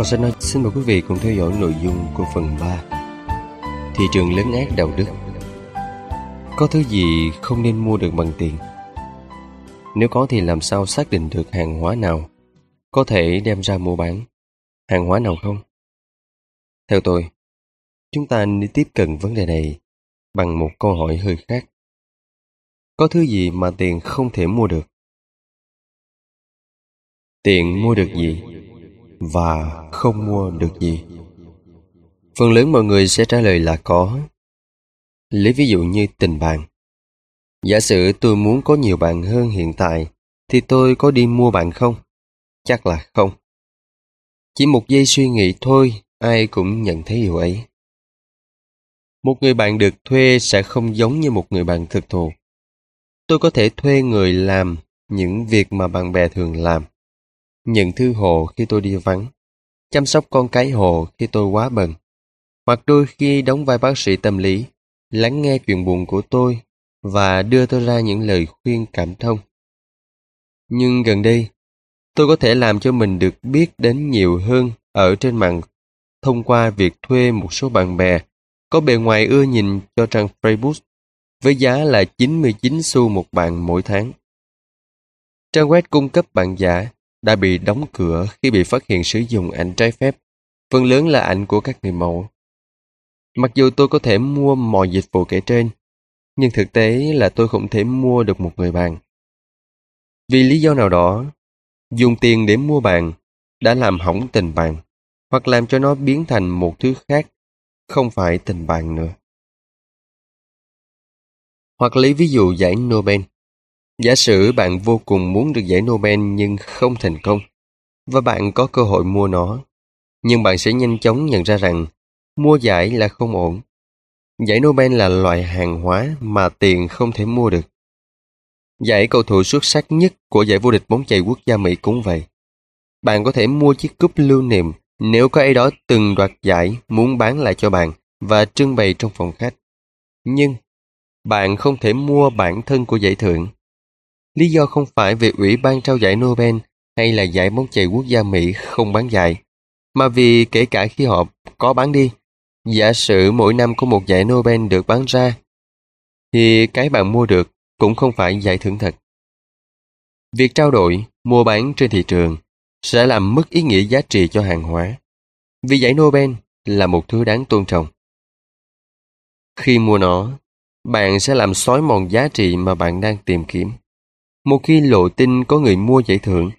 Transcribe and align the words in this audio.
Con 0.00 0.06
sẽ 0.06 0.18
nói 0.18 0.32
xin 0.40 0.62
mời 0.62 0.72
quý 0.74 0.80
vị 0.80 1.02
cùng 1.08 1.18
theo 1.18 1.34
dõi 1.34 1.52
nội 1.60 1.74
dung 1.82 2.06
của 2.14 2.24
phần 2.34 2.56
3 2.60 2.82
Thị 3.96 4.04
trường 4.12 4.34
lớn 4.36 4.52
ác 4.52 4.68
đạo 4.76 4.94
đức 4.96 5.04
Có 6.56 6.66
thứ 6.70 6.82
gì 6.82 7.30
không 7.42 7.62
nên 7.62 7.76
mua 7.76 7.96
được 7.96 8.10
bằng 8.16 8.32
tiền? 8.38 8.56
Nếu 9.96 10.08
có 10.08 10.26
thì 10.28 10.40
làm 10.40 10.60
sao 10.60 10.86
xác 10.86 11.10
định 11.10 11.30
được 11.30 11.52
hàng 11.52 11.80
hóa 11.80 11.94
nào 11.94 12.30
có 12.90 13.04
thể 13.04 13.40
đem 13.44 13.60
ra 13.60 13.78
mua 13.78 13.96
bán, 13.96 14.24
hàng 14.88 15.06
hóa 15.06 15.18
nào 15.18 15.36
không? 15.42 15.58
Theo 16.88 17.00
tôi, 17.00 17.30
chúng 18.12 18.26
ta 18.26 18.46
nên 18.46 18.70
tiếp 18.74 18.88
cận 18.94 19.16
vấn 19.16 19.34
đề 19.34 19.46
này 19.46 19.78
bằng 20.34 20.58
một 20.58 20.70
câu 20.78 20.94
hỏi 20.94 21.16
hơi 21.16 21.36
khác. 21.48 21.66
Có 22.96 23.08
thứ 23.08 23.20
gì 23.20 23.50
mà 23.50 23.70
tiền 23.78 24.00
không 24.00 24.30
thể 24.30 24.46
mua 24.46 24.66
được? 24.66 24.86
Tiền 27.42 27.82
mua 27.82 27.94
được 27.94 28.08
gì? 28.14 28.42
Và 29.20 29.82
không 29.92 30.26
mua 30.26 30.50
được 30.50 30.80
gì? 30.80 31.04
Phần 32.38 32.52
lớn 32.52 32.72
mọi 32.72 32.84
người 32.84 33.08
sẽ 33.08 33.24
trả 33.24 33.40
lời 33.40 33.60
là 33.60 33.76
có. 33.76 34.20
Lấy 35.30 35.52
ví 35.52 35.68
dụ 35.68 35.82
như 35.82 36.06
tình 36.18 36.38
bạn. 36.38 36.66
Giả 37.66 37.80
sử 37.80 38.12
tôi 38.12 38.36
muốn 38.36 38.62
có 38.62 38.74
nhiều 38.74 38.96
bạn 38.96 39.22
hơn 39.22 39.50
hiện 39.50 39.72
tại, 39.72 40.06
thì 40.48 40.60
tôi 40.60 40.94
có 40.94 41.10
đi 41.10 41.26
mua 41.26 41.50
bạn 41.50 41.70
không? 41.72 41.94
Chắc 42.64 42.86
là 42.86 43.06
không. 43.14 43.30
Chỉ 44.54 44.66
một 44.66 44.88
giây 44.88 45.06
suy 45.06 45.28
nghĩ 45.28 45.54
thôi, 45.60 45.92
ai 46.18 46.46
cũng 46.46 46.82
nhận 46.82 47.02
thấy 47.02 47.22
điều 47.22 47.36
ấy. 47.36 47.64
Một 49.22 49.36
người 49.40 49.54
bạn 49.54 49.78
được 49.78 49.94
thuê 50.04 50.38
sẽ 50.38 50.62
không 50.62 50.96
giống 50.96 51.20
như 51.20 51.30
một 51.30 51.52
người 51.52 51.64
bạn 51.64 51.86
thực 51.90 52.08
thụ. 52.08 52.32
Tôi 53.26 53.38
có 53.38 53.50
thể 53.50 53.68
thuê 53.68 54.02
người 54.02 54.32
làm 54.32 54.76
những 55.08 55.46
việc 55.46 55.72
mà 55.72 55.88
bạn 55.88 56.12
bè 56.12 56.28
thường 56.28 56.56
làm. 56.62 56.84
Nhận 57.64 57.92
thư 57.92 58.12
hồ 58.12 58.46
khi 58.56 58.66
tôi 58.66 58.80
đi 58.80 58.96
vắng. 58.96 59.26
Chăm 59.90 60.06
sóc 60.06 60.26
con 60.30 60.48
cái 60.48 60.70
hồ 60.70 61.08
khi 61.18 61.26
tôi 61.26 61.46
quá 61.46 61.68
bận. 61.68 61.94
Hoặc 62.66 62.80
đôi 62.86 63.06
khi 63.06 63.42
đóng 63.42 63.64
vai 63.64 63.78
bác 63.78 63.98
sĩ 63.98 64.16
tâm 64.16 64.38
lý, 64.38 64.64
lắng 65.10 65.42
nghe 65.42 65.58
chuyện 65.58 65.84
buồn 65.84 66.06
của 66.06 66.22
tôi 66.22 66.60
và 67.02 67.42
đưa 67.42 67.66
tôi 67.66 67.84
ra 67.84 68.00
những 68.00 68.20
lời 68.20 68.46
khuyên 68.46 68.86
cảm 68.92 69.14
thông. 69.14 69.38
Nhưng 70.68 71.02
gần 71.02 71.22
đây, 71.22 71.48
tôi 72.14 72.26
có 72.26 72.36
thể 72.36 72.54
làm 72.54 72.80
cho 72.80 72.92
mình 72.92 73.18
được 73.18 73.34
biết 73.42 73.70
đến 73.78 74.10
nhiều 74.10 74.38
hơn 74.38 74.70
ở 74.92 75.16
trên 75.16 75.36
mạng 75.36 75.60
thông 76.22 76.42
qua 76.42 76.70
việc 76.70 76.92
thuê 77.02 77.32
một 77.32 77.52
số 77.52 77.68
bạn 77.68 77.96
bè 77.96 78.18
có 78.70 78.80
bề 78.80 78.96
ngoài 78.96 79.26
ưa 79.26 79.42
nhìn 79.42 79.80
cho 79.96 80.06
trang 80.06 80.28
Facebook 80.42 80.80
với 81.42 81.56
giá 81.56 81.76
là 81.76 82.04
99 82.04 82.82
xu 82.82 83.08
một 83.08 83.24
bạn 83.32 83.66
mỗi 83.66 83.82
tháng. 83.82 84.12
Trang 85.52 85.68
web 85.68 85.82
cung 85.90 86.08
cấp 86.08 86.26
bạn 86.34 86.56
giả 86.58 86.88
đã 87.22 87.36
bị 87.36 87.58
đóng 87.58 87.84
cửa 87.92 88.26
khi 88.42 88.50
bị 88.50 88.64
phát 88.64 88.86
hiện 88.86 89.04
sử 89.04 89.18
dụng 89.18 89.50
ảnh 89.50 89.72
trái 89.76 89.92
phép, 89.92 90.16
phần 90.70 90.84
lớn 90.84 91.08
là 91.08 91.20
ảnh 91.20 91.46
của 91.46 91.60
các 91.60 91.78
người 91.82 91.92
mẫu. 91.92 92.28
Mặc 93.36 93.50
dù 93.54 93.70
tôi 93.70 93.88
có 93.88 93.98
thể 93.98 94.18
mua 94.18 94.54
mọi 94.54 94.90
dịch 94.90 95.04
vụ 95.12 95.24
kể 95.24 95.40
trên, 95.40 95.70
nhưng 96.36 96.50
thực 96.50 96.72
tế 96.72 97.12
là 97.14 97.28
tôi 97.28 97.48
không 97.48 97.68
thể 97.68 97.84
mua 97.84 98.22
được 98.22 98.40
một 98.40 98.52
người 98.56 98.72
bạn. 98.72 98.96
Vì 100.32 100.42
lý 100.42 100.60
do 100.60 100.74
nào 100.74 100.88
đó, 100.88 101.24
dùng 101.90 102.16
tiền 102.20 102.46
để 102.46 102.56
mua 102.56 102.80
bạn 102.80 103.12
đã 103.60 103.74
làm 103.74 104.00
hỏng 104.00 104.28
tình 104.32 104.54
bạn 104.54 104.76
hoặc 105.30 105.48
làm 105.48 105.66
cho 105.66 105.78
nó 105.78 105.94
biến 105.94 106.24
thành 106.28 106.48
một 106.48 106.78
thứ 106.78 106.94
khác, 107.08 107.26
không 107.88 108.10
phải 108.10 108.38
tình 108.38 108.66
bạn 108.66 108.94
nữa. 108.94 109.14
Hoặc 111.78 111.96
lấy 111.96 112.14
ví 112.14 112.28
dụ 112.28 112.52
giải 112.52 112.76
Nobel. 112.76 113.20
Giả 114.02 114.14
sử 114.14 114.52
bạn 114.52 114.78
vô 114.78 115.00
cùng 115.04 115.32
muốn 115.32 115.52
được 115.52 115.60
giải 115.60 115.80
Nobel 115.80 116.18
nhưng 116.20 116.56
không 116.56 116.94
thành 117.00 117.18
công, 117.22 117.40
và 118.06 118.20
bạn 118.20 118.52
có 118.52 118.66
cơ 118.66 118.82
hội 118.82 119.04
mua 119.04 119.28
nó, 119.28 119.58
nhưng 120.22 120.42
bạn 120.42 120.58
sẽ 120.58 120.72
nhanh 120.72 120.98
chóng 120.98 121.26
nhận 121.26 121.42
ra 121.42 121.56
rằng 121.56 121.86
mua 122.36 122.56
giải 122.56 122.90
là 122.90 123.08
không 123.08 123.36
ổn. 123.36 123.60
Giải 124.46 124.60
Nobel 124.60 124.94
là 124.94 125.08
loại 125.08 125.42
hàng 125.42 125.80
hóa 125.80 126.16
mà 126.20 126.48
tiền 126.48 126.88
không 126.88 127.12
thể 127.12 127.24
mua 127.24 127.50
được. 127.50 127.60
Giải 128.80 129.06
cầu 129.06 129.22
thủ 129.22 129.42
xuất 129.42 129.64
sắc 129.64 129.86
nhất 129.88 130.14
của 130.28 130.42
giải 130.42 130.58
vô 130.58 130.70
địch 130.70 130.84
bóng 130.88 131.04
chày 131.04 131.20
quốc 131.20 131.38
gia 131.46 131.56
Mỹ 131.56 131.74
cũng 131.74 132.02
vậy. 132.02 132.24
Bạn 133.02 133.24
có 133.24 133.32
thể 133.32 133.46
mua 133.46 133.74
chiếc 133.74 133.98
cúp 133.98 134.12
lưu 134.16 134.42
niệm 134.42 134.72
nếu 134.98 135.28
có 135.28 135.40
ai 135.40 135.54
đó 135.54 135.70
từng 135.86 136.14
đoạt 136.14 136.30
giải 136.42 136.76
muốn 136.88 137.18
bán 137.18 137.40
lại 137.40 137.54
cho 137.54 137.70
bạn 137.70 137.92
và 138.20 138.44
trưng 138.44 138.76
bày 138.76 138.94
trong 138.94 139.10
phòng 139.14 139.32
khách. 139.38 139.54
Nhưng 140.24 140.54
bạn 141.24 141.56
không 141.56 141.76
thể 141.76 141.92
mua 141.92 142.30
bản 142.30 142.62
thân 142.62 142.86
của 142.86 142.96
giải 142.96 143.14
thưởng. 143.14 143.48
Lý 144.34 144.50
do 144.50 144.66
không 144.66 144.84
phải 144.96 145.14
vì 145.14 145.32
Ủy 145.38 145.56
ban 145.56 145.82
trao 145.82 145.96
giải 145.96 146.16
Nobel 146.16 146.56
hay 146.96 147.12
là 147.12 147.22
giải 147.22 147.50
bóng 147.50 147.68
chày 147.68 147.86
quốc 147.86 148.06
gia 148.06 148.22
Mỹ 148.22 148.52
không 148.52 148.92
bán 148.92 149.08
giải, 149.08 149.36
mà 149.94 150.08
vì 150.08 150.44
kể 150.44 150.66
cả 150.66 150.86
khi 150.86 151.04
họ 151.04 151.24
có 151.58 151.72
bán 151.72 151.92
đi, 151.92 152.10
giả 152.64 152.92
sử 152.92 153.32
mỗi 153.32 153.54
năm 153.54 153.74
có 153.76 153.86
một 153.86 154.06
giải 154.06 154.24
Nobel 154.24 154.68
được 154.68 154.86
bán 154.86 155.04
ra, 155.06 155.36
thì 156.32 156.66
cái 156.66 156.88
bạn 156.88 157.12
mua 157.12 157.26
được 157.26 157.50
cũng 157.78 157.94
không 157.94 158.12
phải 158.12 158.40
giải 158.40 158.58
thưởng 158.58 158.78
thật. 158.78 158.94
Việc 160.36 160.54
trao 160.54 160.70
đổi, 160.70 161.04
mua 161.24 161.44
bán 161.44 161.72
trên 161.76 161.90
thị 161.90 162.04
trường 162.06 162.36
sẽ 162.82 163.06
làm 163.06 163.34
mất 163.34 163.50
ý 163.50 163.62
nghĩa 163.62 163.80
giá 163.80 164.00
trị 164.08 164.28
cho 164.28 164.42
hàng 164.42 164.62
hóa. 164.62 164.96
Vì 165.68 165.78
giải 165.78 165.94
Nobel 165.94 166.30
là 166.64 166.86
một 166.86 167.08
thứ 167.08 167.24
đáng 167.24 167.44
tôn 167.44 167.64
trọng. 167.64 167.86
Khi 169.60 169.78
mua 169.78 169.98
nó, 169.98 170.38
bạn 170.84 171.20
sẽ 171.20 171.34
làm 171.34 171.54
xói 171.54 171.82
mòn 171.82 172.10
giá 172.10 172.28
trị 172.28 172.56
mà 172.56 172.74
bạn 172.74 173.00
đang 173.00 173.16
tìm 173.24 173.44
kiếm. 173.44 173.72
Một 174.44 174.60
khi 174.62 174.80
lộ 174.80 175.08
tin 175.08 175.44
có 175.44 175.58
người 175.58 175.76
mua 175.76 176.02
giải 176.06 176.18
thưởng, 176.18 176.50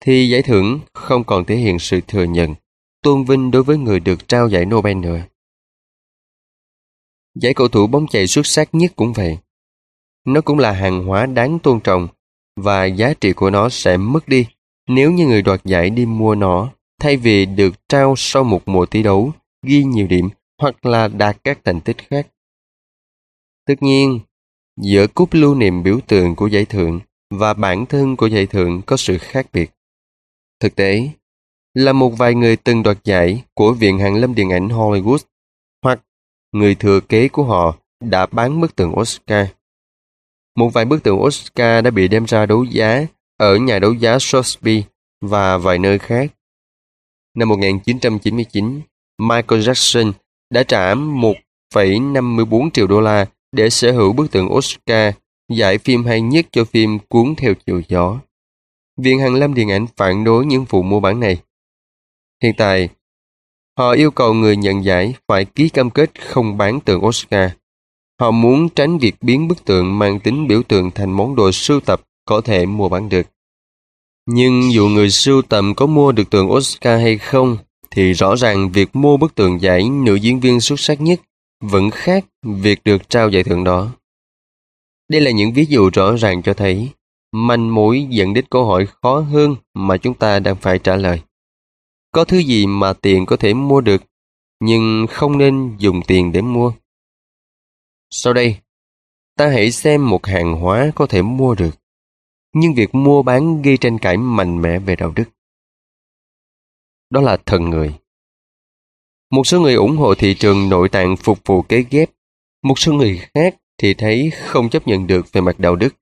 thì 0.00 0.28
giải 0.28 0.42
thưởng 0.42 0.80
không 0.92 1.24
còn 1.24 1.44
thể 1.44 1.56
hiện 1.56 1.78
sự 1.78 2.00
thừa 2.00 2.24
nhận, 2.24 2.54
tôn 3.02 3.24
vinh 3.24 3.50
đối 3.50 3.62
với 3.62 3.78
người 3.78 4.00
được 4.00 4.28
trao 4.28 4.48
giải 4.48 4.64
Nobel 4.64 4.94
nữa. 4.96 5.20
Giải 7.34 7.54
cầu 7.54 7.68
thủ 7.68 7.86
bóng 7.86 8.06
chày 8.06 8.26
xuất 8.26 8.46
sắc 8.46 8.68
nhất 8.72 8.92
cũng 8.96 9.12
vậy. 9.12 9.38
Nó 10.24 10.40
cũng 10.40 10.58
là 10.58 10.72
hàng 10.72 11.04
hóa 11.04 11.26
đáng 11.26 11.58
tôn 11.58 11.80
trọng 11.80 12.08
và 12.56 12.84
giá 12.84 13.14
trị 13.20 13.32
của 13.32 13.50
nó 13.50 13.68
sẽ 13.68 13.96
mất 13.96 14.28
đi 14.28 14.46
nếu 14.88 15.12
như 15.12 15.26
người 15.26 15.42
đoạt 15.42 15.64
giải 15.64 15.90
đi 15.90 16.06
mua 16.06 16.34
nó 16.34 16.72
thay 17.00 17.16
vì 17.16 17.46
được 17.46 17.88
trao 17.88 18.14
sau 18.16 18.44
một 18.44 18.68
mùa 18.68 18.86
thi 18.86 19.02
đấu, 19.02 19.32
ghi 19.62 19.84
nhiều 19.84 20.06
điểm 20.06 20.28
hoặc 20.58 20.86
là 20.86 21.08
đạt 21.08 21.44
các 21.44 21.58
thành 21.64 21.80
tích 21.80 21.96
khác. 22.10 22.28
Tất 23.66 23.74
nhiên, 23.82 24.20
giữa 24.80 25.06
cúp 25.06 25.28
lưu 25.32 25.54
niệm 25.54 25.82
biểu 25.82 26.00
tượng 26.06 26.36
của 26.36 26.46
giải 26.46 26.64
thưởng 26.64 27.00
và 27.30 27.54
bản 27.54 27.86
thân 27.86 28.16
của 28.16 28.26
giải 28.26 28.46
thưởng 28.46 28.82
có 28.86 28.96
sự 28.96 29.18
khác 29.18 29.46
biệt. 29.52 29.70
Thực 30.60 30.74
tế, 30.74 31.08
là 31.74 31.92
một 31.92 32.08
vài 32.08 32.34
người 32.34 32.56
từng 32.56 32.82
đoạt 32.82 33.04
giải 33.04 33.42
của 33.54 33.72
Viện 33.72 33.98
Hàn 33.98 34.20
Lâm 34.20 34.34
Điện 34.34 34.50
ảnh 34.50 34.68
Hollywood 34.68 35.18
hoặc 35.82 36.00
người 36.52 36.74
thừa 36.74 37.00
kế 37.00 37.28
của 37.28 37.44
họ 37.44 37.76
đã 38.00 38.26
bán 38.26 38.60
bức 38.60 38.76
tượng 38.76 38.98
Oscar. 38.98 39.46
Một 40.56 40.70
vài 40.72 40.84
bức 40.84 41.02
tượng 41.02 41.22
Oscar 41.22 41.84
đã 41.84 41.90
bị 41.90 42.08
đem 42.08 42.24
ra 42.24 42.46
đấu 42.46 42.64
giá 42.64 43.06
ở 43.36 43.56
nhà 43.56 43.78
đấu 43.78 43.92
giá 43.92 44.18
Sotheby 44.20 44.84
và 45.20 45.58
vài 45.58 45.78
nơi 45.78 45.98
khác. 45.98 46.32
Năm 47.34 47.48
1999, 47.48 48.80
Michael 49.18 49.62
Jackson 49.62 50.12
đã 50.50 50.62
trả 50.62 50.94
1,54 50.94 52.70
triệu 52.70 52.86
đô 52.86 53.00
la 53.00 53.26
để 53.52 53.70
sở 53.70 53.92
hữu 53.92 54.12
bức 54.12 54.30
tượng 54.30 54.52
Oscar 54.52 55.14
giải 55.48 55.78
phim 55.78 56.04
hay 56.04 56.20
nhất 56.20 56.46
cho 56.52 56.64
phim 56.64 56.98
Cuốn 57.08 57.34
theo 57.36 57.54
chiều 57.66 57.82
gió. 57.88 58.18
Viện 58.96 59.20
Hàn 59.20 59.34
Lâm 59.34 59.54
Điện 59.54 59.70
ảnh 59.70 59.86
phản 59.96 60.24
đối 60.24 60.46
những 60.46 60.64
vụ 60.68 60.82
mua 60.82 61.00
bản 61.00 61.20
này. 61.20 61.38
Hiện 62.42 62.54
tại, 62.56 62.88
họ 63.78 63.92
yêu 63.92 64.10
cầu 64.10 64.34
người 64.34 64.56
nhận 64.56 64.84
giải 64.84 65.14
phải 65.28 65.44
ký 65.44 65.68
cam 65.68 65.90
kết 65.90 66.10
không 66.20 66.56
bán 66.56 66.80
tượng 66.80 67.04
Oscar. 67.04 67.50
Họ 68.20 68.30
muốn 68.30 68.68
tránh 68.68 68.98
việc 68.98 69.14
biến 69.20 69.48
bức 69.48 69.64
tượng 69.64 69.98
mang 69.98 70.20
tính 70.20 70.48
biểu 70.48 70.62
tượng 70.62 70.90
thành 70.90 71.10
món 71.10 71.36
đồ 71.36 71.52
sưu 71.52 71.80
tập 71.80 72.00
có 72.24 72.40
thể 72.40 72.66
mua 72.66 72.88
bán 72.88 73.08
được. 73.08 73.26
Nhưng 74.26 74.72
dù 74.72 74.88
người 74.88 75.10
sưu 75.10 75.42
tầm 75.42 75.74
có 75.74 75.86
mua 75.86 76.12
được 76.12 76.30
tượng 76.30 76.52
Oscar 76.52 77.00
hay 77.00 77.18
không, 77.18 77.56
thì 77.90 78.12
rõ 78.12 78.36
ràng 78.36 78.72
việc 78.72 78.96
mua 78.96 79.16
bức 79.16 79.34
tượng 79.34 79.60
giải 79.60 79.88
nữ 79.88 80.14
diễn 80.14 80.40
viên 80.40 80.60
xuất 80.60 80.80
sắc 80.80 81.00
nhất 81.00 81.20
vẫn 81.60 81.90
khác 81.90 82.24
việc 82.42 82.80
được 82.84 83.10
trao 83.10 83.28
giải 83.28 83.44
thưởng 83.44 83.64
đó. 83.64 83.92
Đây 85.08 85.20
là 85.20 85.30
những 85.30 85.52
ví 85.52 85.64
dụ 85.68 85.90
rõ 85.92 86.16
ràng 86.16 86.42
cho 86.42 86.54
thấy 86.54 86.90
manh 87.32 87.74
mối 87.74 88.06
dẫn 88.10 88.34
đến 88.34 88.44
câu 88.50 88.66
hỏi 88.66 88.86
khó 88.86 89.20
hơn 89.20 89.56
mà 89.74 89.96
chúng 89.96 90.14
ta 90.14 90.38
đang 90.38 90.56
phải 90.56 90.78
trả 90.78 90.96
lời. 90.96 91.20
Có 92.12 92.24
thứ 92.24 92.38
gì 92.38 92.66
mà 92.66 92.92
tiền 92.92 93.26
có 93.26 93.36
thể 93.36 93.54
mua 93.54 93.80
được, 93.80 94.02
nhưng 94.60 95.06
không 95.10 95.38
nên 95.38 95.76
dùng 95.78 96.00
tiền 96.06 96.32
để 96.32 96.42
mua? 96.42 96.72
Sau 98.10 98.32
đây, 98.32 98.56
ta 99.36 99.48
hãy 99.48 99.70
xem 99.70 100.10
một 100.10 100.26
hàng 100.26 100.52
hóa 100.52 100.90
có 100.94 101.06
thể 101.06 101.22
mua 101.22 101.54
được 101.54 101.70
nhưng 102.58 102.74
việc 102.74 102.94
mua 102.94 103.22
bán 103.22 103.62
gây 103.62 103.76
tranh 103.76 103.98
cãi 103.98 104.16
mạnh 104.16 104.62
mẽ 104.62 104.78
về 104.78 104.96
đạo 104.96 105.12
đức. 105.16 105.24
Đó 107.10 107.20
là 107.20 107.36
thần 107.46 107.70
người. 107.70 107.94
Một 109.30 109.46
số 109.46 109.60
người 109.60 109.74
ủng 109.74 109.96
hộ 109.96 110.14
thị 110.14 110.34
trường 110.38 110.68
nội 110.68 110.88
tạng 110.88 111.16
phục 111.16 111.38
vụ 111.44 111.62
kế 111.62 111.84
ghép, 111.90 112.10
một 112.62 112.78
số 112.78 112.92
người 112.92 113.20
khác 113.34 113.56
thì 113.78 113.94
thấy 113.94 114.30
không 114.30 114.68
chấp 114.68 114.86
nhận 114.86 115.06
được 115.06 115.32
về 115.32 115.40
mặt 115.40 115.58
đạo 115.58 115.76
đức. 115.76 115.94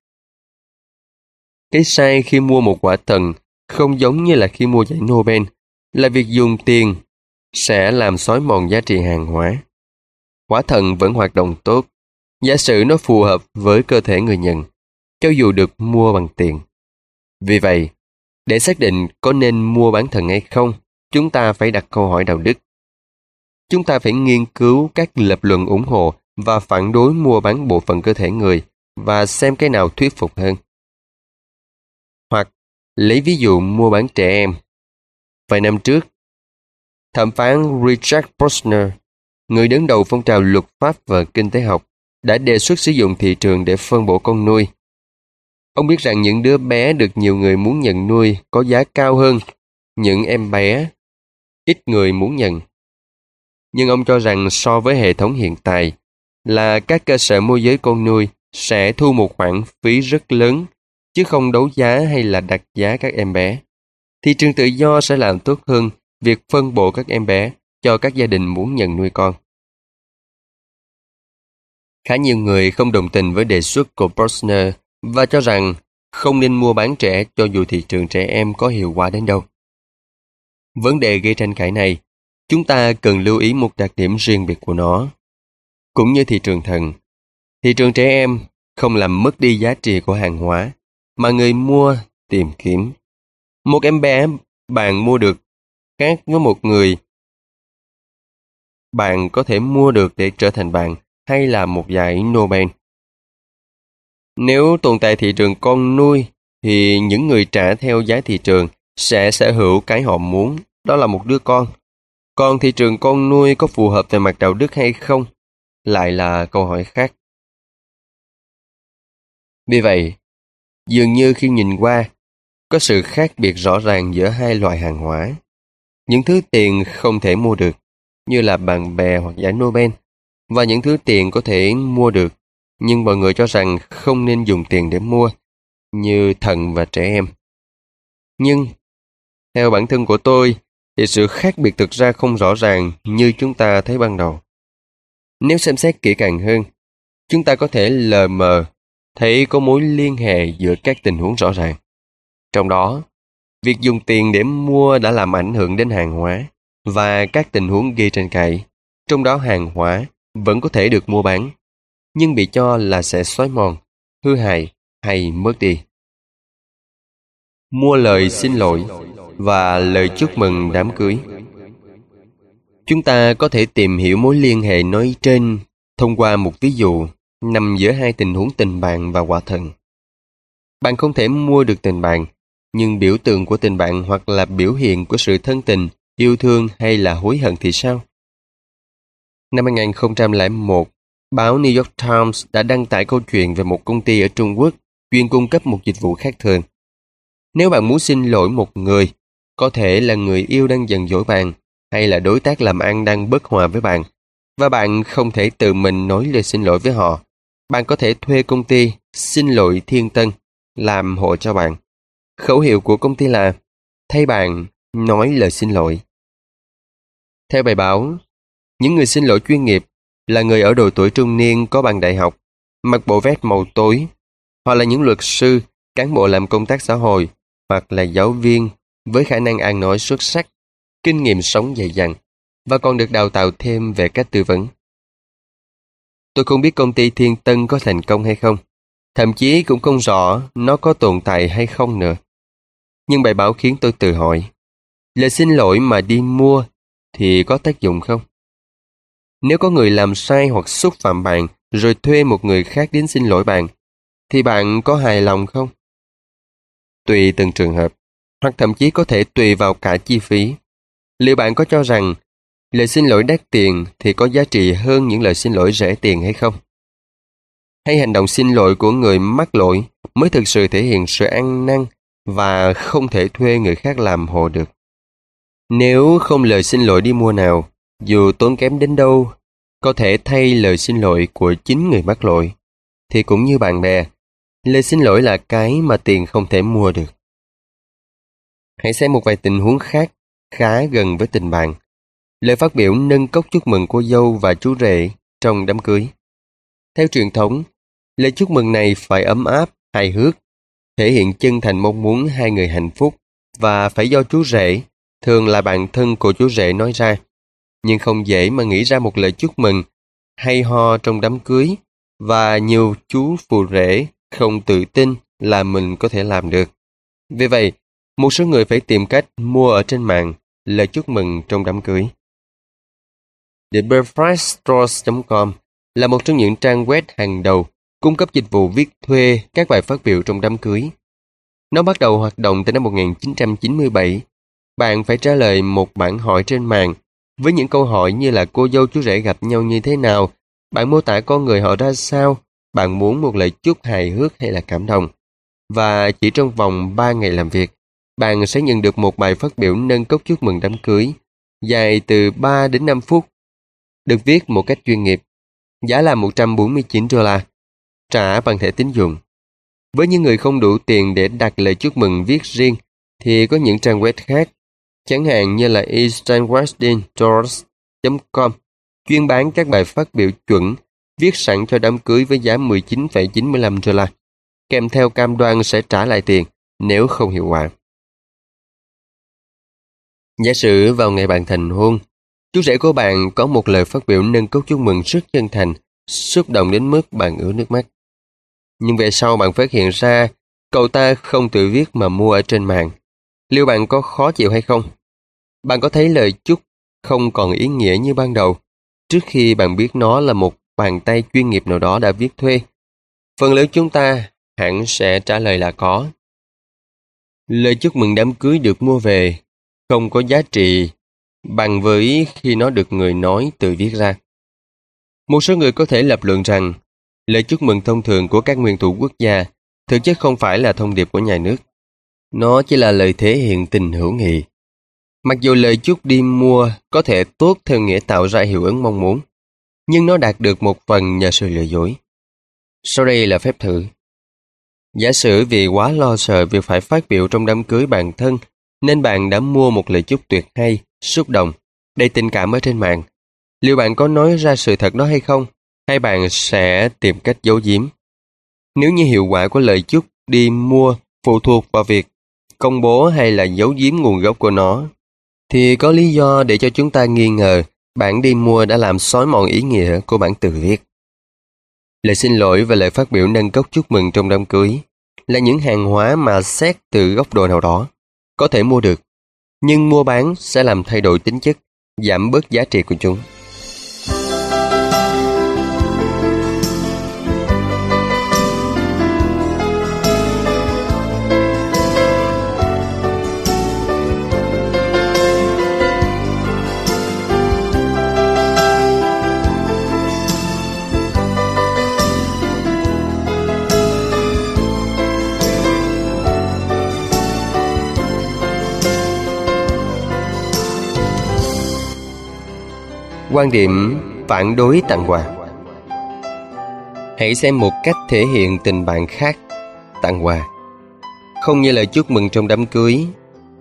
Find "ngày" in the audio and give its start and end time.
347.12-347.30, 381.11-381.26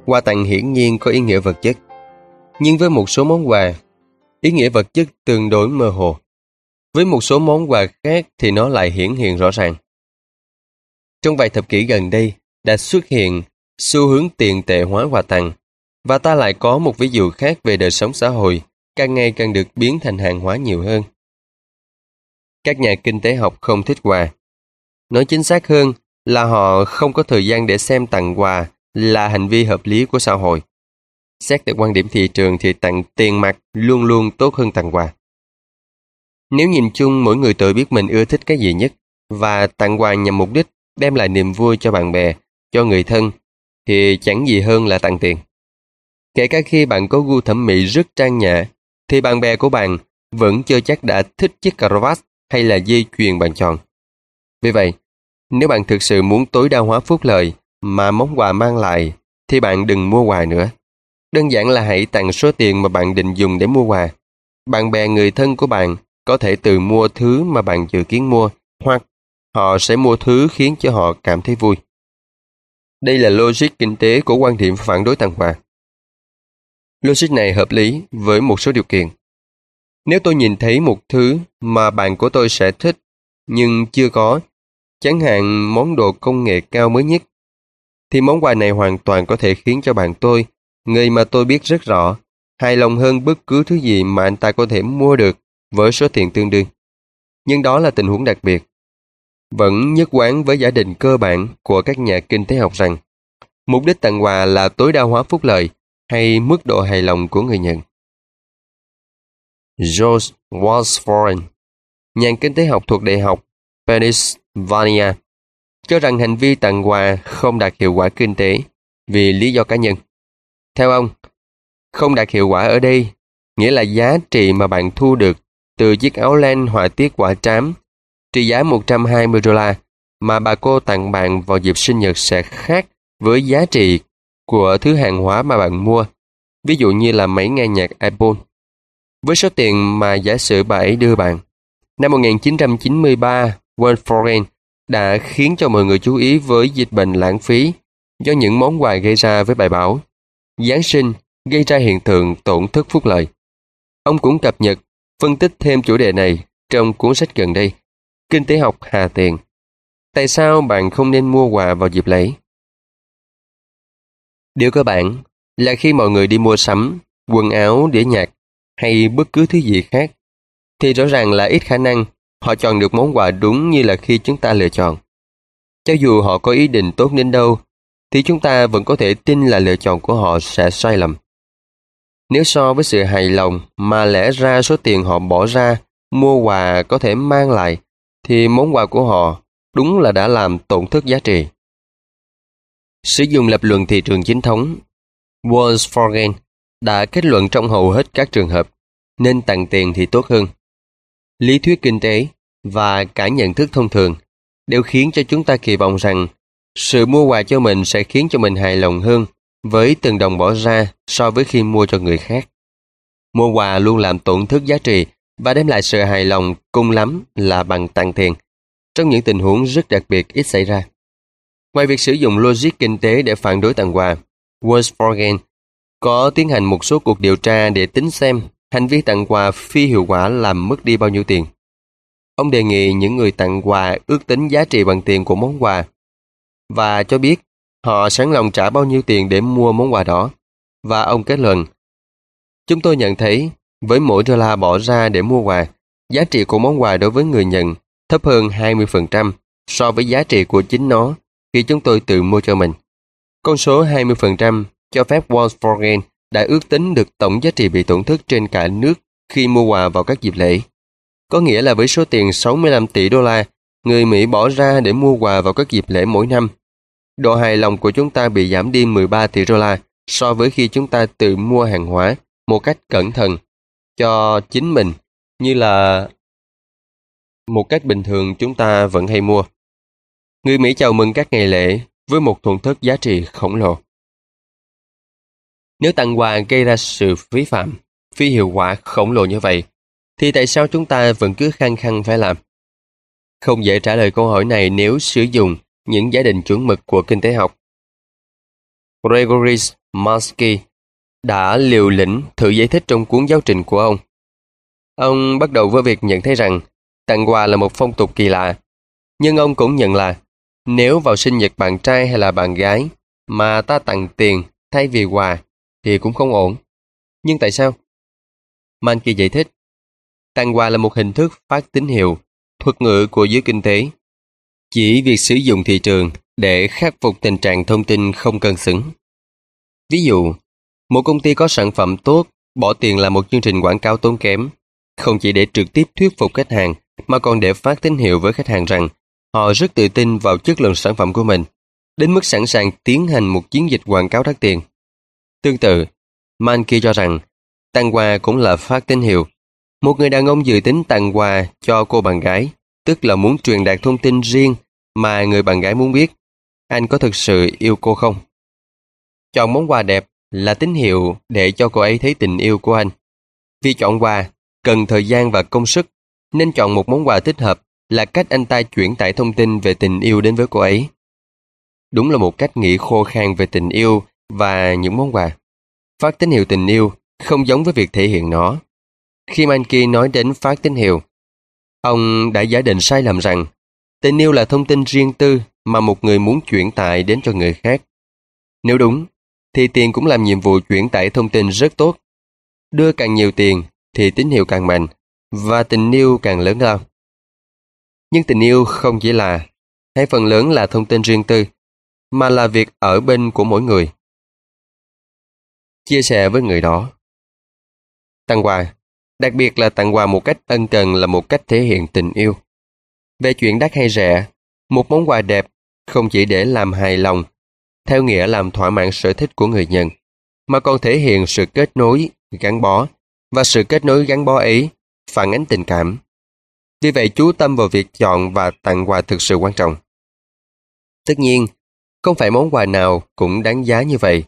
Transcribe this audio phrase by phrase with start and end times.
[0.06, 1.78] Quà tặng hiển nhiên có ý nghĩa vật chất.
[2.60, 3.74] Nhưng với một số món quà,
[4.42, 6.18] Ý nghĩa vật chất tương đối mơ hồ.
[6.94, 9.76] Với một số món quà khác thì nó lại hiển hiện rõ ràng.
[11.22, 13.42] Trong vài thập kỷ gần đây, đã xuất hiện
[13.78, 15.52] xu hướng tiền tệ hóa quà tặng,
[16.04, 18.62] và ta lại có một ví dụ khác về đời sống xã hội
[18.96, 21.04] càng ngày càng được biến thành hàng hóa nhiều hơn.
[22.64, 24.28] Các nhà kinh tế học không thích quà.
[25.10, 25.94] Nói chính xác hơn
[26.26, 30.06] là họ không có thời gian để xem tặng quà là hành vi hợp lý
[30.06, 30.62] của xã hội.
[31.40, 34.92] Xét từ quan điểm thị trường thì tặng tiền mặt luôn luôn tốt hơn tặng
[34.92, 35.14] quà.
[36.52, 38.94] Nếu nhìn chung mỗi người tự biết mình ưa thích cái gì nhất
[39.30, 42.34] và tặng quà nhằm mục đích đem lại niềm vui cho bạn bè,
[42.72, 43.32] cho người thân
[43.88, 45.38] thì chẳng gì hơn là tặng tiền.
[46.34, 48.66] Kể cả khi bạn có gu thẩm mỹ rất trang nhã
[49.14, 49.98] thì bạn bè của bạn
[50.32, 52.20] vẫn chưa chắc đã thích chiếc cà vạt
[52.52, 53.78] hay là dây chuyền bạn chọn.
[54.62, 54.94] Vì vậy,
[55.50, 59.14] nếu bạn thực sự muốn tối đa hóa phúc lợi mà món quà mang lại,
[59.48, 60.70] thì bạn đừng mua quà nữa.
[61.32, 64.10] Đơn giản là hãy tặng số tiền mà bạn định dùng để mua quà.
[64.70, 68.30] Bạn bè người thân của bạn có thể từ mua thứ mà bạn dự kiến
[68.30, 68.50] mua,
[68.84, 69.04] hoặc
[69.56, 71.76] họ sẽ mua thứ khiến cho họ cảm thấy vui.
[73.02, 75.56] Đây là logic kinh tế của quan điểm phản đối tặng quà.
[77.04, 79.08] Logic này hợp lý với một số điều kiện.
[80.06, 82.98] Nếu tôi nhìn thấy một thứ mà bạn của tôi sẽ thích
[83.48, 84.40] nhưng chưa có,
[85.00, 87.24] chẳng hạn món đồ công nghệ cao mới nhất,
[88.12, 90.46] thì món quà này hoàn toàn có thể khiến cho bạn tôi
[90.86, 92.18] người mà tôi biết rất rõ,
[92.62, 95.38] hài lòng hơn bất cứ thứ gì mà anh ta có thể mua được
[95.72, 96.66] với số tiền tương đương.
[97.46, 98.64] Nhưng đó là tình huống đặc biệt.
[99.52, 102.98] Vẫn nhất quán với giả định cơ bản của các nhà kinh tế học rằng
[103.68, 105.70] mục đích tặng quà là tối đa hóa phúc lợi
[106.12, 107.82] hay mức độ hài lòng của người nhận.
[109.78, 111.42] George Washburn,
[112.16, 113.46] nhà kinh tế học thuộc Đại học
[113.88, 115.14] Pennsylvania,
[115.88, 118.58] cho rằng hành vi tặng quà không đạt hiệu quả kinh tế
[119.08, 119.96] vì lý do cá nhân.
[120.76, 121.10] Theo ông,
[121.94, 123.08] không đạt hiệu quả ở đây
[123.58, 125.38] nghĩa là giá trị mà bạn thu được
[125.78, 127.74] từ chiếc áo len họa tiết quả trám
[128.34, 129.76] trị giá 120 đô la
[130.20, 132.86] mà bà cô tặng bạn vào dịp sinh nhật sẽ khác
[133.20, 134.00] với giá trị
[134.46, 136.06] của thứ hàng hóa mà bạn mua,
[136.68, 138.38] ví dụ như là máy nghe nhạc iPhone.
[139.26, 141.40] Với số tiền mà giả sử bà ấy đưa bạn,
[142.00, 144.44] năm 1993, World Foreign
[144.88, 147.74] đã khiến cho mọi người chú ý với dịch bệnh lãng phí
[148.24, 150.00] do những món quà gây ra với bài báo.
[150.58, 151.14] Giáng sinh
[151.50, 153.28] gây ra hiện tượng tổn thất phúc lợi.
[154.04, 154.80] Ông cũng cập nhật,
[155.22, 157.72] phân tích thêm chủ đề này trong cuốn sách gần đây,
[158.30, 159.38] Kinh tế học Hà Tiền.
[160.16, 162.32] Tại sao bạn không nên mua quà vào dịp lễ?
[164.56, 165.18] Điều cơ bản
[165.58, 167.00] là khi mọi người đi mua sắm,
[167.32, 168.30] quần áo, đĩa nhạc
[168.78, 170.12] hay bất cứ thứ gì khác,
[170.80, 172.06] thì rõ ràng là ít khả năng
[172.46, 174.98] họ chọn được món quà đúng như là khi chúng ta lựa chọn.
[175.86, 177.60] Cho dù họ có ý định tốt đến đâu,
[178.12, 181.16] thì chúng ta vẫn có thể tin là lựa chọn của họ sẽ sai lầm.
[182.30, 185.78] Nếu so với sự hài lòng mà lẽ ra số tiền họ bỏ ra
[186.12, 187.78] mua quà có thể mang lại,
[188.28, 189.42] thì món quà của họ
[189.76, 191.46] đúng là đã làm tổn thất giá trị.
[193.04, 194.78] Sử dụng lập luận thị trường chính thống,
[195.46, 196.34] Volkswagen
[196.82, 198.70] đã kết luận trong hầu hết các trường hợp
[199.20, 200.48] nên tặng tiền thì tốt hơn.
[201.40, 202.28] Lý thuyết kinh tế
[202.64, 204.16] và cả nhận thức thông thường
[204.68, 206.28] đều khiến cho chúng ta kỳ vọng rằng
[206.76, 209.26] sự mua quà cho mình sẽ khiến cho mình hài lòng hơn
[209.64, 212.50] với từng đồng bỏ ra so với khi mua cho người khác.
[213.34, 215.06] Mua quà luôn làm tổn thất giá trị
[215.38, 218.34] và đem lại sự hài lòng cùng lắm là bằng tặng tiền,
[218.96, 220.84] trong những tình huống rất đặc biệt ít xảy ra.
[221.74, 224.16] Ngoài việc sử dụng logic kinh tế để phản đối tặng quà,
[224.66, 225.38] Volkswagen
[226.00, 229.52] có tiến hành một số cuộc điều tra để tính xem hành vi tặng quà
[229.52, 231.46] phi hiệu quả làm mất đi bao nhiêu tiền.
[232.36, 235.64] Ông đề nghị những người tặng quà ước tính giá trị bằng tiền của món
[235.64, 235.84] quà
[236.74, 237.40] và cho biết
[237.86, 240.30] họ sẵn lòng trả bao nhiêu tiền để mua món quà đó.
[240.88, 241.66] Và ông kết luận,
[242.68, 243.50] chúng tôi nhận thấy
[243.82, 245.66] với mỗi đô la bỏ ra để mua quà,
[246.14, 247.76] giá trị của món quà đối với người nhận
[248.10, 249.32] thấp hơn 20%
[249.68, 251.16] so với giá trị của chính nó
[251.54, 252.72] khi chúng tôi tự mua cho mình.
[253.44, 258.04] Con số 20% cho phép Volkswagen đã ước tính được tổng giá trị bị tổn
[258.04, 258.94] thất trên cả nước
[259.30, 260.60] khi mua quà vào các dịp lễ.
[261.32, 263.44] Có nghĩa là với số tiền 65 tỷ đô la,
[263.86, 266.50] người Mỹ bỏ ra để mua quà vào các dịp lễ mỗi năm.
[267.18, 270.50] Độ hài lòng của chúng ta bị giảm đi 13 tỷ đô la so với
[270.50, 272.16] khi chúng ta tự mua hàng hóa
[272.48, 273.38] một cách cẩn thận
[273.98, 274.94] cho chính mình
[275.40, 276.08] như là
[277.48, 279.44] một cách bình thường chúng ta vẫn hay mua.
[280.46, 283.78] Người Mỹ chào mừng các ngày lễ với một thuận thức giá trị khổng lồ.
[285.80, 287.74] Nếu tặng quà gây ra sự phí phạm,
[288.16, 289.64] phi hiệu quả khổng lồ như vậy,
[290.20, 292.38] thì tại sao chúng ta vẫn cứ khăng khăng phải làm?
[293.42, 295.56] Không dễ trả lời câu hỏi này nếu sử dụng
[295.88, 297.58] những giả định chuẩn mực của kinh tế học.
[299.04, 300.60] Gregory Mansky
[301.24, 303.98] đã liều lĩnh thử giải thích trong cuốn giáo trình của ông.
[304.96, 306.60] Ông bắt đầu với việc nhận thấy rằng
[307.06, 308.60] tặng quà là một phong tục kỳ lạ,
[309.20, 310.20] nhưng ông cũng nhận là
[310.66, 312.88] nếu vào sinh nhật bạn trai hay là bạn gái
[313.28, 315.38] mà ta tặng tiền thay vì quà
[315.86, 316.56] thì cũng không ổn.
[317.24, 317.74] Nhưng tại sao?
[318.82, 319.48] Mankey giải thích,
[320.34, 322.18] tặng quà là một hình thức phát tín hiệu,
[322.60, 323.88] thuật ngữ của giới kinh tế.
[324.70, 328.58] Chỉ việc sử dụng thị trường để khắc phục tình trạng thông tin không cân
[328.58, 328.84] xứng.
[329.90, 330.34] Ví dụ,
[330.90, 333.98] một công ty có sản phẩm tốt, bỏ tiền làm một chương trình quảng cáo
[333.98, 334.50] tốn kém,
[334.98, 336.74] không chỉ để trực tiếp thuyết phục khách hàng,
[337.08, 338.88] mà còn để phát tín hiệu với khách hàng rằng
[339.34, 341.44] họ rất tự tin vào chất lượng sản phẩm của mình,
[341.98, 344.62] đến mức sẵn sàng tiến hành một chiến dịch quảng cáo đắt tiền.
[345.42, 345.86] Tương tự,
[346.40, 347.20] Mankey cho rằng
[347.72, 349.28] tặng quà cũng là phát tín hiệu.
[349.82, 352.50] Một người đàn ông dự tính tặng quà cho cô bạn gái,
[352.86, 354.56] tức là muốn truyền đạt thông tin riêng
[354.96, 356.12] mà người bạn gái muốn biết.
[356.68, 358.16] Anh có thực sự yêu cô không?
[359.34, 362.74] Chọn món quà đẹp là tín hiệu để cho cô ấy thấy tình yêu của
[362.74, 362.90] anh.
[363.62, 364.30] Vì chọn quà
[364.64, 365.88] cần thời gian và công sức,
[366.34, 369.60] nên chọn một món quà thích hợp là cách anh ta chuyển tải thông tin
[369.60, 370.88] về tình yêu đến với cô ấy.
[371.92, 375.38] Đúng là một cách nghĩ khô khan về tình yêu và những món quà.
[376.02, 376.92] Phát tín hiệu tình yêu
[377.24, 378.58] không giống với việc thể hiện nó.
[379.32, 381.02] Khi Mankey nói đến phát tín hiệu,
[381.82, 383.46] ông đã giả định sai lầm rằng
[384.02, 387.32] tình yêu là thông tin riêng tư mà một người muốn chuyển tải đến cho
[387.32, 387.82] người khác.
[388.64, 389.06] Nếu đúng,
[389.54, 391.98] thì tiền cũng làm nhiệm vụ chuyển tải thông tin rất tốt.
[392.72, 393.64] Đưa càng nhiều tiền
[393.96, 394.88] thì tín hiệu càng mạnh
[395.32, 396.80] và tình yêu càng lớn lao.
[398.14, 399.46] Nhưng tình yêu không chỉ là,
[399.96, 401.46] hay phần lớn là thông tin riêng tư,
[402.12, 403.90] mà là việc ở bên của mỗi người.
[405.86, 406.92] Chia sẻ với người đó.
[408.28, 408.76] Tặng quà,
[409.20, 412.12] đặc biệt là tặng quà một cách ân cần là một cách thể hiện tình
[412.14, 412.36] yêu.
[413.20, 414.28] Về chuyện đắt hay rẻ,
[414.70, 415.48] một món quà đẹp
[415.92, 417.24] không chỉ để làm hài lòng,
[417.88, 419.90] theo nghĩa làm thỏa mãn sở thích của người nhận,
[420.48, 422.88] mà còn thể hiện sự kết nối, gắn bó,
[423.36, 424.70] và sự kết nối gắn bó ấy
[425.12, 425.98] phản ánh tình cảm.
[426.84, 429.76] Vì vậy chú tâm vào việc chọn và tặng quà thực sự quan trọng.
[431.08, 431.48] Tất nhiên,
[432.02, 434.24] không phải món quà nào cũng đáng giá như vậy.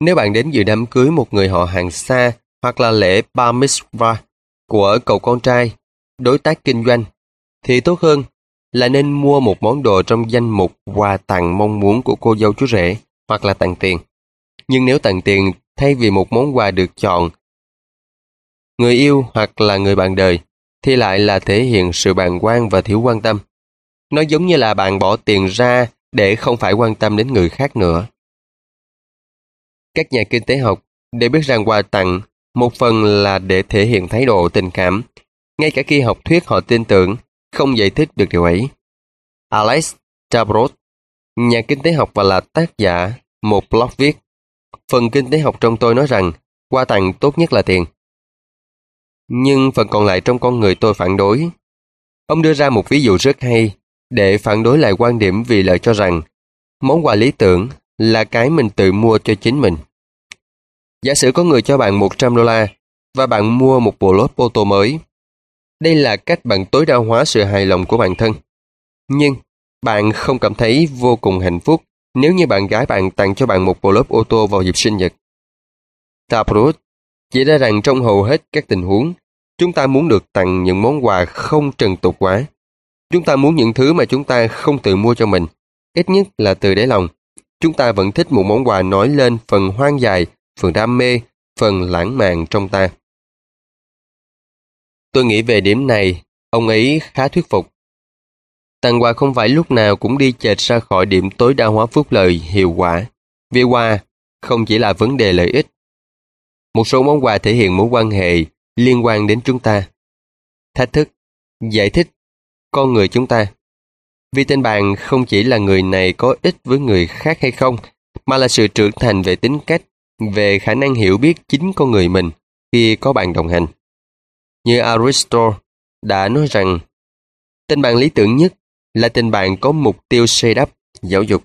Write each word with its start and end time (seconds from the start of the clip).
Nếu 0.00 0.14
bạn 0.14 0.32
đến 0.32 0.50
dự 0.50 0.62
đám 0.62 0.86
cưới 0.86 1.10
một 1.10 1.34
người 1.34 1.48
họ 1.48 1.64
hàng 1.64 1.90
xa 1.90 2.32
hoặc 2.62 2.80
là 2.80 2.90
lễ 2.90 3.22
bar 3.34 3.54
mitzvah 3.54 4.16
của 4.68 4.98
cậu 5.04 5.18
con 5.18 5.40
trai, 5.40 5.72
đối 6.18 6.38
tác 6.38 6.64
kinh 6.64 6.84
doanh, 6.84 7.04
thì 7.64 7.80
tốt 7.80 8.00
hơn 8.00 8.24
là 8.72 8.88
nên 8.88 9.12
mua 9.12 9.40
một 9.40 9.62
món 9.62 9.82
đồ 9.82 10.02
trong 10.02 10.30
danh 10.30 10.50
mục 10.50 10.72
quà 10.94 11.16
tặng 11.16 11.58
mong 11.58 11.80
muốn 11.80 12.02
của 12.02 12.16
cô 12.16 12.36
dâu 12.36 12.52
chú 12.52 12.66
rể 12.66 12.96
hoặc 13.28 13.44
là 13.44 13.54
tặng 13.54 13.76
tiền. 13.76 13.98
Nhưng 14.68 14.84
nếu 14.84 14.98
tặng 14.98 15.22
tiền 15.22 15.52
thay 15.76 15.94
vì 15.94 16.10
một 16.10 16.32
món 16.32 16.56
quà 16.56 16.70
được 16.70 16.96
chọn, 16.96 17.30
người 18.78 18.94
yêu 18.94 19.24
hoặc 19.34 19.60
là 19.60 19.76
người 19.76 19.96
bạn 19.96 20.14
đời, 20.14 20.40
thì 20.82 20.96
lại 20.96 21.18
là 21.18 21.38
thể 21.38 21.62
hiện 21.62 21.92
sự 21.92 22.14
bàng 22.14 22.38
quan 22.44 22.68
và 22.68 22.80
thiếu 22.80 23.00
quan 23.00 23.20
tâm. 23.20 23.38
Nó 24.12 24.20
giống 24.20 24.46
như 24.46 24.56
là 24.56 24.74
bạn 24.74 24.98
bỏ 24.98 25.16
tiền 25.16 25.46
ra 25.46 25.86
để 26.12 26.36
không 26.36 26.56
phải 26.56 26.72
quan 26.72 26.94
tâm 26.94 27.16
đến 27.16 27.32
người 27.32 27.48
khác 27.48 27.76
nữa. 27.76 28.06
Các 29.94 30.12
nhà 30.12 30.24
kinh 30.30 30.44
tế 30.44 30.56
học 30.56 30.82
đều 31.12 31.30
biết 31.30 31.40
rằng 31.40 31.64
quà 31.64 31.82
tặng 31.82 32.20
một 32.54 32.74
phần 32.74 33.04
là 33.04 33.38
để 33.38 33.62
thể 33.62 33.86
hiện 33.86 34.08
thái 34.08 34.24
độ 34.24 34.48
tình 34.48 34.70
cảm. 34.70 35.02
Ngay 35.58 35.70
cả 35.70 35.82
khi 35.86 36.00
học 36.00 36.18
thuyết 36.24 36.46
họ 36.46 36.60
tin 36.60 36.84
tưởng, 36.84 37.16
không 37.52 37.78
giải 37.78 37.90
thích 37.90 38.08
được 38.16 38.26
điều 38.30 38.44
ấy. 38.44 38.68
Alex 39.48 39.94
Tabrot, 40.30 40.72
nhà 41.36 41.60
kinh 41.68 41.82
tế 41.82 41.92
học 41.92 42.10
và 42.14 42.22
là 42.22 42.40
tác 42.40 42.78
giả 42.78 43.12
một 43.42 43.64
blog 43.70 43.90
viết 43.96 44.16
Phần 44.92 45.10
kinh 45.10 45.30
tế 45.30 45.38
học 45.38 45.56
trong 45.60 45.76
tôi 45.76 45.94
nói 45.94 46.06
rằng 46.06 46.32
quà 46.68 46.84
tặng 46.84 47.12
tốt 47.12 47.38
nhất 47.38 47.52
là 47.52 47.62
tiền. 47.62 47.84
Nhưng 49.28 49.72
phần 49.72 49.88
còn 49.88 50.04
lại 50.06 50.20
trong 50.20 50.38
con 50.38 50.60
người 50.60 50.74
tôi 50.74 50.94
phản 50.94 51.16
đối. 51.16 51.50
Ông 52.26 52.42
đưa 52.42 52.54
ra 52.54 52.70
một 52.70 52.88
ví 52.88 53.02
dụ 53.02 53.16
rất 53.16 53.40
hay 53.40 53.74
để 54.10 54.38
phản 54.38 54.62
đối 54.62 54.78
lại 54.78 54.92
quan 54.92 55.18
điểm 55.18 55.42
vì 55.42 55.62
lợi 55.62 55.78
cho 55.78 55.92
rằng 55.92 56.22
món 56.82 57.06
quà 57.06 57.14
lý 57.14 57.30
tưởng 57.30 57.68
là 57.98 58.24
cái 58.24 58.50
mình 58.50 58.70
tự 58.70 58.92
mua 58.92 59.18
cho 59.18 59.34
chính 59.34 59.60
mình. 59.60 59.76
Giả 61.02 61.14
sử 61.14 61.32
có 61.32 61.44
người 61.44 61.62
cho 61.62 61.78
bạn 61.78 61.98
100 61.98 62.36
đô 62.36 62.44
la 62.44 62.66
và 63.16 63.26
bạn 63.26 63.58
mua 63.58 63.80
một 63.80 63.98
bộ 63.98 64.12
lốp 64.12 64.36
ô 64.36 64.48
tô 64.48 64.64
mới. 64.64 64.98
Đây 65.80 65.94
là 65.94 66.16
cách 66.16 66.44
bạn 66.44 66.64
tối 66.66 66.86
đa 66.86 66.96
hóa 66.96 67.24
sự 67.24 67.44
hài 67.44 67.66
lòng 67.66 67.86
của 67.86 67.96
bản 67.96 68.14
thân. 68.14 68.32
Nhưng 69.08 69.34
bạn 69.82 70.12
không 70.12 70.38
cảm 70.38 70.54
thấy 70.54 70.88
vô 70.92 71.16
cùng 71.16 71.38
hạnh 71.38 71.60
phúc 71.60 71.82
nếu 72.14 72.32
như 72.32 72.46
bạn 72.46 72.66
gái 72.66 72.86
bạn 72.86 73.10
tặng 73.10 73.34
cho 73.34 73.46
bạn 73.46 73.64
một 73.64 73.80
bộ 73.80 73.90
lốp 73.90 74.08
ô 74.08 74.24
tô 74.24 74.46
vào 74.46 74.62
dịp 74.62 74.76
sinh 74.76 74.96
nhật. 74.96 75.14
Taproot 76.30 76.76
chỉ 77.30 77.44
ra 77.44 77.58
rằng 77.58 77.82
trong 77.82 78.02
hầu 78.02 78.22
hết 78.22 78.42
các 78.52 78.68
tình 78.68 78.82
huống, 78.82 79.12
chúng 79.58 79.72
ta 79.72 79.86
muốn 79.86 80.08
được 80.08 80.32
tặng 80.32 80.64
những 80.64 80.82
món 80.82 81.04
quà 81.04 81.24
không 81.24 81.72
trần 81.72 81.96
tục 81.96 82.16
quá. 82.18 82.44
Chúng 83.12 83.24
ta 83.24 83.36
muốn 83.36 83.56
những 83.56 83.72
thứ 83.72 83.92
mà 83.92 84.04
chúng 84.04 84.24
ta 84.24 84.48
không 84.48 84.78
tự 84.78 84.96
mua 84.96 85.14
cho 85.14 85.26
mình, 85.26 85.46
ít 85.94 86.08
nhất 86.08 86.26
là 86.38 86.54
từ 86.54 86.74
đáy 86.74 86.86
lòng. 86.86 87.08
Chúng 87.60 87.72
ta 87.72 87.92
vẫn 87.92 88.12
thích 88.12 88.32
một 88.32 88.42
món 88.42 88.64
quà 88.64 88.82
nói 88.82 89.08
lên 89.08 89.38
phần 89.48 89.68
hoang 89.68 90.00
dài, 90.00 90.26
phần 90.60 90.72
đam 90.72 90.98
mê, 90.98 91.20
phần 91.60 91.82
lãng 91.82 92.18
mạn 92.18 92.46
trong 92.46 92.68
ta. 92.68 92.88
Tôi 95.12 95.24
nghĩ 95.24 95.42
về 95.42 95.60
điểm 95.60 95.86
này, 95.86 96.22
ông 96.50 96.68
ấy 96.68 97.00
khá 97.12 97.28
thuyết 97.28 97.50
phục. 97.50 97.72
Tặng 98.80 99.02
quà 99.02 99.12
không 99.12 99.34
phải 99.34 99.48
lúc 99.48 99.70
nào 99.70 99.96
cũng 99.96 100.18
đi 100.18 100.32
chệch 100.32 100.58
ra 100.58 100.80
khỏi 100.80 101.06
điểm 101.06 101.30
tối 101.30 101.54
đa 101.54 101.66
hóa 101.66 101.86
phúc 101.86 102.06
lợi 102.10 102.32
hiệu 102.32 102.70
quả. 102.70 103.06
Vì 103.50 103.62
quà 103.62 103.98
không 104.42 104.64
chỉ 104.64 104.78
là 104.78 104.92
vấn 104.92 105.16
đề 105.16 105.32
lợi 105.32 105.50
ích. 105.50 105.66
Một 106.76 106.88
số 106.88 107.02
món 107.02 107.24
quà 107.24 107.38
thể 107.38 107.52
hiện 107.52 107.76
mối 107.76 107.86
quan 107.90 108.10
hệ 108.10 108.44
liên 108.76 109.04
quan 109.04 109.26
đến 109.26 109.40
chúng 109.44 109.58
ta. 109.58 109.88
Thách 110.74 110.92
thức, 110.92 111.08
giải 111.70 111.90
thích, 111.90 112.08
con 112.70 112.92
người 112.92 113.08
chúng 113.08 113.26
ta. 113.26 113.46
Vì 114.36 114.44
tên 114.44 114.62
bạn 114.62 114.96
không 114.96 115.26
chỉ 115.26 115.42
là 115.42 115.58
người 115.58 115.82
này 115.82 116.12
có 116.12 116.36
ích 116.42 116.56
với 116.64 116.78
người 116.78 117.06
khác 117.06 117.38
hay 117.40 117.50
không, 117.50 117.76
mà 118.26 118.36
là 118.36 118.48
sự 118.48 118.68
trưởng 118.68 118.92
thành 118.92 119.22
về 119.22 119.36
tính 119.36 119.58
cách, 119.66 119.82
về 120.32 120.58
khả 120.58 120.74
năng 120.74 120.94
hiểu 120.94 121.18
biết 121.18 121.36
chính 121.48 121.72
con 121.72 121.90
người 121.90 122.08
mình 122.08 122.30
khi 122.72 122.96
có 122.96 123.12
bạn 123.12 123.32
đồng 123.32 123.48
hành. 123.48 123.66
Như 124.64 124.78
Aristotle 124.78 125.58
đã 126.02 126.28
nói 126.28 126.46
rằng, 126.50 126.78
tình 127.68 127.82
bạn 127.82 127.96
lý 127.96 128.08
tưởng 128.08 128.36
nhất 128.36 128.54
là 128.94 129.08
tình 129.08 129.30
bạn 129.30 129.56
có 129.56 129.72
mục 129.72 130.08
tiêu 130.08 130.26
xây 130.26 130.54
đắp, 130.54 130.70
giáo 131.02 131.22
dục. 131.22 131.42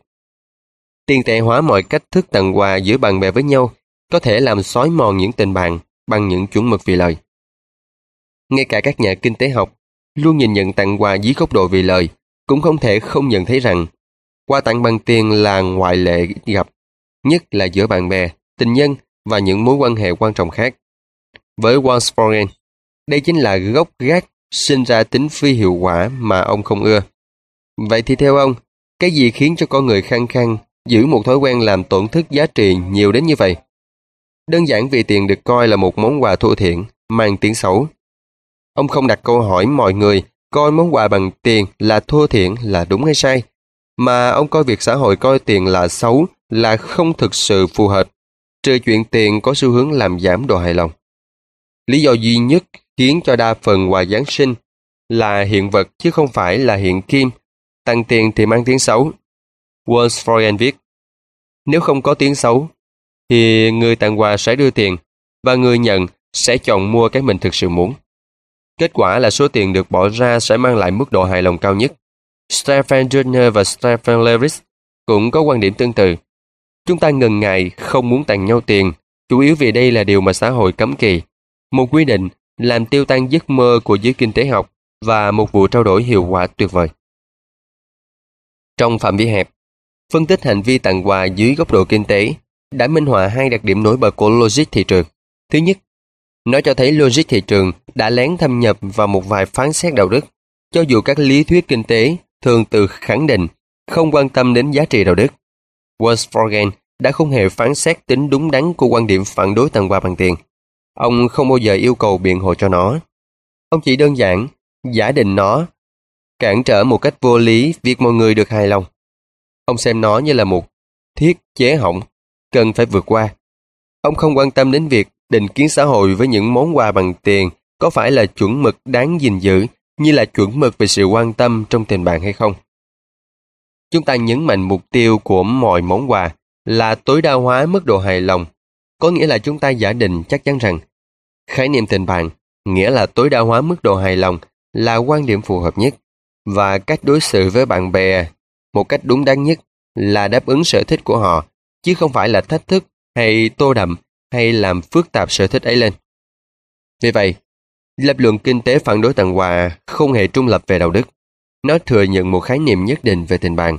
Tiền 1.05 1.23
tệ 1.25 1.39
hóa 1.39 1.61
mọi 1.61 1.83
cách 1.83 2.03
thức 2.11 2.29
tặng 2.31 2.57
quà 2.57 2.75
giữa 2.75 2.97
bạn 2.97 3.19
bè 3.19 3.31
với 3.31 3.43
nhau 3.43 3.73
có 4.11 4.19
thể 4.19 4.39
làm 4.39 4.63
xói 4.63 4.89
mòn 4.89 5.17
những 5.17 5.31
tình 5.31 5.53
bạn 5.53 5.79
bằng 6.07 6.27
những 6.27 6.47
chuẩn 6.47 6.69
mực 6.69 6.85
vì 6.85 6.95
lời. 6.95 7.15
Ngay 8.49 8.65
cả 8.65 8.81
các 8.81 8.99
nhà 8.99 9.15
kinh 9.15 9.35
tế 9.35 9.49
học 9.49 9.75
luôn 10.15 10.37
nhìn 10.37 10.53
nhận 10.53 10.73
tặng 10.73 11.01
quà 11.01 11.15
dưới 11.15 11.33
góc 11.33 11.53
độ 11.53 11.67
vì 11.67 11.81
lời 11.83 12.09
cũng 12.47 12.61
không 12.61 12.77
thể 12.77 12.99
không 12.99 13.27
nhận 13.27 13.45
thấy 13.45 13.59
rằng 13.59 13.85
quà 14.47 14.61
tặng 14.61 14.81
bằng 14.81 14.99
tiền 14.99 15.31
là 15.31 15.61
ngoại 15.61 15.95
lệ 15.95 16.27
gặp, 16.45 16.69
nhất 17.23 17.43
là 17.51 17.65
giữa 17.65 17.87
bạn 17.87 18.09
bè, 18.09 18.29
tình 18.57 18.73
nhân 18.73 18.95
và 19.29 19.39
những 19.39 19.63
mối 19.65 19.75
quan 19.75 19.95
hệ 19.95 20.11
quan 20.11 20.33
trọng 20.33 20.49
khác. 20.49 20.75
Với 21.61 21.77
Walsforen, 21.77 22.47
đây 23.07 23.19
chính 23.19 23.37
là 23.37 23.57
gốc 23.57 23.89
gác 23.99 24.25
sinh 24.51 24.83
ra 24.83 25.03
tính 25.03 25.29
phi 25.29 25.53
hiệu 25.53 25.73
quả 25.73 26.09
mà 26.09 26.41
ông 26.41 26.63
không 26.63 26.83
ưa. 26.83 27.01
Vậy 27.89 28.01
thì 28.01 28.15
theo 28.15 28.35
ông, 28.35 28.53
cái 28.99 29.11
gì 29.11 29.31
khiến 29.31 29.55
cho 29.55 29.65
con 29.65 29.85
người 29.85 30.01
khăng 30.01 30.27
khăng 30.27 30.57
giữ 30.89 31.05
một 31.05 31.25
thói 31.25 31.35
quen 31.37 31.59
làm 31.59 31.83
tổn 31.83 32.07
thất 32.07 32.31
giá 32.31 32.45
trị 32.45 32.75
nhiều 32.75 33.11
đến 33.11 33.25
như 33.25 33.35
vậy? 33.37 33.55
Đơn 34.51 34.67
giản 34.67 34.89
vì 34.89 35.03
tiền 35.03 35.27
được 35.27 35.43
coi 35.43 35.67
là 35.67 35.75
một 35.75 35.97
món 35.97 36.23
quà 36.23 36.35
thua 36.35 36.55
thiện, 36.55 36.85
mang 37.09 37.37
tiếng 37.37 37.55
xấu. 37.55 37.87
Ông 38.73 38.87
không 38.87 39.07
đặt 39.07 39.19
câu 39.23 39.41
hỏi 39.41 39.65
mọi 39.65 39.93
người 39.93 40.23
coi 40.49 40.71
món 40.71 40.93
quà 40.93 41.07
bằng 41.07 41.31
tiền 41.41 41.65
là 41.79 41.99
thua 41.99 42.27
thiện 42.27 42.55
là 42.63 42.85
đúng 42.85 43.05
hay 43.05 43.15
sai, 43.15 43.43
mà 43.97 44.29
ông 44.29 44.47
coi 44.47 44.63
việc 44.63 44.81
xã 44.81 44.95
hội 44.95 45.15
coi 45.15 45.39
tiền 45.39 45.65
là 45.65 45.87
xấu 45.87 46.27
là 46.49 46.77
không 46.77 47.13
thực 47.13 47.35
sự 47.35 47.67
phù 47.67 47.87
hợp, 47.87 48.09
trừ 48.63 48.79
chuyện 48.79 49.03
tiền 49.03 49.41
có 49.41 49.53
xu 49.53 49.71
hướng 49.71 49.91
làm 49.91 50.19
giảm 50.19 50.47
độ 50.47 50.57
hài 50.57 50.73
lòng. 50.73 50.91
Lý 51.87 52.01
do 52.01 52.11
duy 52.13 52.37
nhất 52.37 52.63
khiến 52.97 53.19
cho 53.23 53.35
đa 53.35 53.53
phần 53.53 53.91
quà 53.91 54.05
Giáng 54.05 54.25
sinh 54.25 54.55
là 55.09 55.41
hiện 55.41 55.69
vật 55.69 55.87
chứ 55.97 56.11
không 56.11 56.27
phải 56.27 56.57
là 56.57 56.75
hiện 56.75 57.01
kim, 57.01 57.29
tăng 57.85 58.03
tiền 58.03 58.31
thì 58.31 58.45
mang 58.45 58.65
tiếng 58.65 58.79
xấu. 58.79 59.11
Words 59.87 60.07
for 60.07 60.57
viết, 60.57 60.75
nếu 61.65 61.81
không 61.81 62.01
có 62.01 62.13
tiếng 62.13 62.35
xấu, 62.35 62.69
thì 63.31 63.71
người 63.71 63.95
tặng 63.95 64.19
quà 64.19 64.37
sẽ 64.37 64.55
đưa 64.55 64.71
tiền 64.71 64.97
và 65.43 65.55
người 65.55 65.77
nhận 65.77 66.05
sẽ 66.33 66.57
chọn 66.57 66.91
mua 66.91 67.09
cái 67.09 67.21
mình 67.21 67.37
thực 67.37 67.55
sự 67.55 67.69
muốn. 67.69 67.93
Kết 68.79 68.93
quả 68.93 69.19
là 69.19 69.29
số 69.29 69.47
tiền 69.47 69.73
được 69.73 69.91
bỏ 69.91 70.09
ra 70.09 70.39
sẽ 70.39 70.57
mang 70.57 70.75
lại 70.75 70.91
mức 70.91 71.11
độ 71.11 71.23
hài 71.23 71.41
lòng 71.41 71.57
cao 71.57 71.75
nhất. 71.75 71.93
Stephen 72.51 73.07
Jr. 73.07 73.51
và 73.51 73.63
Stephen 73.63 74.19
Lewis 74.19 74.61
cũng 75.05 75.31
có 75.31 75.41
quan 75.41 75.59
điểm 75.59 75.73
tương 75.73 75.93
tự. 75.93 76.15
Chúng 76.87 76.99
ta 76.99 77.09
ngần 77.09 77.39
ngại 77.39 77.69
không 77.77 78.09
muốn 78.09 78.23
tặng 78.23 78.45
nhau 78.45 78.61
tiền, 78.61 78.91
chủ 79.29 79.39
yếu 79.39 79.55
vì 79.55 79.71
đây 79.71 79.91
là 79.91 80.03
điều 80.03 80.21
mà 80.21 80.33
xã 80.33 80.49
hội 80.49 80.71
cấm 80.71 80.95
kỳ. 80.95 81.21
Một 81.71 81.87
quy 81.91 82.05
định 82.05 82.29
làm 82.57 82.85
tiêu 82.85 83.05
tan 83.05 83.31
giấc 83.31 83.49
mơ 83.49 83.79
của 83.83 83.95
giới 83.95 84.13
kinh 84.13 84.33
tế 84.33 84.45
học 84.45 84.71
và 85.05 85.31
một 85.31 85.51
vụ 85.51 85.67
trao 85.67 85.83
đổi 85.83 86.03
hiệu 86.03 86.23
quả 86.23 86.47
tuyệt 86.47 86.71
vời. 86.71 86.87
Trong 88.77 88.99
phạm 88.99 89.17
vi 89.17 89.27
hẹp, 89.27 89.49
phân 90.13 90.25
tích 90.25 90.43
hành 90.43 90.61
vi 90.61 90.77
tặng 90.77 91.07
quà 91.07 91.25
dưới 91.25 91.55
góc 91.55 91.71
độ 91.71 91.85
kinh 91.85 92.05
tế 92.05 92.33
đã 92.71 92.87
minh 92.87 93.05
họa 93.05 93.27
hai 93.27 93.49
đặc 93.49 93.63
điểm 93.63 93.83
nổi 93.83 93.97
bật 93.97 94.15
của 94.15 94.29
logic 94.29 94.63
thị 94.71 94.83
trường. 94.83 95.05
Thứ 95.51 95.59
nhất, 95.59 95.77
nó 96.45 96.61
cho 96.61 96.73
thấy 96.73 96.91
logic 96.91 97.27
thị 97.27 97.41
trường 97.41 97.71
đã 97.95 98.09
lén 98.09 98.37
thâm 98.37 98.59
nhập 98.59 98.77
vào 98.81 99.07
một 99.07 99.27
vài 99.27 99.45
phán 99.45 99.73
xét 99.73 99.93
đạo 99.93 100.09
đức, 100.09 100.25
cho 100.71 100.81
dù 100.81 101.01
các 101.01 101.19
lý 101.19 101.43
thuyết 101.43 101.67
kinh 101.67 101.83
tế 101.83 102.15
thường 102.41 102.65
từ 102.65 102.87
khẳng 102.87 103.27
định 103.27 103.47
không 103.91 104.11
quan 104.11 104.29
tâm 104.29 104.53
đến 104.53 104.71
giá 104.71 104.85
trị 104.85 105.03
đạo 105.03 105.15
đức. 105.15 105.27
Westphalen 105.99 106.71
đã 106.99 107.11
không 107.11 107.31
hề 107.31 107.49
phán 107.49 107.75
xét 107.75 108.05
tính 108.05 108.29
đúng 108.29 108.51
đắn 108.51 108.73
của 108.73 108.87
quan 108.87 109.07
điểm 109.07 109.25
phản 109.25 109.55
đối 109.55 109.69
tặng 109.69 109.91
quà 109.91 109.99
bằng 109.99 110.15
tiền. 110.15 110.35
Ông 110.93 111.27
không 111.27 111.49
bao 111.49 111.57
giờ 111.57 111.73
yêu 111.73 111.95
cầu 111.95 112.17
biện 112.17 112.39
hộ 112.39 112.55
cho 112.55 112.69
nó. 112.69 112.99
Ông 113.69 113.81
chỉ 113.81 113.95
đơn 113.95 114.17
giản 114.17 114.47
giả 114.91 115.11
định 115.11 115.35
nó 115.35 115.65
cản 116.39 116.63
trở 116.63 116.83
một 116.83 116.97
cách 116.97 117.15
vô 117.21 117.37
lý 117.37 117.73
việc 117.83 118.01
mọi 118.01 118.13
người 118.13 118.35
được 118.35 118.49
hài 118.49 118.67
lòng. 118.67 118.85
Ông 119.65 119.77
xem 119.77 120.01
nó 120.01 120.19
như 120.19 120.33
là 120.33 120.43
một 120.43 120.65
thiết 121.15 121.37
chế 121.55 121.75
hỏng 121.75 122.01
cần 122.51 122.73
phải 122.73 122.85
vượt 122.85 123.05
qua. 123.05 123.29
Ông 124.01 124.15
không 124.15 124.37
quan 124.37 124.51
tâm 124.51 124.71
đến 124.71 124.87
việc 124.87 125.07
định 125.29 125.47
kiến 125.47 125.69
xã 125.69 125.83
hội 125.83 126.15
với 126.15 126.27
những 126.27 126.53
món 126.53 126.77
quà 126.77 126.91
bằng 126.91 127.13
tiền 127.13 127.49
có 127.77 127.89
phải 127.89 128.11
là 128.11 128.25
chuẩn 128.25 128.63
mực 128.63 128.77
đáng 128.85 129.21
gìn 129.21 129.39
giữ 129.39 129.65
như 129.97 130.11
là 130.11 130.25
chuẩn 130.25 130.59
mực 130.59 130.77
về 130.77 130.87
sự 130.87 131.05
quan 131.05 131.33
tâm 131.33 131.65
trong 131.69 131.85
tình 131.85 132.03
bạn 132.03 132.21
hay 132.21 132.33
không. 132.33 132.53
Chúng 133.91 134.03
ta 134.03 134.15
nhấn 134.15 134.43
mạnh 134.43 134.61
mục 134.61 134.81
tiêu 134.89 135.17
của 135.17 135.43
mọi 135.43 135.81
món 135.81 136.11
quà 136.11 136.35
là 136.65 136.95
tối 136.95 137.21
đa 137.21 137.33
hóa 137.33 137.65
mức 137.65 137.85
độ 137.85 137.99
hài 137.99 138.21
lòng, 138.21 138.45
có 138.99 139.11
nghĩa 139.11 139.27
là 139.27 139.37
chúng 139.37 139.59
ta 139.59 139.69
giả 139.69 139.93
định 139.93 140.23
chắc 140.29 140.43
chắn 140.43 140.57
rằng 140.57 140.79
khái 141.49 141.69
niệm 141.69 141.87
tình 141.87 142.05
bạn 142.05 142.29
nghĩa 142.65 142.89
là 142.89 143.05
tối 143.05 143.29
đa 143.29 143.39
hóa 143.39 143.61
mức 143.61 143.83
độ 143.83 143.95
hài 143.95 144.17
lòng 144.17 144.37
là 144.73 144.95
quan 144.95 145.25
điểm 145.25 145.41
phù 145.41 145.59
hợp 145.59 145.77
nhất 145.77 145.95
và 146.45 146.77
cách 146.77 146.99
đối 147.03 147.19
xử 147.19 147.49
với 147.49 147.65
bạn 147.65 147.91
bè 147.91 148.27
một 148.73 148.83
cách 148.83 149.01
đúng 149.03 149.25
đắn 149.25 149.43
nhất 149.43 149.59
là 149.95 150.27
đáp 150.27 150.45
ứng 150.45 150.63
sở 150.63 150.83
thích 150.83 151.03
của 151.03 151.17
họ 151.17 151.45
chứ 151.83 151.93
không 151.93 152.13
phải 152.13 152.29
là 152.29 152.41
thách 152.41 152.67
thức 152.67 152.85
hay 153.15 153.49
tô 153.49 153.73
đậm 153.73 153.95
hay 154.31 154.53
làm 154.53 154.81
phức 154.81 155.11
tạp 155.11 155.31
sở 155.31 155.47
thích 155.47 155.63
ấy 155.63 155.75
lên. 155.75 155.93
Vì 157.01 157.11
vậy, 157.11 157.35
lập 157.97 158.19
luận 158.19 158.37
kinh 158.37 158.61
tế 158.61 158.79
phản 158.79 159.01
đối 159.01 159.13
tặng 159.13 159.37
quà 159.37 159.77
không 159.87 160.13
hề 160.13 160.27
trung 160.27 160.47
lập 160.47 160.63
về 160.67 160.79
đạo 160.79 160.89
đức. 160.89 161.09
Nó 161.63 161.77
thừa 161.77 162.03
nhận 162.03 162.31
một 162.31 162.39
khái 162.39 162.59
niệm 162.59 162.85
nhất 162.85 162.99
định 163.03 163.25
về 163.25 163.37
tình 163.37 163.55
bạn 163.55 163.77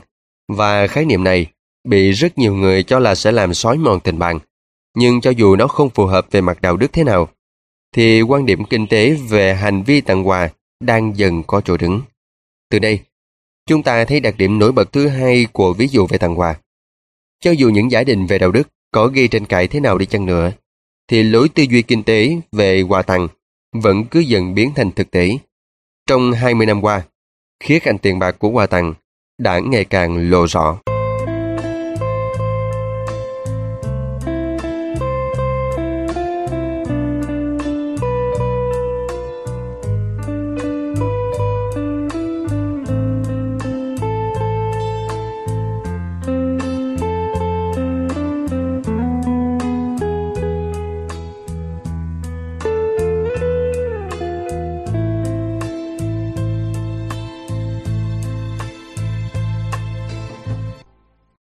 và 0.48 0.86
khái 0.86 1.04
niệm 1.04 1.24
này 1.24 1.46
bị 1.88 2.12
rất 2.12 2.38
nhiều 2.38 2.54
người 2.54 2.82
cho 2.82 2.98
là 2.98 3.14
sẽ 3.14 3.32
làm 3.32 3.54
xói 3.54 3.78
mòn 3.78 4.00
tình 4.00 4.18
bạn. 4.18 4.38
Nhưng 4.96 5.20
cho 5.20 5.30
dù 5.30 5.56
nó 5.56 5.66
không 5.66 5.90
phù 5.90 6.06
hợp 6.06 6.26
về 6.30 6.40
mặt 6.40 6.62
đạo 6.62 6.76
đức 6.76 6.92
thế 6.92 7.04
nào, 7.04 7.28
thì 7.94 8.22
quan 8.22 8.46
điểm 8.46 8.64
kinh 8.64 8.86
tế 8.86 9.14
về 9.14 9.54
hành 9.54 9.82
vi 9.82 10.00
tặng 10.00 10.28
quà 10.28 10.50
đang 10.80 11.16
dần 11.16 11.42
có 11.42 11.60
chỗ 11.60 11.76
đứng. 11.76 12.02
Từ 12.70 12.78
đây, 12.78 13.00
chúng 13.66 13.82
ta 13.82 14.04
thấy 14.04 14.20
đặc 14.20 14.34
điểm 14.38 14.58
nổi 14.58 14.72
bật 14.72 14.92
thứ 14.92 15.08
hai 15.08 15.46
của 15.52 15.72
ví 15.72 15.88
dụ 15.88 16.06
về 16.06 16.18
tặng 16.18 16.38
quà. 16.38 16.56
Cho 17.42 17.50
dù 17.50 17.68
những 17.68 17.90
giả 17.90 18.04
định 18.04 18.26
về 18.26 18.38
đạo 18.38 18.50
đức 18.50 18.68
có 18.90 19.06
ghi 19.06 19.28
tranh 19.28 19.44
cãi 19.44 19.68
thế 19.68 19.80
nào 19.80 19.98
đi 19.98 20.06
chăng 20.06 20.26
nữa, 20.26 20.52
thì 21.08 21.22
lối 21.22 21.48
tư 21.48 21.62
duy 21.62 21.82
kinh 21.82 22.02
tế 22.02 22.36
về 22.52 22.82
quà 22.82 23.02
tặng 23.02 23.28
vẫn 23.72 24.04
cứ 24.04 24.20
dần 24.20 24.54
biến 24.54 24.72
thành 24.74 24.90
thực 24.90 25.10
tế. 25.10 25.38
Trong 26.06 26.32
20 26.32 26.66
năm 26.66 26.80
qua, 26.80 27.02
khía 27.64 27.78
cạnh 27.78 27.98
tiền 27.98 28.18
bạc 28.18 28.36
của 28.38 28.48
quà 28.48 28.66
tặng 28.66 28.94
đã 29.38 29.58
ngày 29.58 29.84
càng 29.84 30.30
lộ 30.30 30.46
rõ. 30.46 30.78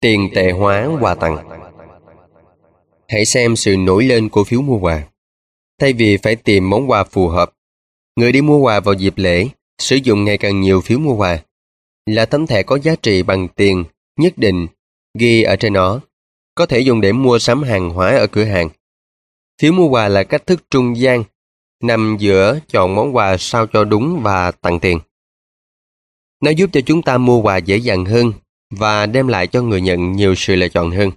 Tiền 0.08 0.30
tệ 0.34 0.50
hóa 0.50 0.88
quà 1.00 1.14
tặng 1.14 1.48
Hãy 3.08 3.24
xem 3.24 3.56
sự 3.56 3.76
nổi 3.76 4.04
lên 4.04 4.28
của 4.28 4.44
phiếu 4.44 4.62
mua 4.62 4.78
quà. 4.78 5.02
Thay 5.80 5.92
vì 5.92 6.16
phải 6.16 6.36
tìm 6.36 6.70
món 6.70 6.90
quà 6.90 7.04
phù 7.04 7.28
hợp, 7.28 7.52
người 8.16 8.32
đi 8.32 8.40
mua 8.40 8.58
quà 8.58 8.80
vào 8.80 8.94
dịp 8.94 9.12
lễ 9.16 9.48
sử 9.78 9.96
dụng 9.96 10.24
ngày 10.24 10.38
càng 10.38 10.60
nhiều 10.60 10.80
phiếu 10.80 10.98
mua 10.98 11.14
quà. 11.14 11.38
Là 12.06 12.26
tấm 12.26 12.46
thẻ 12.46 12.62
có 12.62 12.78
giá 12.78 12.94
trị 13.02 13.22
bằng 13.22 13.48
tiền 13.48 13.84
nhất 14.18 14.38
định 14.38 14.66
ghi 15.18 15.42
ở 15.42 15.56
trên 15.56 15.72
nó, 15.72 16.00
có 16.54 16.66
thể 16.66 16.80
dùng 16.80 17.00
để 17.00 17.12
mua 17.12 17.38
sắm 17.38 17.62
hàng 17.62 17.90
hóa 17.90 18.16
ở 18.16 18.26
cửa 18.26 18.44
hàng. 18.44 18.68
Phiếu 19.60 19.72
mua 19.72 19.88
quà 19.88 20.08
là 20.08 20.24
cách 20.24 20.46
thức 20.46 20.70
trung 20.70 20.96
gian, 20.96 21.24
nằm 21.82 22.16
giữa 22.20 22.58
chọn 22.68 22.94
món 22.94 23.16
quà 23.16 23.36
sao 23.36 23.66
cho 23.66 23.84
đúng 23.84 24.20
và 24.22 24.50
tặng 24.50 24.80
tiền. 24.80 24.98
Nó 26.42 26.50
giúp 26.50 26.70
cho 26.72 26.80
chúng 26.80 27.02
ta 27.02 27.18
mua 27.18 27.42
quà 27.42 27.56
dễ 27.56 27.76
dàng 27.76 28.04
hơn 28.04 28.32
và 28.70 29.06
đem 29.06 29.28
lại 29.28 29.46
cho 29.46 29.62
người 29.62 29.80
nhận 29.80 30.12
nhiều 30.12 30.34
sự 30.34 30.56
lựa 30.56 30.68
chọn 30.68 30.90
hơn. 30.90 31.10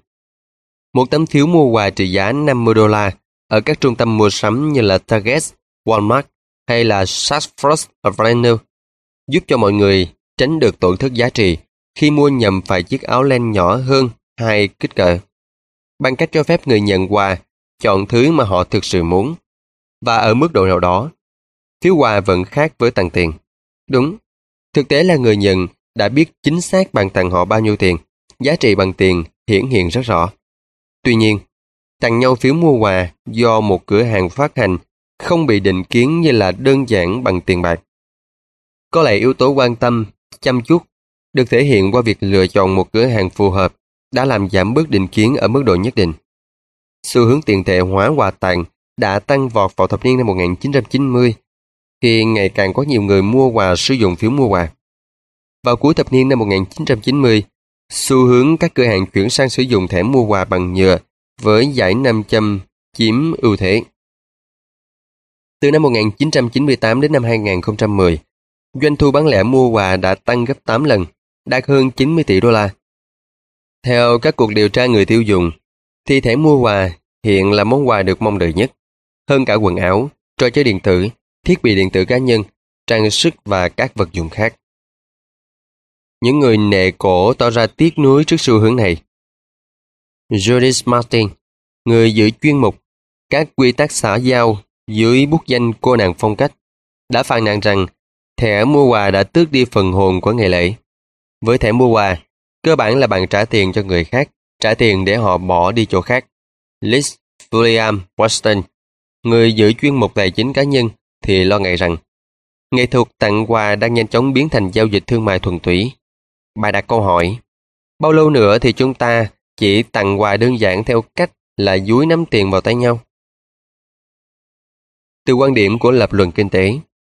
Một 0.94 1.10
tấm 1.10 1.26
phiếu 1.26 1.48
mua 1.48 1.66
quà 1.66 1.90
trị 1.90 2.12
giá 2.12 2.32
50 2.32 2.74
đô 2.74 2.88
la 2.88 3.12
ở 3.48 3.62
các 3.62 3.82
trung 3.82 3.96
tâm 3.96 4.18
mua 4.18 4.30
sắm 4.30 4.74
như 4.74 4.82
là 4.82 4.98
Target, 4.98 5.44
Walmart 5.86 6.24
hay 6.68 6.84
là 6.84 7.06
Saks 7.06 7.50
Avenue 8.02 8.58
giúp 9.28 9.44
cho 9.48 9.58
mọi 9.58 9.74
người 9.74 10.14
tránh 10.38 10.60
được 10.60 10.80
tổn 10.80 10.98
thất 10.98 11.14
giá 11.14 11.30
trị 11.30 11.58
khi 11.96 12.12
mua 12.12 12.30
nhầm 12.30 12.62
phải 12.62 12.84
chiếc 12.84 13.02
áo 13.02 13.24
len 13.24 13.52
nhỏ 13.52 13.76
hơn 13.76 14.10
hai 14.38 14.68
kích 14.68 14.96
cỡ. 14.96 15.18
Bằng 16.00 16.16
cách 16.16 16.30
cho 16.32 16.44
phép 16.44 16.68
người 16.68 16.82
nhận 16.82 17.14
quà 17.14 17.38
chọn 17.82 18.06
thứ 18.06 18.32
mà 18.32 18.44
họ 18.44 18.64
thực 18.64 18.86
sự 18.86 19.04
muốn. 19.04 19.36
Và 20.06 20.18
ở 20.18 20.34
mức 20.34 20.54
độ 20.54 20.66
nào 20.66 20.80
đó, 20.80 21.12
phiếu 21.84 21.96
quà 21.96 22.20
vẫn 22.20 22.44
khác 22.44 22.74
với 22.78 22.92
tặng 22.92 23.10
tiền. 23.10 23.34
Đúng, 23.90 24.18
thực 24.74 24.88
tế 24.88 25.04
là 25.04 25.16
người 25.16 25.38
nhận 25.38 25.68
đã 25.96 26.10
biết 26.10 26.32
chính 26.44 26.62
xác 26.62 26.94
bạn 26.94 27.10
tặng 27.10 27.32
họ 27.32 27.46
bao 27.46 27.60
nhiêu 27.60 27.76
tiền, 27.76 27.98
giá 28.40 28.56
trị 28.56 28.76
bằng 28.76 28.94
tiền 28.94 29.24
hiển 29.48 29.68
hiện 29.68 29.88
rất 29.88 30.02
rõ. 30.02 30.30
Tuy 31.04 31.16
nhiên, 31.16 31.40
tặng 32.02 32.20
nhau 32.20 32.36
phiếu 32.36 32.54
mua 32.54 32.78
quà 32.78 33.12
do 33.26 33.62
một 33.62 33.86
cửa 33.86 34.04
hàng 34.04 34.30
phát 34.30 34.58
hành 34.58 34.78
không 35.20 35.46
bị 35.46 35.60
định 35.60 35.84
kiến 35.84 36.22
như 36.22 36.32
là 36.32 36.52
đơn 36.52 36.90
giản 36.90 37.24
bằng 37.24 37.42
tiền 37.42 37.62
bạc. 37.62 37.82
Có 38.92 39.04
lẽ 39.04 39.16
yếu 39.16 39.34
tố 39.34 39.50
quan 39.50 39.76
tâm, 39.76 40.06
chăm 40.40 40.62
chút 40.62 40.84
được 41.34 41.50
thể 41.50 41.64
hiện 41.64 41.92
qua 41.92 42.02
việc 42.02 42.18
lựa 42.20 42.48
chọn 42.48 42.76
một 42.76 42.92
cửa 42.92 43.06
hàng 43.06 43.30
phù 43.30 43.50
hợp 43.50 43.74
đã 44.12 44.26
làm 44.26 44.50
giảm 44.50 44.74
bớt 44.74 44.90
định 44.90 45.08
kiến 45.08 45.36
ở 45.36 45.48
mức 45.48 45.64
độ 45.66 45.76
nhất 45.76 45.96
định. 45.96 46.14
Xu 47.04 47.26
hướng 47.26 47.42
tiền 47.42 47.64
tệ 47.64 47.80
hóa 47.80 48.08
quà 48.08 48.32
tặng 48.32 48.64
đã 48.98 49.20
tăng 49.20 49.50
vọt 49.50 49.76
vào 49.76 49.88
thập 49.88 50.06
niên 50.06 50.18
năm 50.18 50.28
1990 50.28 51.34
khi 52.02 52.26
ngày 52.26 52.50
càng 52.50 52.74
có 52.74 52.84
nhiều 52.84 53.02
người 53.02 53.22
mua 53.22 53.48
quà 53.48 53.76
sử 53.76 53.94
dụng 53.94 54.16
phiếu 54.16 54.32
mua 54.32 54.48
quà. 54.48 54.70
Vào 55.64 55.76
cuối 55.76 55.94
thập 55.94 56.14
niên 56.14 56.30
năm 56.30 56.40
1990, 56.40 57.44
xu 57.92 58.26
hướng 58.26 58.58
các 58.58 58.74
cửa 58.74 58.86
hàng 58.86 59.06
chuyển 59.06 59.30
sang 59.30 59.50
sử 59.50 59.64
dụng 59.64 59.88
thẻ 59.88 60.04
mua 60.04 60.24
quà 60.24 60.46
bằng 60.46 60.74
nhựa 60.74 60.98
với 61.42 61.68
giải 61.68 61.94
500 61.94 62.60
chiếm 62.98 63.34
ưu 63.34 63.56
thế. 63.56 63.84
Từ 65.60 65.72
năm 65.72 65.82
1998 65.82 67.02
đến 67.02 67.12
năm 67.12 67.24
2010, 67.24 68.20
doanh 68.82 68.96
thu 68.96 69.12
bán 69.12 69.28
lẻ 69.28 69.44
mua 69.44 69.68
quà 69.68 69.98
đã 69.98 70.16
tăng 70.16 70.46
gấp 70.46 70.64
8 70.66 70.84
lần, 70.84 71.06
đạt 71.46 71.66
hơn 71.68 71.92
90 71.92 72.24
tỷ 72.24 72.40
đô 72.40 72.52
la. 72.52 72.70
Theo 73.84 74.20
các 74.20 74.36
cuộc 74.36 74.54
điều 74.54 74.70
tra 74.70 74.86
người 74.86 75.06
tiêu 75.06 75.22
dùng, 75.22 75.52
thì 76.08 76.22
thẻ 76.22 76.36
mua 76.36 76.60
quà 76.60 76.90
hiện 77.24 77.52
là 77.52 77.64
món 77.64 77.88
quà 77.88 78.04
được 78.04 78.22
mong 78.22 78.40
đợi 78.40 78.54
nhất, 78.54 78.72
hơn 79.30 79.46
cả 79.46 79.56
quần 79.56 79.76
áo, 79.76 80.10
trò 80.38 80.50
chơi 80.50 80.64
điện 80.64 80.80
tử, 80.80 81.08
thiết 81.46 81.64
bị 81.64 81.76
điện 81.76 81.90
tử 81.90 82.06
cá 82.06 82.18
nhân, 82.18 82.44
trang 82.88 83.12
sức 83.12 83.34
và 83.46 83.70
các 83.70 83.96
vật 83.96 84.12
dụng 84.12 84.30
khác. 84.30 84.56
Những 86.22 86.40
người 86.40 86.58
nệ 86.58 86.92
cổ 86.92 87.34
tỏ 87.34 87.50
ra 87.50 87.68
tiếc 87.68 88.00
nuối 88.00 88.24
trước 88.24 88.38
xu 88.40 88.60
hướng 88.60 88.76
này. 88.76 88.98
Judith 90.32 90.82
Martin, 90.86 91.28
người 91.86 92.14
giữ 92.14 92.30
chuyên 92.42 92.58
mục 92.58 92.76
các 93.30 93.48
quy 93.56 93.72
tắc 93.72 93.92
xã 93.92 94.16
giao 94.16 94.58
dưới 94.88 95.26
bút 95.26 95.42
danh 95.48 95.74
cô 95.82 95.96
nàng 95.96 96.14
phong 96.18 96.36
cách, 96.36 96.52
đã 97.10 97.24
phàn 97.24 97.44
nàn 97.44 97.60
rằng 97.60 97.86
thẻ 98.38 98.66
mua 98.66 98.86
quà 98.86 99.12
đã 99.12 99.24
tước 99.24 99.52
đi 99.52 99.66
phần 99.66 99.92
hồn 99.92 100.22
của 100.22 100.34
ngày 100.34 100.50
lễ. 100.50 100.74
Với 101.46 101.58
thẻ 101.58 101.72
mua 101.72 101.88
quà, 101.88 102.18
cơ 102.64 102.76
bản 102.76 102.98
là 102.98 103.08
bạn 103.08 103.28
trả 103.28 103.46
tiền 103.46 103.72
cho 103.74 103.84
người 103.84 104.04
khác, 104.04 104.30
trả 104.60 104.74
tiền 104.74 105.06
để 105.06 105.16
họ 105.16 105.38
bỏ 105.38 105.72
đi 105.72 105.86
chỗ 105.86 106.02
khác. 106.02 106.26
Liz 106.84 107.16
William 107.52 108.00
Weston, 108.18 108.62
người 109.24 109.54
giữ 109.54 109.74
chuyên 109.74 109.96
mục 109.96 110.14
tài 110.16 110.32
chính 110.32 110.54
cá 110.54 110.64
nhân, 110.64 110.90
thì 111.24 111.44
lo 111.44 111.60
ngại 111.60 111.76
rằng 111.76 111.98
nghệ 112.72 112.86
thuật 112.86 113.08
tặng 113.20 113.46
quà 113.52 113.76
đang 113.76 113.94
nhanh 113.94 114.08
chóng 114.08 114.34
biến 114.34 114.50
thành 114.50 114.72
giao 114.72 114.86
dịch 114.86 115.08
thương 115.08 115.26
mại 115.26 115.40
thuần 115.40 115.60
túy 115.60 115.92
Bà 116.56 116.72
đặt 116.72 116.88
câu 116.88 117.02
hỏi, 117.02 117.38
bao 118.00 118.12
lâu 118.12 118.30
nữa 118.30 118.60
thì 118.60 118.74
chúng 118.74 118.94
ta 118.94 119.30
chỉ 119.58 119.84
tặng 119.84 120.22
quà 120.22 120.38
đơn 120.38 120.60
giản 120.60 120.84
theo 120.84 121.02
cách 121.16 121.32
là 121.58 121.78
dúi 121.78 122.06
nắm 122.06 122.26
tiền 122.26 122.52
vào 122.52 122.62
tay 122.62 122.76
nhau? 122.76 123.00
Từ 125.26 125.34
quan 125.34 125.54
điểm 125.54 125.80
của 125.80 125.92
lập 125.92 126.14
luận 126.14 126.32
kinh 126.32 126.50
tế, 126.50 126.74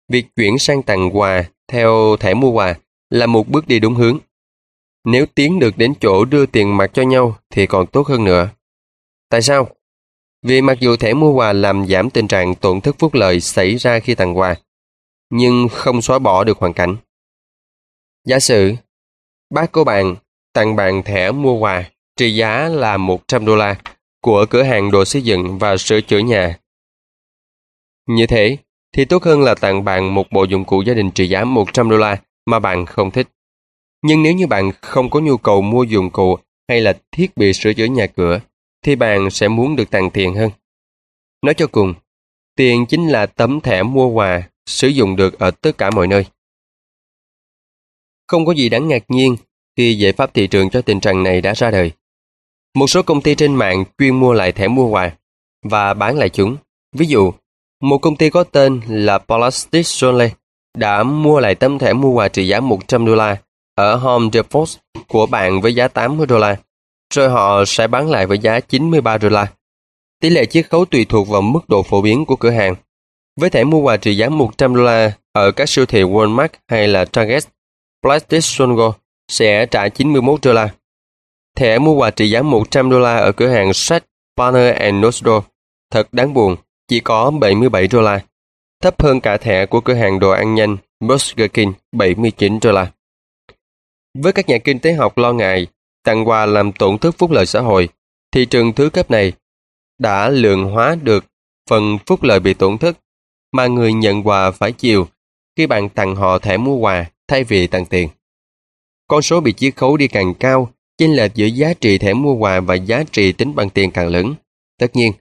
việc 0.08 0.26
chuyển 0.36 0.58
sang 0.58 0.82
tặng 0.82 1.16
quà 1.16 1.44
theo 1.68 2.16
thẻ 2.20 2.34
mua 2.34 2.50
quà 2.50 2.74
là 3.10 3.26
một 3.26 3.48
bước 3.48 3.68
đi 3.68 3.80
đúng 3.80 3.94
hướng. 3.94 4.18
Nếu 5.04 5.26
tiến 5.26 5.58
được 5.58 5.78
đến 5.78 5.94
chỗ 6.00 6.24
đưa 6.24 6.46
tiền 6.46 6.76
mặt 6.76 6.90
cho 6.94 7.02
nhau 7.02 7.38
thì 7.50 7.66
còn 7.66 7.86
tốt 7.86 8.06
hơn 8.06 8.24
nữa. 8.24 8.50
Tại 9.28 9.42
sao? 9.42 9.68
Vì 10.42 10.60
mặc 10.60 10.78
dù 10.80 10.96
thẻ 10.96 11.14
mua 11.14 11.32
quà 11.32 11.52
làm 11.52 11.86
giảm 11.86 12.10
tình 12.10 12.28
trạng 12.28 12.54
tổn 12.54 12.80
thất 12.80 12.96
phúc 12.98 13.14
lợi 13.14 13.40
xảy 13.40 13.76
ra 13.76 14.00
khi 14.00 14.14
tặng 14.14 14.38
quà, 14.38 14.54
nhưng 15.30 15.68
không 15.70 16.02
xóa 16.02 16.18
bỏ 16.18 16.44
được 16.44 16.58
hoàn 16.58 16.72
cảnh. 16.72 16.96
Giả 18.24 18.38
sử 18.38 18.74
Bác 19.50 19.72
của 19.72 19.84
bạn 19.84 20.16
tặng 20.52 20.76
bạn 20.76 21.02
thẻ 21.02 21.32
mua 21.32 21.54
quà 21.54 21.84
trị 22.16 22.34
giá 22.34 22.68
là 22.68 22.96
100 22.96 23.46
đô 23.46 23.56
la 23.56 23.76
của 24.22 24.46
cửa 24.50 24.62
hàng 24.62 24.90
đồ 24.90 25.04
xây 25.04 25.22
dựng 25.22 25.58
và 25.58 25.76
sửa 25.76 26.00
chữa 26.00 26.18
nhà. 26.18 26.58
Như 28.08 28.26
thế, 28.26 28.56
thì 28.92 29.04
tốt 29.04 29.22
hơn 29.24 29.42
là 29.42 29.54
tặng 29.54 29.84
bạn 29.84 30.14
một 30.14 30.26
bộ 30.30 30.44
dụng 30.44 30.64
cụ 30.64 30.82
gia 30.82 30.94
đình 30.94 31.10
trị 31.10 31.28
giá 31.28 31.44
100 31.44 31.90
đô 31.90 31.96
la 31.96 32.16
mà 32.46 32.58
bạn 32.58 32.86
không 32.86 33.10
thích. 33.10 33.28
Nhưng 34.02 34.22
nếu 34.22 34.32
như 34.32 34.46
bạn 34.46 34.70
không 34.82 35.10
có 35.10 35.20
nhu 35.20 35.36
cầu 35.36 35.62
mua 35.62 35.82
dụng 35.82 36.10
cụ 36.10 36.38
hay 36.68 36.80
là 36.80 36.98
thiết 37.12 37.36
bị 37.36 37.52
sửa 37.52 37.72
chữa 37.72 37.84
nhà 37.84 38.06
cửa, 38.06 38.40
thì 38.84 38.96
bạn 38.96 39.30
sẽ 39.30 39.48
muốn 39.48 39.76
được 39.76 39.90
tặng 39.90 40.10
tiền 40.10 40.34
hơn. 40.34 40.50
Nói 41.42 41.54
cho 41.54 41.66
cùng, 41.66 41.94
tiền 42.56 42.86
chính 42.86 43.08
là 43.08 43.26
tấm 43.26 43.60
thẻ 43.60 43.82
mua 43.82 44.06
quà 44.06 44.42
sử 44.66 44.88
dụng 44.88 45.16
được 45.16 45.38
ở 45.38 45.50
tất 45.50 45.78
cả 45.78 45.90
mọi 45.90 46.06
nơi. 46.06 46.24
Không 48.28 48.46
có 48.46 48.52
gì 48.52 48.68
đáng 48.68 48.88
ngạc 48.88 49.02
nhiên 49.08 49.36
khi 49.76 49.94
giải 49.94 50.12
pháp 50.12 50.34
thị 50.34 50.46
trường 50.46 50.70
cho 50.70 50.82
tình 50.82 51.00
trạng 51.00 51.22
này 51.22 51.40
đã 51.40 51.54
ra 51.54 51.70
đời. 51.70 51.92
Một 52.74 52.86
số 52.86 53.02
công 53.02 53.20
ty 53.20 53.34
trên 53.34 53.54
mạng 53.54 53.84
chuyên 53.98 54.20
mua 54.20 54.32
lại 54.32 54.52
thẻ 54.52 54.68
mua 54.68 54.86
quà 54.86 55.10
và 55.64 55.94
bán 55.94 56.18
lại 56.18 56.28
chúng. 56.28 56.56
Ví 56.96 57.06
dụ, 57.06 57.32
một 57.82 57.98
công 57.98 58.16
ty 58.16 58.30
có 58.30 58.44
tên 58.44 58.80
là 58.88 59.18
Plastic 59.18 59.86
Jolie 59.86 60.28
đã 60.76 61.02
mua 61.02 61.40
lại 61.40 61.54
tấm 61.54 61.78
thẻ 61.78 61.92
mua 61.92 62.10
quà 62.10 62.28
trị 62.28 62.48
giá 62.48 62.60
100 62.60 63.06
đô 63.06 63.14
la 63.14 63.36
ở 63.74 63.96
Home 63.96 64.28
Depot 64.32 64.68
của 65.08 65.26
bạn 65.26 65.60
với 65.60 65.74
giá 65.74 65.88
80 65.88 66.26
đô 66.26 66.38
la, 66.38 66.56
rồi 67.14 67.28
họ 67.28 67.64
sẽ 67.66 67.86
bán 67.86 68.10
lại 68.10 68.26
với 68.26 68.38
giá 68.38 68.60
93 68.60 69.18
đô 69.18 69.28
la. 69.28 69.46
Tỷ 70.20 70.30
lệ 70.30 70.46
chiết 70.46 70.70
khấu 70.70 70.84
tùy 70.84 71.06
thuộc 71.08 71.28
vào 71.28 71.42
mức 71.42 71.68
độ 71.68 71.82
phổ 71.82 72.02
biến 72.02 72.24
của 72.24 72.36
cửa 72.36 72.50
hàng. 72.50 72.74
Với 73.40 73.50
thẻ 73.50 73.64
mua 73.64 73.78
quà 73.78 73.96
trị 73.96 74.16
giá 74.16 74.28
100 74.28 74.74
đô 74.74 74.82
la 74.82 75.12
ở 75.32 75.50
các 75.50 75.68
siêu 75.68 75.86
thị 75.86 76.02
Walmart 76.02 76.48
hay 76.68 76.88
là 76.88 77.04
Target, 77.04 77.44
Plastic 78.06 78.42
Go 78.76 78.92
sẽ 79.28 79.66
trả 79.66 79.88
91 79.88 80.40
đô 80.42 80.52
la. 80.52 80.74
Thẻ 81.56 81.78
mua 81.78 81.94
quà 81.94 82.10
trị 82.10 82.30
giá 82.30 82.42
100 82.42 82.90
đô 82.90 82.98
la 82.98 83.16
ở 83.16 83.32
cửa 83.32 83.48
hàng 83.48 83.74
sách 83.74 84.04
Banner 84.36 84.76
and 84.76 85.04
Nostro 85.04 85.42
thật 85.90 86.12
đáng 86.12 86.34
buồn, 86.34 86.56
chỉ 86.88 87.00
có 87.00 87.30
77 87.30 87.88
đô 87.88 88.02
la, 88.02 88.20
thấp 88.82 89.02
hơn 89.02 89.20
cả 89.20 89.36
thẻ 89.36 89.66
của 89.66 89.80
cửa 89.80 89.94
hàng 89.94 90.18
đồ 90.18 90.30
ăn 90.30 90.54
nhanh 90.54 90.76
Burger 91.00 91.50
King 91.52 91.72
79 91.92 92.58
đô 92.62 92.72
la. 92.72 92.90
Với 94.18 94.32
các 94.32 94.48
nhà 94.48 94.58
kinh 94.58 94.78
tế 94.78 94.92
học 94.92 95.18
lo 95.18 95.32
ngại 95.32 95.66
tặng 96.04 96.28
quà 96.28 96.46
làm 96.46 96.72
tổn 96.72 96.98
thất 96.98 97.18
phúc 97.18 97.30
lợi 97.30 97.46
xã 97.46 97.60
hội, 97.60 97.88
thị 98.32 98.44
trường 98.44 98.72
thứ 98.72 98.90
cấp 98.90 99.10
này 99.10 99.32
đã 99.98 100.28
lượng 100.28 100.64
hóa 100.64 100.96
được 101.02 101.24
phần 101.70 101.98
phúc 102.06 102.22
lợi 102.22 102.40
bị 102.40 102.54
tổn 102.54 102.78
thất 102.78 102.98
mà 103.52 103.66
người 103.66 103.92
nhận 103.92 104.22
quà 104.22 104.50
phải 104.50 104.72
chịu 104.72 105.08
khi 105.56 105.66
bạn 105.66 105.88
tặng 105.88 106.16
họ 106.16 106.38
thẻ 106.38 106.56
mua 106.56 106.76
quà 106.76 107.06
thay 107.28 107.44
vì 107.44 107.66
tặng 107.66 107.86
tiền. 107.86 108.08
Con 109.08 109.22
số 109.22 109.40
bị 109.40 109.52
chiết 109.52 109.76
khấu 109.76 109.96
đi 109.96 110.08
càng 110.08 110.34
cao, 110.34 110.70
chênh 110.98 111.16
lệch 111.16 111.34
giữa 111.34 111.46
giá 111.46 111.74
trị 111.74 111.98
thẻ 111.98 112.14
mua 112.14 112.34
quà 112.34 112.60
và 112.60 112.74
giá 112.74 113.04
trị 113.12 113.32
tính 113.32 113.54
bằng 113.54 113.70
tiền 113.70 113.90
càng 113.90 114.08
lớn. 114.08 114.34
Tất 114.78 114.96
nhiên, 114.96 115.12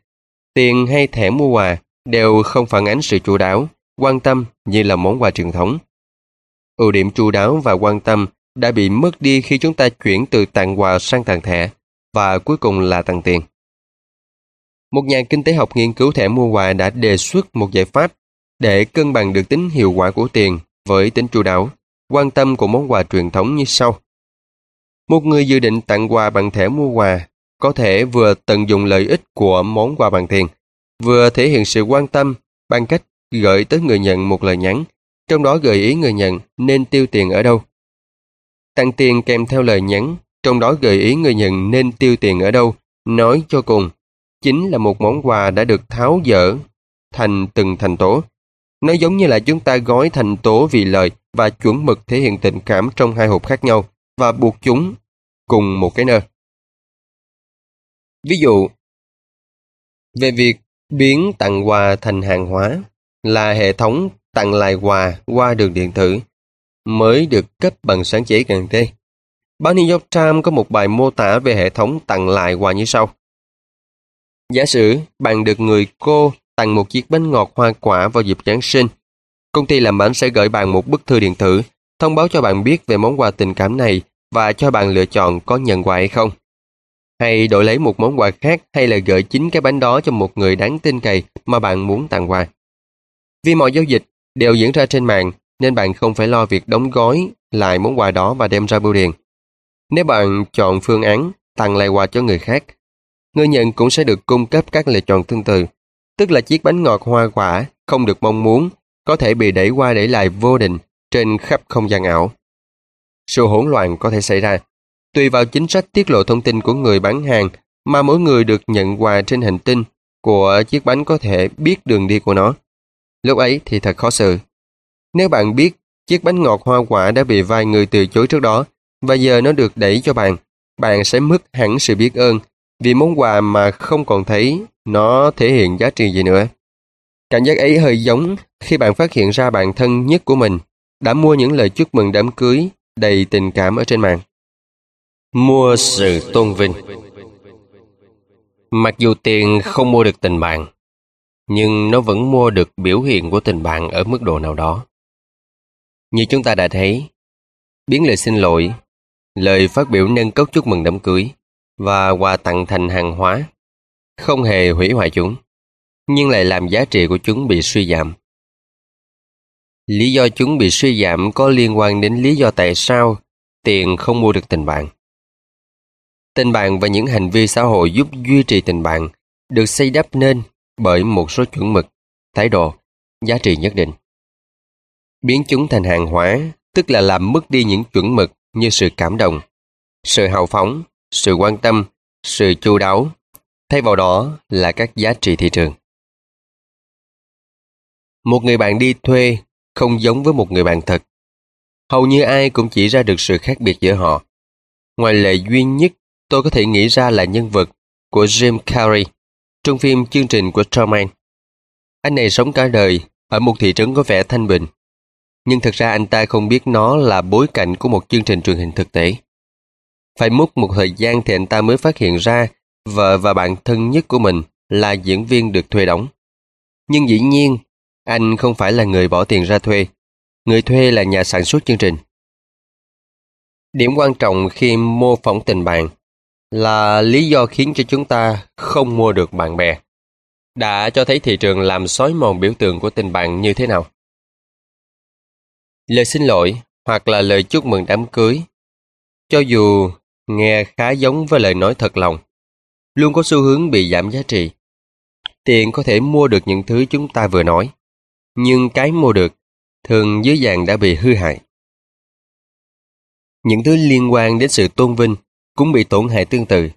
tiền 0.53 0.87
hay 0.87 1.07
thẻ 1.07 1.29
mua 1.29 1.47
quà 1.47 1.77
đều 2.05 2.43
không 2.43 2.65
phản 2.65 2.85
ánh 2.85 3.01
sự 3.01 3.19
chu 3.19 3.37
đáo, 3.37 3.67
quan 3.97 4.19
tâm 4.19 4.45
như 4.65 4.83
là 4.83 4.95
món 4.95 5.21
quà 5.21 5.31
truyền 5.31 5.51
thống. 5.51 5.77
Ưu 6.77 6.91
điểm 6.91 7.11
chu 7.11 7.31
đáo 7.31 7.57
và 7.57 7.73
quan 7.73 7.99
tâm 7.99 8.27
đã 8.55 8.71
bị 8.71 8.89
mất 8.89 9.21
đi 9.21 9.41
khi 9.41 9.57
chúng 9.57 9.73
ta 9.73 9.89
chuyển 9.89 10.25
từ 10.25 10.45
tặng 10.45 10.79
quà 10.79 10.99
sang 10.99 11.23
tặng 11.23 11.41
thẻ 11.41 11.69
và 12.13 12.39
cuối 12.39 12.57
cùng 12.57 12.79
là 12.79 13.01
tặng 13.01 13.21
tiền. 13.21 13.41
Một 14.91 15.01
nhà 15.05 15.21
kinh 15.29 15.43
tế 15.43 15.53
học 15.53 15.69
nghiên 15.75 15.93
cứu 15.93 16.11
thẻ 16.11 16.27
mua 16.27 16.45
quà 16.45 16.73
đã 16.73 16.89
đề 16.89 17.17
xuất 17.17 17.55
một 17.55 17.71
giải 17.71 17.85
pháp 17.85 18.13
để 18.59 18.85
cân 18.85 19.13
bằng 19.13 19.33
được 19.33 19.49
tính 19.49 19.69
hiệu 19.69 19.91
quả 19.91 20.11
của 20.11 20.27
tiền 20.27 20.59
với 20.89 21.09
tính 21.09 21.27
chu 21.27 21.43
đáo, 21.43 21.69
quan 22.09 22.31
tâm 22.31 22.55
của 22.55 22.67
món 22.67 22.91
quà 22.91 23.03
truyền 23.03 23.29
thống 23.29 23.55
như 23.55 23.63
sau. 23.65 23.99
Một 25.09 25.25
người 25.25 25.47
dự 25.47 25.59
định 25.59 25.81
tặng 25.81 26.13
quà 26.13 26.29
bằng 26.29 26.51
thẻ 26.51 26.67
mua 26.67 26.87
quà 26.87 27.27
có 27.61 27.71
thể 27.71 28.05
vừa 28.05 28.33
tận 28.33 28.69
dụng 28.69 28.85
lợi 28.85 29.07
ích 29.07 29.21
của 29.33 29.63
món 29.63 29.95
quà 29.95 30.09
bằng 30.09 30.27
tiền, 30.27 30.47
vừa 31.03 31.29
thể 31.29 31.49
hiện 31.49 31.65
sự 31.65 31.81
quan 31.81 32.07
tâm 32.07 32.33
bằng 32.69 32.85
cách 32.85 33.03
gửi 33.31 33.63
tới 33.63 33.79
người 33.79 33.99
nhận 33.99 34.29
một 34.29 34.43
lời 34.43 34.57
nhắn, 34.57 34.83
trong 35.29 35.43
đó 35.43 35.57
gợi 35.57 35.75
ý 35.75 35.95
người 35.95 36.13
nhận 36.13 36.39
nên 36.57 36.85
tiêu 36.85 37.05
tiền 37.07 37.29
ở 37.29 37.43
đâu. 37.43 37.61
Tặng 38.75 38.91
tiền 38.91 39.21
kèm 39.21 39.45
theo 39.45 39.61
lời 39.61 39.81
nhắn, 39.81 40.15
trong 40.43 40.59
đó 40.59 40.73
gợi 40.81 40.99
ý 40.99 41.15
người 41.15 41.33
nhận 41.33 41.71
nên 41.71 41.91
tiêu 41.91 42.15
tiền 42.15 42.39
ở 42.39 42.51
đâu, 42.51 42.75
nói 43.05 43.43
cho 43.47 43.61
cùng, 43.61 43.89
chính 44.41 44.71
là 44.71 44.77
một 44.77 45.01
món 45.01 45.21
quà 45.21 45.51
đã 45.51 45.63
được 45.63 45.89
tháo 45.89 46.21
dỡ 46.25 46.55
thành 47.13 47.47
từng 47.53 47.77
thành 47.77 47.97
tố. 47.97 48.23
Nó 48.81 48.93
giống 48.93 49.17
như 49.17 49.27
là 49.27 49.39
chúng 49.39 49.59
ta 49.59 49.77
gói 49.77 50.09
thành 50.09 50.37
tố 50.37 50.67
vì 50.67 50.85
lời 50.85 51.11
và 51.37 51.49
chuẩn 51.49 51.85
mực 51.85 52.07
thể 52.07 52.19
hiện 52.19 52.37
tình 52.37 52.59
cảm 52.65 52.89
trong 52.95 53.15
hai 53.15 53.27
hộp 53.27 53.47
khác 53.47 53.63
nhau 53.63 53.89
và 54.17 54.31
buộc 54.31 54.55
chúng 54.61 54.95
cùng 55.47 55.79
một 55.79 55.95
cái 55.95 56.05
nơ. 56.05 56.19
Ví 58.27 58.35
dụ, 58.41 58.67
về 60.19 60.31
việc 60.31 60.55
biến 60.89 61.31
tặng 61.37 61.67
quà 61.67 61.95
thành 61.95 62.21
hàng 62.21 62.45
hóa 62.45 62.83
là 63.23 63.53
hệ 63.53 63.73
thống 63.73 64.09
tặng 64.33 64.53
lại 64.53 64.73
quà 64.73 65.19
qua 65.25 65.53
đường 65.53 65.73
điện 65.73 65.91
tử 65.91 66.19
mới 66.85 67.25
được 67.25 67.45
cấp 67.59 67.73
bằng 67.83 68.03
sáng 68.03 68.25
chế 68.25 68.43
gần 68.43 68.67
đây. 68.71 68.89
Báo 69.59 69.73
New 69.73 69.91
York 69.91 70.09
Times 70.09 70.43
có 70.43 70.51
một 70.51 70.71
bài 70.71 70.87
mô 70.87 71.11
tả 71.11 71.39
về 71.39 71.55
hệ 71.55 71.69
thống 71.69 71.99
tặng 72.07 72.29
lại 72.29 72.53
quà 72.53 72.71
như 72.71 72.85
sau. 72.85 73.13
Giả 74.53 74.65
sử 74.65 74.97
bạn 75.19 75.43
được 75.43 75.59
người 75.59 75.87
cô 75.99 76.33
tặng 76.55 76.75
một 76.75 76.89
chiếc 76.89 77.09
bánh 77.09 77.31
ngọt 77.31 77.51
hoa 77.55 77.73
quả 77.79 78.07
vào 78.07 78.23
dịp 78.23 78.37
Giáng 78.45 78.61
sinh. 78.61 78.87
Công 79.55 79.65
ty 79.65 79.79
làm 79.79 79.97
bánh 79.97 80.13
sẽ 80.13 80.29
gửi 80.29 80.49
bạn 80.49 80.71
một 80.71 80.87
bức 80.87 81.05
thư 81.05 81.19
điện 81.19 81.35
tử, 81.35 81.61
thông 81.99 82.15
báo 82.15 82.27
cho 82.27 82.41
bạn 82.41 82.63
biết 82.63 82.85
về 82.87 82.97
món 82.97 83.19
quà 83.19 83.31
tình 83.31 83.53
cảm 83.53 83.77
này 83.77 84.01
và 84.31 84.53
cho 84.53 84.71
bạn 84.71 84.89
lựa 84.89 85.05
chọn 85.05 85.39
có 85.39 85.57
nhận 85.57 85.83
quà 85.83 85.95
hay 85.95 86.07
không. 86.07 86.31
Hay 87.19 87.47
đổi 87.47 87.63
lấy 87.63 87.79
một 87.79 87.99
món 87.99 88.19
quà 88.19 88.31
khác 88.41 88.61
hay 88.73 88.87
là 88.87 88.97
gửi 88.97 89.23
chính 89.23 89.49
cái 89.49 89.61
bánh 89.61 89.79
đó 89.79 90.01
cho 90.01 90.11
một 90.11 90.37
người 90.37 90.55
đáng 90.55 90.79
tin 90.79 90.99
cậy 90.99 91.23
mà 91.45 91.59
bạn 91.59 91.87
muốn 91.87 92.07
tặng 92.07 92.31
quà. 92.31 92.47
Vì 93.43 93.55
mọi 93.55 93.71
giao 93.71 93.83
dịch 93.83 94.03
đều 94.35 94.53
diễn 94.53 94.71
ra 94.71 94.85
trên 94.85 95.05
mạng 95.05 95.31
nên 95.59 95.75
bạn 95.75 95.93
không 95.93 96.13
phải 96.13 96.27
lo 96.27 96.45
việc 96.45 96.67
đóng 96.67 96.89
gói 96.89 97.29
lại 97.51 97.79
món 97.79 97.99
quà 97.99 98.11
đó 98.11 98.33
và 98.33 98.47
đem 98.47 98.65
ra 98.65 98.79
bưu 98.79 98.93
điện. 98.93 99.11
Nếu 99.91 100.03
bạn 100.03 100.45
chọn 100.51 100.79
phương 100.83 101.01
án 101.01 101.31
tặng 101.57 101.77
lại 101.77 101.87
quà 101.87 102.07
cho 102.07 102.21
người 102.21 102.39
khác, 102.39 102.63
người 103.35 103.47
nhận 103.47 103.71
cũng 103.71 103.89
sẽ 103.89 104.03
được 104.03 104.25
cung 104.25 104.45
cấp 104.45 104.65
các 104.71 104.87
lựa 104.87 105.01
chọn 105.01 105.23
tương 105.23 105.43
tự, 105.43 105.65
tức 106.17 106.31
là 106.31 106.41
chiếc 106.41 106.63
bánh 106.63 106.83
ngọt 106.83 107.01
hoa 107.01 107.27
quả 107.27 107.65
không 107.87 108.05
được 108.05 108.17
mong 108.21 108.43
muốn, 108.43 108.69
có 109.05 109.15
thể 109.15 109.33
bị 109.33 109.51
đẩy 109.51 109.69
qua 109.69 109.93
đẩy 109.93 110.07
lại 110.07 110.29
vô 110.29 110.57
định 110.57 110.77
trên 111.11 111.37
khắp 111.37 111.61
không 111.69 111.89
gian 111.89 112.03
ảo. 112.03 112.31
Sự 113.27 113.47
hỗn 113.47 113.71
loạn 113.71 113.97
có 113.97 114.09
thể 114.09 114.21
xảy 114.21 114.39
ra, 114.39 114.57
tùy 115.13 115.29
vào 115.29 115.45
chính 115.45 115.67
sách 115.67 115.85
tiết 115.91 116.09
lộ 116.09 116.23
thông 116.23 116.41
tin 116.41 116.61
của 116.61 116.73
người 116.73 116.99
bán 116.99 117.23
hàng 117.23 117.49
mà 117.85 118.01
mỗi 118.01 118.19
người 118.19 118.43
được 118.43 118.61
nhận 118.67 119.03
quà 119.03 119.21
trên 119.21 119.41
hành 119.41 119.59
tinh 119.59 119.83
của 120.21 120.63
chiếc 120.67 120.85
bánh 120.85 121.05
có 121.05 121.17
thể 121.17 121.49
biết 121.57 121.75
đường 121.85 122.07
đi 122.07 122.19
của 122.19 122.33
nó. 122.33 122.53
Lúc 123.23 123.37
ấy 123.37 123.59
thì 123.65 123.79
thật 123.79 123.97
khó 123.97 124.09
xử. 124.09 124.37
Nếu 125.13 125.29
bạn 125.29 125.55
biết 125.55 125.75
chiếc 126.07 126.23
bánh 126.23 126.43
ngọt 126.43 126.61
hoa 126.65 126.79
quả 126.89 127.11
đã 127.11 127.23
bị 127.23 127.41
vài 127.41 127.65
người 127.65 127.85
từ 127.85 128.05
chối 128.05 128.27
trước 128.27 128.39
đó 128.39 128.65
và 129.01 129.15
giờ 129.15 129.41
nó 129.41 129.51
được 129.51 129.77
đẩy 129.77 130.01
cho 130.01 130.13
bạn, 130.13 130.37
bạn 130.81 131.03
sẽ 131.03 131.19
mất 131.19 131.43
hẳn 131.53 131.79
sự 131.79 131.95
biết 131.95 132.15
ơn 132.15 132.39
vì 132.83 132.93
món 132.93 133.19
quà 133.19 133.41
mà 133.41 133.71
không 133.71 134.05
còn 134.05 134.23
thấy 134.23 134.65
nó 134.85 135.31
thể 135.31 135.51
hiện 135.51 135.77
giá 135.79 135.89
trị 135.89 136.11
gì 136.11 136.23
nữa. 136.23 136.47
Cảm 137.29 137.43
giác 137.43 137.57
ấy 137.57 137.79
hơi 137.79 138.03
giống 138.03 138.35
khi 138.59 138.77
bạn 138.77 138.93
phát 138.95 139.13
hiện 139.13 139.29
ra 139.29 139.49
bạn 139.49 139.73
thân 139.73 140.05
nhất 140.05 140.25
của 140.25 140.35
mình 140.35 140.59
đã 140.99 141.13
mua 141.13 141.33
những 141.33 141.51
lời 141.51 141.69
chúc 141.69 141.95
mừng 141.95 142.11
đám 142.11 142.31
cưới 142.31 142.69
đầy 142.95 143.25
tình 143.25 143.51
cảm 143.51 143.75
ở 143.75 143.83
trên 143.83 144.01
mạng. 144.01 144.19
Mua 145.35 145.75
sự 145.75 146.31
tôn 146.33 146.53
vinh 146.53 146.73
Mặc 148.71 148.95
dù 148.97 149.13
tiền 149.13 149.61
không 149.63 149.91
mua 149.91 150.03
được 150.03 150.21
tình 150.21 150.39
bạn, 150.39 150.65
nhưng 151.47 151.91
nó 151.91 152.01
vẫn 152.01 152.31
mua 152.31 152.49
được 152.49 152.69
biểu 152.77 153.01
hiện 153.01 153.29
của 153.29 153.39
tình 153.39 153.63
bạn 153.63 153.89
ở 153.89 154.03
mức 154.03 154.21
độ 154.21 154.39
nào 154.39 154.53
đó. 154.53 154.85
Như 156.11 156.25
chúng 156.29 156.43
ta 156.43 156.55
đã 156.55 156.67
thấy, 156.67 157.09
biến 157.87 158.07
lời 158.07 158.17
xin 158.17 158.35
lỗi, 158.35 158.73
lời 159.35 159.67
phát 159.67 159.89
biểu 159.89 160.07
nâng 160.07 160.31
cốc 160.31 160.51
chúc 160.51 160.67
mừng 160.67 160.83
đám 160.83 160.99
cưới 160.99 161.29
và 161.77 162.09
quà 162.09 162.37
tặng 162.37 162.65
thành 162.65 162.89
hàng 162.89 163.11
hóa, 163.11 163.43
không 164.21 164.43
hề 164.43 164.69
hủy 164.69 164.91
hoại 164.91 165.09
chúng, 165.09 165.35
nhưng 166.07 166.29
lại 166.29 166.45
làm 166.45 166.67
giá 166.67 166.85
trị 166.85 167.07
của 167.07 167.17
chúng 167.17 167.47
bị 167.47 167.61
suy 167.61 167.87
giảm. 167.87 168.13
Lý 169.87 170.11
do 170.11 170.29
chúng 170.29 170.57
bị 170.57 170.69
suy 170.69 171.01
giảm 171.01 171.31
có 171.31 171.49
liên 171.49 171.77
quan 171.77 172.01
đến 172.01 172.15
lý 172.15 172.35
do 172.35 172.51
tại 172.51 172.75
sao 172.75 173.17
tiền 173.63 173.97
không 173.97 174.21
mua 174.21 174.31
được 174.31 174.49
tình 174.49 174.65
bạn. 174.65 174.87
Tình 176.33 176.51
bạn 176.51 176.79
và 176.79 176.87
những 176.87 177.05
hành 177.05 177.29
vi 177.29 177.47
xã 177.47 177.61
hội 177.61 177.91
giúp 177.91 178.07
duy 178.25 178.43
trì 178.43 178.61
tình 178.61 178.83
bạn 178.83 179.09
được 179.49 179.65
xây 179.65 179.89
đắp 179.89 180.15
nên 180.15 180.41
bởi 180.77 181.03
một 181.03 181.31
số 181.31 181.45
chuẩn 181.45 181.73
mực, 181.73 181.87
thái 182.35 182.49
độ, 182.49 182.73
giá 183.25 183.37
trị 183.37 183.55
nhất 183.55 183.75
định. 183.75 183.91
Biến 185.21 185.43
chúng 185.47 185.67
thành 185.67 185.83
hàng 185.83 186.05
hóa, 186.05 186.39
tức 186.73 186.91
là 186.91 187.01
làm 187.01 187.31
mất 187.31 187.49
đi 187.49 187.63
những 187.63 187.83
chuẩn 187.83 188.15
mực 188.15 188.31
như 188.53 188.69
sự 188.69 188.89
cảm 188.97 189.17
động, 189.17 189.39
sự 190.03 190.27
hào 190.27 190.45
phóng, 190.45 190.83
sự 191.11 191.33
quan 191.33 191.57
tâm, 191.57 191.85
sự 192.23 192.53
chu 192.61 192.77
đáo, 192.77 193.07
thay 193.69 193.81
vào 193.81 193.95
đó 193.95 194.39
là 194.49 194.71
các 194.71 194.95
giá 194.95 195.13
trị 195.13 195.35
thị 195.35 195.49
trường. 195.49 195.73
Một 198.25 198.43
người 198.43 198.57
bạn 198.57 198.79
đi 198.79 198.93
thuê 199.03 199.37
không 199.75 200.01
giống 200.01 200.23
với 200.23 200.33
một 200.33 200.51
người 200.51 200.63
bạn 200.63 200.81
thật. 200.81 201.03
Hầu 201.91 202.05
như 202.05 202.21
ai 202.21 202.49
cũng 202.49 202.69
chỉ 202.69 202.87
ra 202.87 203.03
được 203.03 203.19
sự 203.19 203.37
khác 203.37 203.61
biệt 203.61 203.77
giữa 203.79 203.93
họ. 203.93 204.23
Ngoài 204.97 205.13
lệ 205.13 205.33
duy 205.33 205.63
nhất 205.63 205.91
tôi 206.29 206.43
có 206.43 206.49
thể 206.49 206.65
nghĩ 206.65 206.87
ra 206.87 207.09
là 207.09 207.23
nhân 207.23 207.49
vật 207.49 207.69
của 208.11 208.25
Jim 208.25 208.59
Carrey 208.65 209.03
trong 209.63 209.77
phim 209.77 210.05
chương 210.05 210.27
trình 210.27 210.51
của 210.51 210.63
Tom 210.63 210.91
Hanks. 210.91 211.13
Anh 212.01 212.15
này 212.15 212.29
sống 212.29 212.53
cả 212.53 212.67
đời 212.67 212.99
ở 213.27 213.39
một 213.39 213.59
thị 213.59 213.73
trấn 213.73 213.93
có 213.93 214.03
vẻ 214.03 214.23
thanh 214.23 214.47
bình. 214.47 214.65
Nhưng 215.45 215.59
thật 215.59 215.73
ra 215.73 215.91
anh 215.91 216.05
ta 216.05 216.25
không 216.25 216.47
biết 216.47 216.67
nó 216.67 216.97
là 216.97 217.21
bối 217.21 217.47
cảnh 217.53 217.75
của 217.75 217.89
một 217.89 218.09
chương 218.09 218.23
trình 218.23 218.41
truyền 218.41 218.57
hình 218.57 218.71
thực 218.71 218.91
tế. 218.91 219.15
Phải 220.19 220.29
mất 220.29 220.57
một 220.57 220.71
thời 220.75 220.91
gian 220.91 221.21
thì 221.21 221.35
anh 221.35 221.45
ta 221.45 221.61
mới 221.61 221.77
phát 221.77 221.97
hiện 221.97 222.15
ra 222.15 222.47
vợ 222.89 223.17
và 223.17 223.33
bạn 223.33 223.55
thân 223.65 223.91
nhất 223.91 224.07
của 224.07 224.19
mình 224.19 224.41
là 224.69 224.91
diễn 224.91 225.25
viên 225.25 225.51
được 225.51 225.69
thuê 225.69 225.85
đóng. 225.85 226.07
Nhưng 226.87 227.09
dĩ 227.09 227.19
nhiên, 227.19 227.57
anh 228.05 228.37
không 228.37 228.55
phải 228.55 228.71
là 228.71 228.83
người 228.83 229.07
bỏ 229.07 229.25
tiền 229.25 229.43
ra 229.43 229.59
thuê. 229.59 229.85
Người 230.45 230.61
thuê 230.61 230.91
là 230.91 231.03
nhà 231.03 231.23
sản 231.23 231.45
xuất 231.45 231.65
chương 231.65 231.77
trình. 231.77 231.97
Điểm 233.73 233.91
quan 233.95 234.13
trọng 234.13 234.49
khi 234.49 234.77
mô 234.77 235.15
phỏng 235.15 235.43
tình 235.45 235.63
bạn 235.63 235.89
là 236.51 237.01
lý 237.01 237.27
do 237.27 237.45
khiến 237.45 237.73
cho 237.75 237.83
chúng 237.87 238.05
ta 238.05 238.47
không 238.55 238.97
mua 238.97 239.11
được 239.11 239.33
bạn 239.33 239.57
bè. 239.57 239.79
Đã 240.55 240.89
cho 240.89 241.05
thấy 241.05 241.19
thị 241.19 241.37
trường 241.37 241.59
làm 241.59 241.87
xói 241.87 242.13
mòn 242.13 242.39
biểu 242.39 242.53
tượng 242.53 242.79
của 242.79 242.89
tình 242.89 243.11
bạn 243.11 243.41
như 243.41 243.53
thế 243.53 243.67
nào. 243.67 243.85
Lời 245.87 246.05
xin 246.05 246.23
lỗi 246.23 246.61
hoặc 246.85 247.07
là 247.07 247.21
lời 247.21 247.43
chúc 247.43 247.65
mừng 247.65 247.85
đám 247.85 248.05
cưới, 248.05 248.41
cho 249.29 249.39
dù 249.39 249.91
nghe 250.27 250.63
khá 250.63 250.91
giống 250.91 251.25
với 251.25 251.39
lời 251.39 251.53
nói 251.53 251.75
thật 251.75 251.97
lòng, 251.97 252.17
luôn 252.95 253.13
có 253.13 253.23
xu 253.23 253.41
hướng 253.41 253.71
bị 253.71 253.89
giảm 253.91 254.11
giá 254.11 254.21
trị. 254.27 254.51
Tiền 255.43 255.71
có 255.71 255.83
thể 255.83 255.99
mua 255.99 256.27
được 256.27 256.39
những 256.45 256.63
thứ 256.63 256.85
chúng 256.85 257.07
ta 257.07 257.27
vừa 257.27 257.43
nói, 257.43 257.69
nhưng 258.35 258.69
cái 258.69 258.91
mua 258.91 259.13
được 259.13 259.33
thường 259.83 260.25
dưới 260.25 260.37
dạng 260.37 260.65
đã 260.65 260.77
bị 260.77 260.95
hư 260.95 261.15
hại. 261.15 261.39
Những 263.43 263.63
thứ 263.63 263.75
liên 263.75 264.13
quan 264.13 264.39
đến 264.39 264.49
sự 264.49 264.67
tôn 264.67 264.95
vinh 264.95 265.15
cũng 265.55 265.71
bị 265.71 265.83
tổn 265.83 266.09
hại 266.09 266.25
tương 266.25 266.45
tự. 266.45 266.69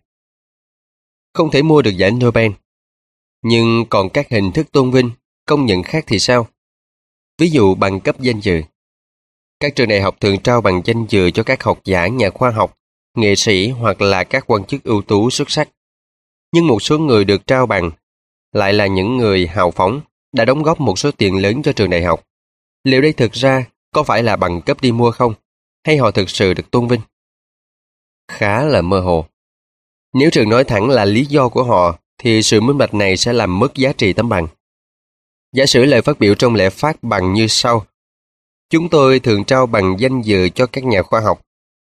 Không 1.35 1.51
thể 1.51 1.63
mua 1.63 1.83
được 1.83 1.97
giải 1.97 2.11
Nobel, 2.11 2.53
nhưng 3.43 3.85
còn 3.91 4.09
các 4.11 4.29
hình 4.31 4.53
thức 4.53 4.73
tôn 4.73 4.91
vinh, 4.91 5.11
công 5.47 5.67
nhận 5.67 5.83
khác 5.83 6.05
thì 6.07 6.19
sao? 6.19 6.47
Ví 7.39 7.51
dụ 7.51 7.75
bằng 7.75 8.01
cấp 8.01 8.21
danh 8.21 8.41
dự. 8.41 8.63
Các 9.61 9.77
trường 9.77 9.89
đại 9.89 10.01
học 10.01 10.17
thường 10.21 10.39
trao 10.43 10.61
bằng 10.61 10.83
danh 10.85 11.07
dự 11.09 11.31
cho 11.31 11.43
các 11.43 11.63
học 11.63 11.81
giả, 11.85 12.07
nhà 12.07 12.31
khoa 12.31 12.51
học, 12.51 12.79
nghệ 13.17 13.35
sĩ 13.37 13.69
hoặc 13.69 14.01
là 14.01 14.25
các 14.25 14.45
quan 14.47 14.65
chức 14.65 14.85
ưu 14.85 15.03
tú 15.03 15.31
xuất 15.31 15.51
sắc. 15.51 15.69
Nhưng 16.53 16.67
một 16.67 16.83
số 16.83 16.99
người 16.99 17.25
được 17.25 17.47
trao 17.47 17.67
bằng 17.67 17.91
lại 18.53 18.73
là 18.73 18.87
những 18.87 19.17
người 19.17 19.47
hào 19.47 19.71
phóng 19.71 20.01
đã 20.33 20.45
đóng 20.45 20.63
góp 20.63 20.81
một 20.81 20.99
số 20.99 21.11
tiền 21.11 21.43
lớn 21.43 21.63
cho 21.63 21.73
trường 21.73 21.91
đại 21.91 22.03
học. 22.03 22.25
Liệu 22.85 23.01
đây 23.01 23.13
thực 23.13 23.33
ra 23.33 23.65
có 23.95 24.03
phải 24.03 24.23
là 24.23 24.37
bằng 24.37 24.63
cấp 24.63 24.81
đi 24.81 24.93
mua 24.93 25.11
không? 25.11 25.35
Hay 25.87 25.97
họ 25.97 26.11
thực 26.11 26.31
sự 26.31 26.55
được 26.55 26.71
tôn 26.71 26.89
vinh? 26.89 27.01
Khá 28.29 28.63
là 28.63 28.83
mơ 28.83 29.01
hồ. 29.01 29.27
Nếu 30.15 30.31
trường 30.31 30.49
nói 30.49 30.65
thẳng 30.65 30.89
là 30.89 31.05
lý 31.05 31.25
do 31.25 31.49
của 31.49 31.65
họ, 31.65 31.99
thì 32.19 32.43
sự 32.43 32.61
minh 32.61 32.79
bạch 32.79 32.95
này 32.95 33.17
sẽ 33.17 33.33
làm 33.33 33.59
mất 33.59 33.75
giá 33.75 33.93
trị 33.93 34.13
tấm 34.13 34.29
bằng. 34.29 34.47
Giả 35.53 35.67
sử 35.67 35.85
lời 35.85 36.03
phát 36.03 36.19
biểu 36.19 36.35
trong 36.35 36.55
lễ 36.55 36.71
phát 36.71 37.03
bằng 37.03 37.33
như 37.33 37.47
sau. 37.47 37.87
Chúng 38.71 38.89
tôi 38.89 39.21
thường 39.21 39.45
trao 39.45 39.67
bằng 39.67 39.97
danh 39.99 40.23
dự 40.23 40.49
cho 40.49 40.67
các 40.67 40.85
nhà 40.85 41.03
khoa 41.03 41.21
học, 41.21 41.41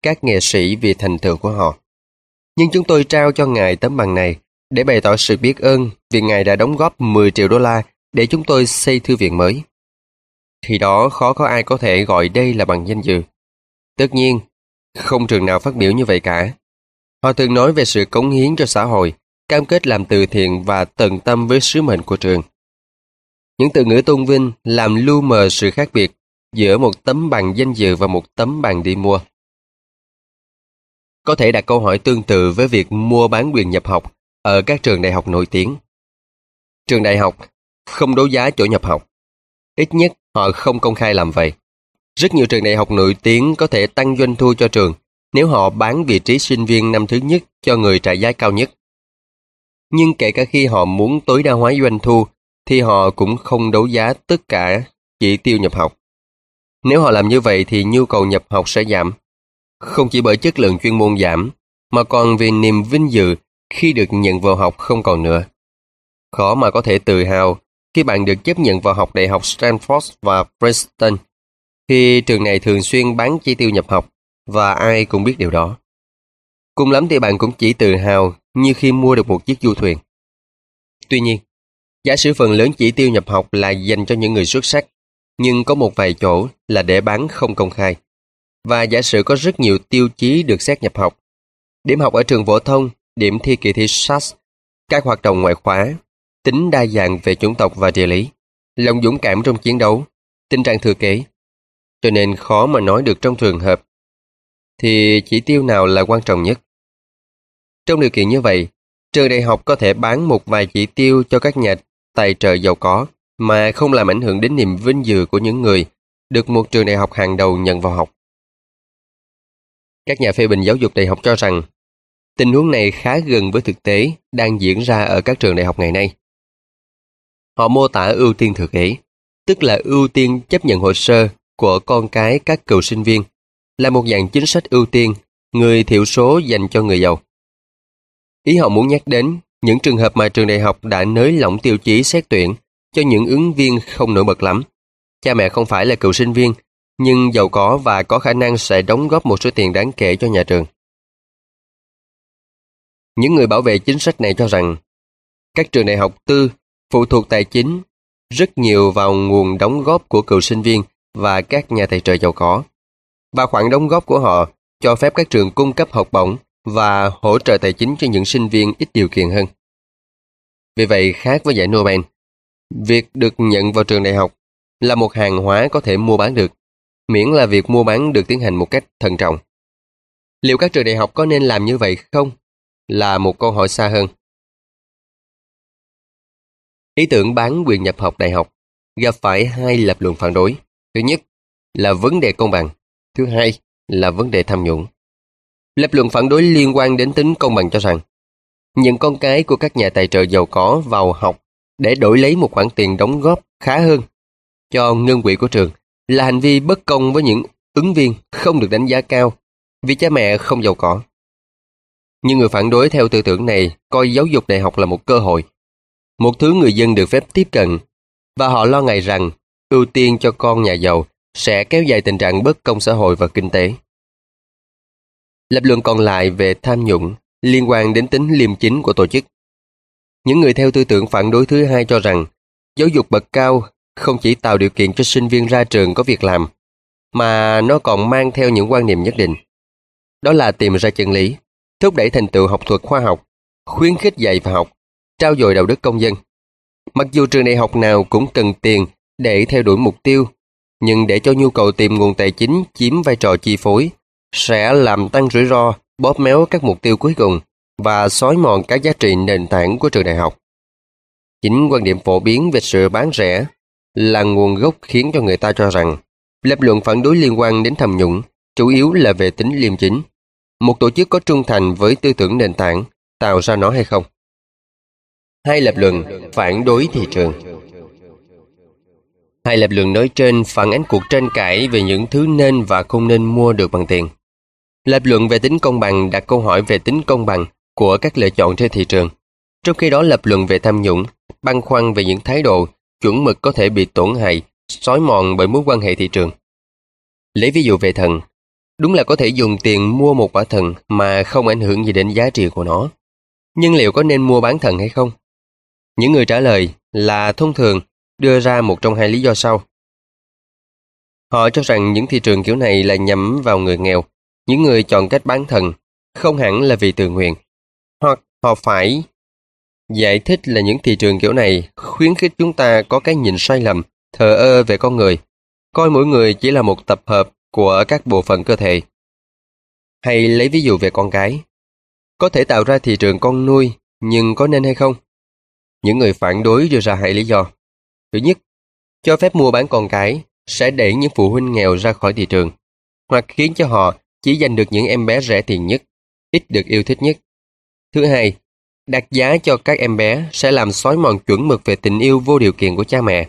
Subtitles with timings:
[0.03, 1.77] các nghệ sĩ vì thành tựu của họ.
[2.57, 4.37] Nhưng chúng tôi trao cho ngài tấm bằng này
[4.71, 7.83] để bày tỏ sự biết ơn vì ngài đã đóng góp 10 triệu đô la
[8.13, 9.63] để chúng tôi xây thư viện mới.
[10.67, 13.23] Khi đó khó có ai có thể gọi đây là bằng danh dự.
[13.97, 14.41] Tất nhiên,
[14.99, 16.53] không trường nào phát biểu như vậy cả.
[17.23, 19.15] Họ thường nói về sự cống hiến cho xã hội,
[19.49, 22.43] cam kết làm từ thiện và tận tâm với sứ mệnh của trường.
[23.59, 26.13] Những từ ngữ tôn vinh làm lu mờ sự khác biệt
[26.53, 29.21] giữa một tấm bằng danh dự và một tấm bằng đi mua.
[31.23, 34.63] Có thể đặt câu hỏi tương tự với việc mua bán quyền nhập học ở
[34.63, 35.77] các trường đại học nổi tiếng.
[36.87, 37.37] Trường đại học
[37.87, 39.07] không đấu giá chỗ nhập học.
[39.77, 41.53] Ít nhất họ không công khai làm vậy.
[42.21, 44.95] Rất nhiều trường đại học nổi tiếng có thể tăng doanh thu cho trường
[45.33, 48.51] nếu họ bán vị trí sinh viên năm thứ nhất cho người trả giá cao
[48.53, 48.71] nhất.
[49.93, 52.27] Nhưng kể cả khi họ muốn tối đa hóa doanh thu,
[52.67, 54.83] thì họ cũng không đấu giá tất cả
[55.21, 55.97] chỉ tiêu nhập học.
[56.85, 59.13] Nếu họ làm như vậy thì nhu cầu nhập học sẽ giảm.
[59.81, 61.51] Không chỉ bởi chất lượng chuyên môn giảm,
[61.93, 63.35] mà còn vì niềm vinh dự
[63.75, 65.45] khi được nhận vào học không còn nữa.
[66.33, 67.59] Khó mà có thể tự hào
[67.95, 71.17] khi bạn được chấp nhận vào học đại học Stanford và Princeton
[71.89, 74.13] khi trường này thường xuyên bán chi tiêu nhập học
[74.47, 75.77] và ai cũng biết điều đó.
[76.75, 79.75] Cùng lắm thì bạn cũng chỉ tự hào như khi mua được một chiếc du
[79.75, 79.99] thuyền.
[81.09, 81.39] Tuy nhiên,
[82.05, 84.87] giả sử phần lớn chỉ tiêu nhập học là dành cho những người xuất sắc,
[85.39, 87.97] nhưng có một vài chỗ là để bán không công khai.
[88.69, 91.19] Và giả sử có rất nhiều tiêu chí được xét nhập học.
[91.85, 94.35] Điểm học ở trường phổ thông, điểm thi kỳ thi SAS,
[94.89, 95.95] các hoạt động ngoại khóa,
[96.43, 98.29] tính đa dạng về chủng tộc và địa lý,
[98.77, 100.05] lòng dũng cảm trong chiến đấu,
[100.49, 101.23] tình trạng thừa kế,
[102.03, 103.83] cho nên khó mà nói được trong trường hợp
[104.79, 106.61] thì chỉ tiêu nào là quan trọng nhất.
[107.87, 108.69] Trong điều kiện như vậy,
[109.13, 111.75] trường đại học có thể bán một vài chỉ tiêu cho các nhà
[112.15, 113.07] tài trợ giàu có
[113.39, 115.87] mà không làm ảnh hưởng đến niềm vinh dự của những người
[116.31, 118.11] được một trường đại học hàng đầu nhận vào học.
[120.07, 121.63] Các nhà phê bình giáo dục đại học cho rằng
[122.39, 125.67] tình huống này khá gần với thực tế đang diễn ra ở các trường đại
[125.67, 126.15] học ngày nay.
[127.59, 128.97] Họ mô tả ưu tiên thực kế,
[129.47, 133.23] tức là ưu tiên chấp nhận hồ sơ của con cái các cựu sinh viên
[133.79, 135.15] là một dạng chính sách ưu tiên
[135.53, 137.21] người thiểu số dành cho người giàu.
[138.45, 141.59] Ý họ muốn nhắc đến những trường hợp mà trường đại học đã nới lỏng
[141.59, 142.55] tiêu chí xét tuyển
[142.95, 144.63] cho những ứng viên không nổi bật lắm.
[145.23, 146.53] Cha mẹ không phải là cựu sinh viên,
[146.99, 150.17] nhưng giàu có và có khả năng sẽ đóng góp một số tiền đáng kể
[150.17, 150.65] cho nhà trường.
[153.17, 154.77] Những người bảo vệ chính sách này cho rằng
[155.55, 156.51] các trường đại học tư
[156.91, 157.83] phụ thuộc tài chính
[158.35, 160.83] rất nhiều vào nguồn đóng góp của cựu sinh viên
[161.15, 162.63] và các nhà tài trợ giàu có.
[163.37, 164.49] Và khoản đóng góp của họ
[164.81, 168.25] cho phép các trường cung cấp học bổng và hỗ trợ tài chính cho những
[168.25, 169.47] sinh viên ít điều kiện hơn.
[170.77, 172.01] Vì vậy, khác với giải Nobel,
[172.85, 174.35] việc được nhận vào trường đại học
[174.81, 176.53] là một hàng hóa có thể mua bán được,
[177.09, 179.39] miễn là việc mua bán được tiến hành một cách thận trọng.
[180.43, 182.31] Liệu các trường đại học có nên làm như vậy không?
[182.89, 184.07] Là một câu hỏi xa hơn.
[186.95, 188.53] Ý tưởng bán quyền nhập học đại học
[189.01, 190.57] gặp phải hai lập luận phản đối.
[190.95, 191.23] Thứ nhất
[191.75, 192.69] là vấn đề công bằng.
[193.17, 193.53] Thứ hai
[193.89, 194.87] là vấn đề tham nhũng.
[195.77, 197.99] Lập luận phản đối liên quan đến tính công bằng cho rằng
[198.77, 201.43] những con cái của các nhà tài trợ giàu có vào học
[201.79, 204.01] để đổi lấy một khoản tiền đóng góp khá hơn
[204.71, 205.71] cho ngân quỹ của trường
[206.09, 207.43] là hành vi bất công với những
[207.75, 209.33] ứng viên không được đánh giá cao
[209.87, 211.01] vì cha mẹ không giàu có.
[212.23, 215.07] Nhưng người phản đối theo tư tưởng này coi giáo dục đại học là một
[215.07, 215.45] cơ hội,
[216.21, 217.79] một thứ người dân được phép tiếp cận,
[218.37, 219.31] và họ lo ngại rằng
[219.69, 223.17] ưu tiên cho con nhà giàu sẽ kéo dài tình trạng bất công xã hội
[223.17, 223.73] và kinh tế.
[225.51, 229.07] Lập luận còn lại về tham nhũng liên quan đến tính liêm chính của tổ
[229.07, 229.25] chức.
[230.27, 232.27] Những người theo tư tưởng phản đối thứ hai cho rằng
[232.77, 233.63] giáo dục bậc cao
[233.97, 236.47] không chỉ tạo điều kiện cho sinh viên ra trường có việc làm,
[237.15, 239.35] mà nó còn mang theo những quan niệm nhất định.
[240.23, 241.37] Đó là tìm ra chân lý,
[241.81, 243.27] thúc đẩy thành tựu học thuật khoa học,
[243.67, 244.71] khuyến khích dạy và học,
[245.21, 246.15] trao dồi đạo đức công dân.
[246.95, 248.87] Mặc dù trường đại học nào cũng cần tiền
[249.19, 250.29] để theo đuổi mục tiêu,
[250.81, 253.91] nhưng để cho nhu cầu tìm nguồn tài chính chiếm vai trò chi phối,
[254.35, 257.41] sẽ làm tăng rủi ro, bóp méo các mục tiêu cuối cùng
[257.79, 260.37] và xói mòn các giá trị nền tảng của trường đại học.
[261.43, 263.47] Chính quan điểm phổ biến về sự bán rẻ
[263.95, 265.97] là nguồn gốc khiến cho người ta cho rằng
[266.43, 268.23] lập luận phản đối liên quan đến tham nhũng
[268.57, 270.03] chủ yếu là về tính liêm chính.
[270.61, 272.85] Một tổ chức có trung thành với tư tưởng nền tảng
[273.19, 274.05] tạo ra nó hay không?
[275.47, 277.33] Hai lập luận phản đối thị trường
[279.45, 282.83] Hai lập luận nói trên phản ánh cuộc tranh cãi về những thứ nên và
[282.83, 284.09] không nên mua được bằng tiền.
[284.85, 288.19] Lập luận về tính công bằng đặt câu hỏi về tính công bằng của các
[288.19, 289.09] lựa chọn trên thị trường.
[289.65, 291.05] Trong khi đó lập luận về tham nhũng,
[291.43, 292.69] băn khoăn về những thái độ,
[293.03, 296.31] chuẩn mực có thể bị tổn hại, xói mòn bởi mối quan hệ thị trường.
[297.35, 298.21] Lấy ví dụ về thần,
[298.79, 301.93] đúng là có thể dùng tiền mua một quả thần mà không ảnh hưởng gì
[301.93, 302.89] đến giá trị của nó.
[303.57, 305.11] Nhưng liệu có nên mua bán thần hay không?
[305.97, 307.81] Những người trả lời là thông thường
[308.19, 309.65] đưa ra một trong hai lý do sau.
[311.33, 314.05] Họ cho rằng những thị trường kiểu này là nhắm vào người nghèo,
[314.47, 315.73] những người chọn cách bán thần,
[316.15, 317.35] không hẳn là vì tự nguyện.
[318.01, 319.03] Hoặc họ phải
[319.95, 323.35] giải thích là những thị trường kiểu này khuyến khích chúng ta có cái nhìn
[323.39, 323.83] sai lầm,
[324.13, 325.19] thờ ơ về con người,
[325.75, 328.81] coi mỗi người chỉ là một tập hợp của các bộ phận cơ thể.
[330.03, 331.41] Hay lấy ví dụ về con cái.
[332.19, 334.95] Có thể tạo ra thị trường con nuôi, nhưng có nên hay không?
[335.83, 337.51] Những người phản đối đưa ra hai lý do.
[338.13, 338.39] Thứ nhất,
[339.03, 342.27] cho phép mua bán con cái sẽ đẩy những phụ huynh nghèo ra khỏi thị
[342.27, 342.51] trường,
[343.09, 345.83] hoặc khiến cho họ chỉ giành được những em bé rẻ tiền nhất,
[346.31, 347.17] ít được yêu thích nhất.
[347.95, 348.37] Thứ hai,
[348.87, 352.21] đặt giá cho các em bé sẽ làm xói mòn chuẩn mực về tình yêu
[352.21, 353.29] vô điều kiện của cha mẹ.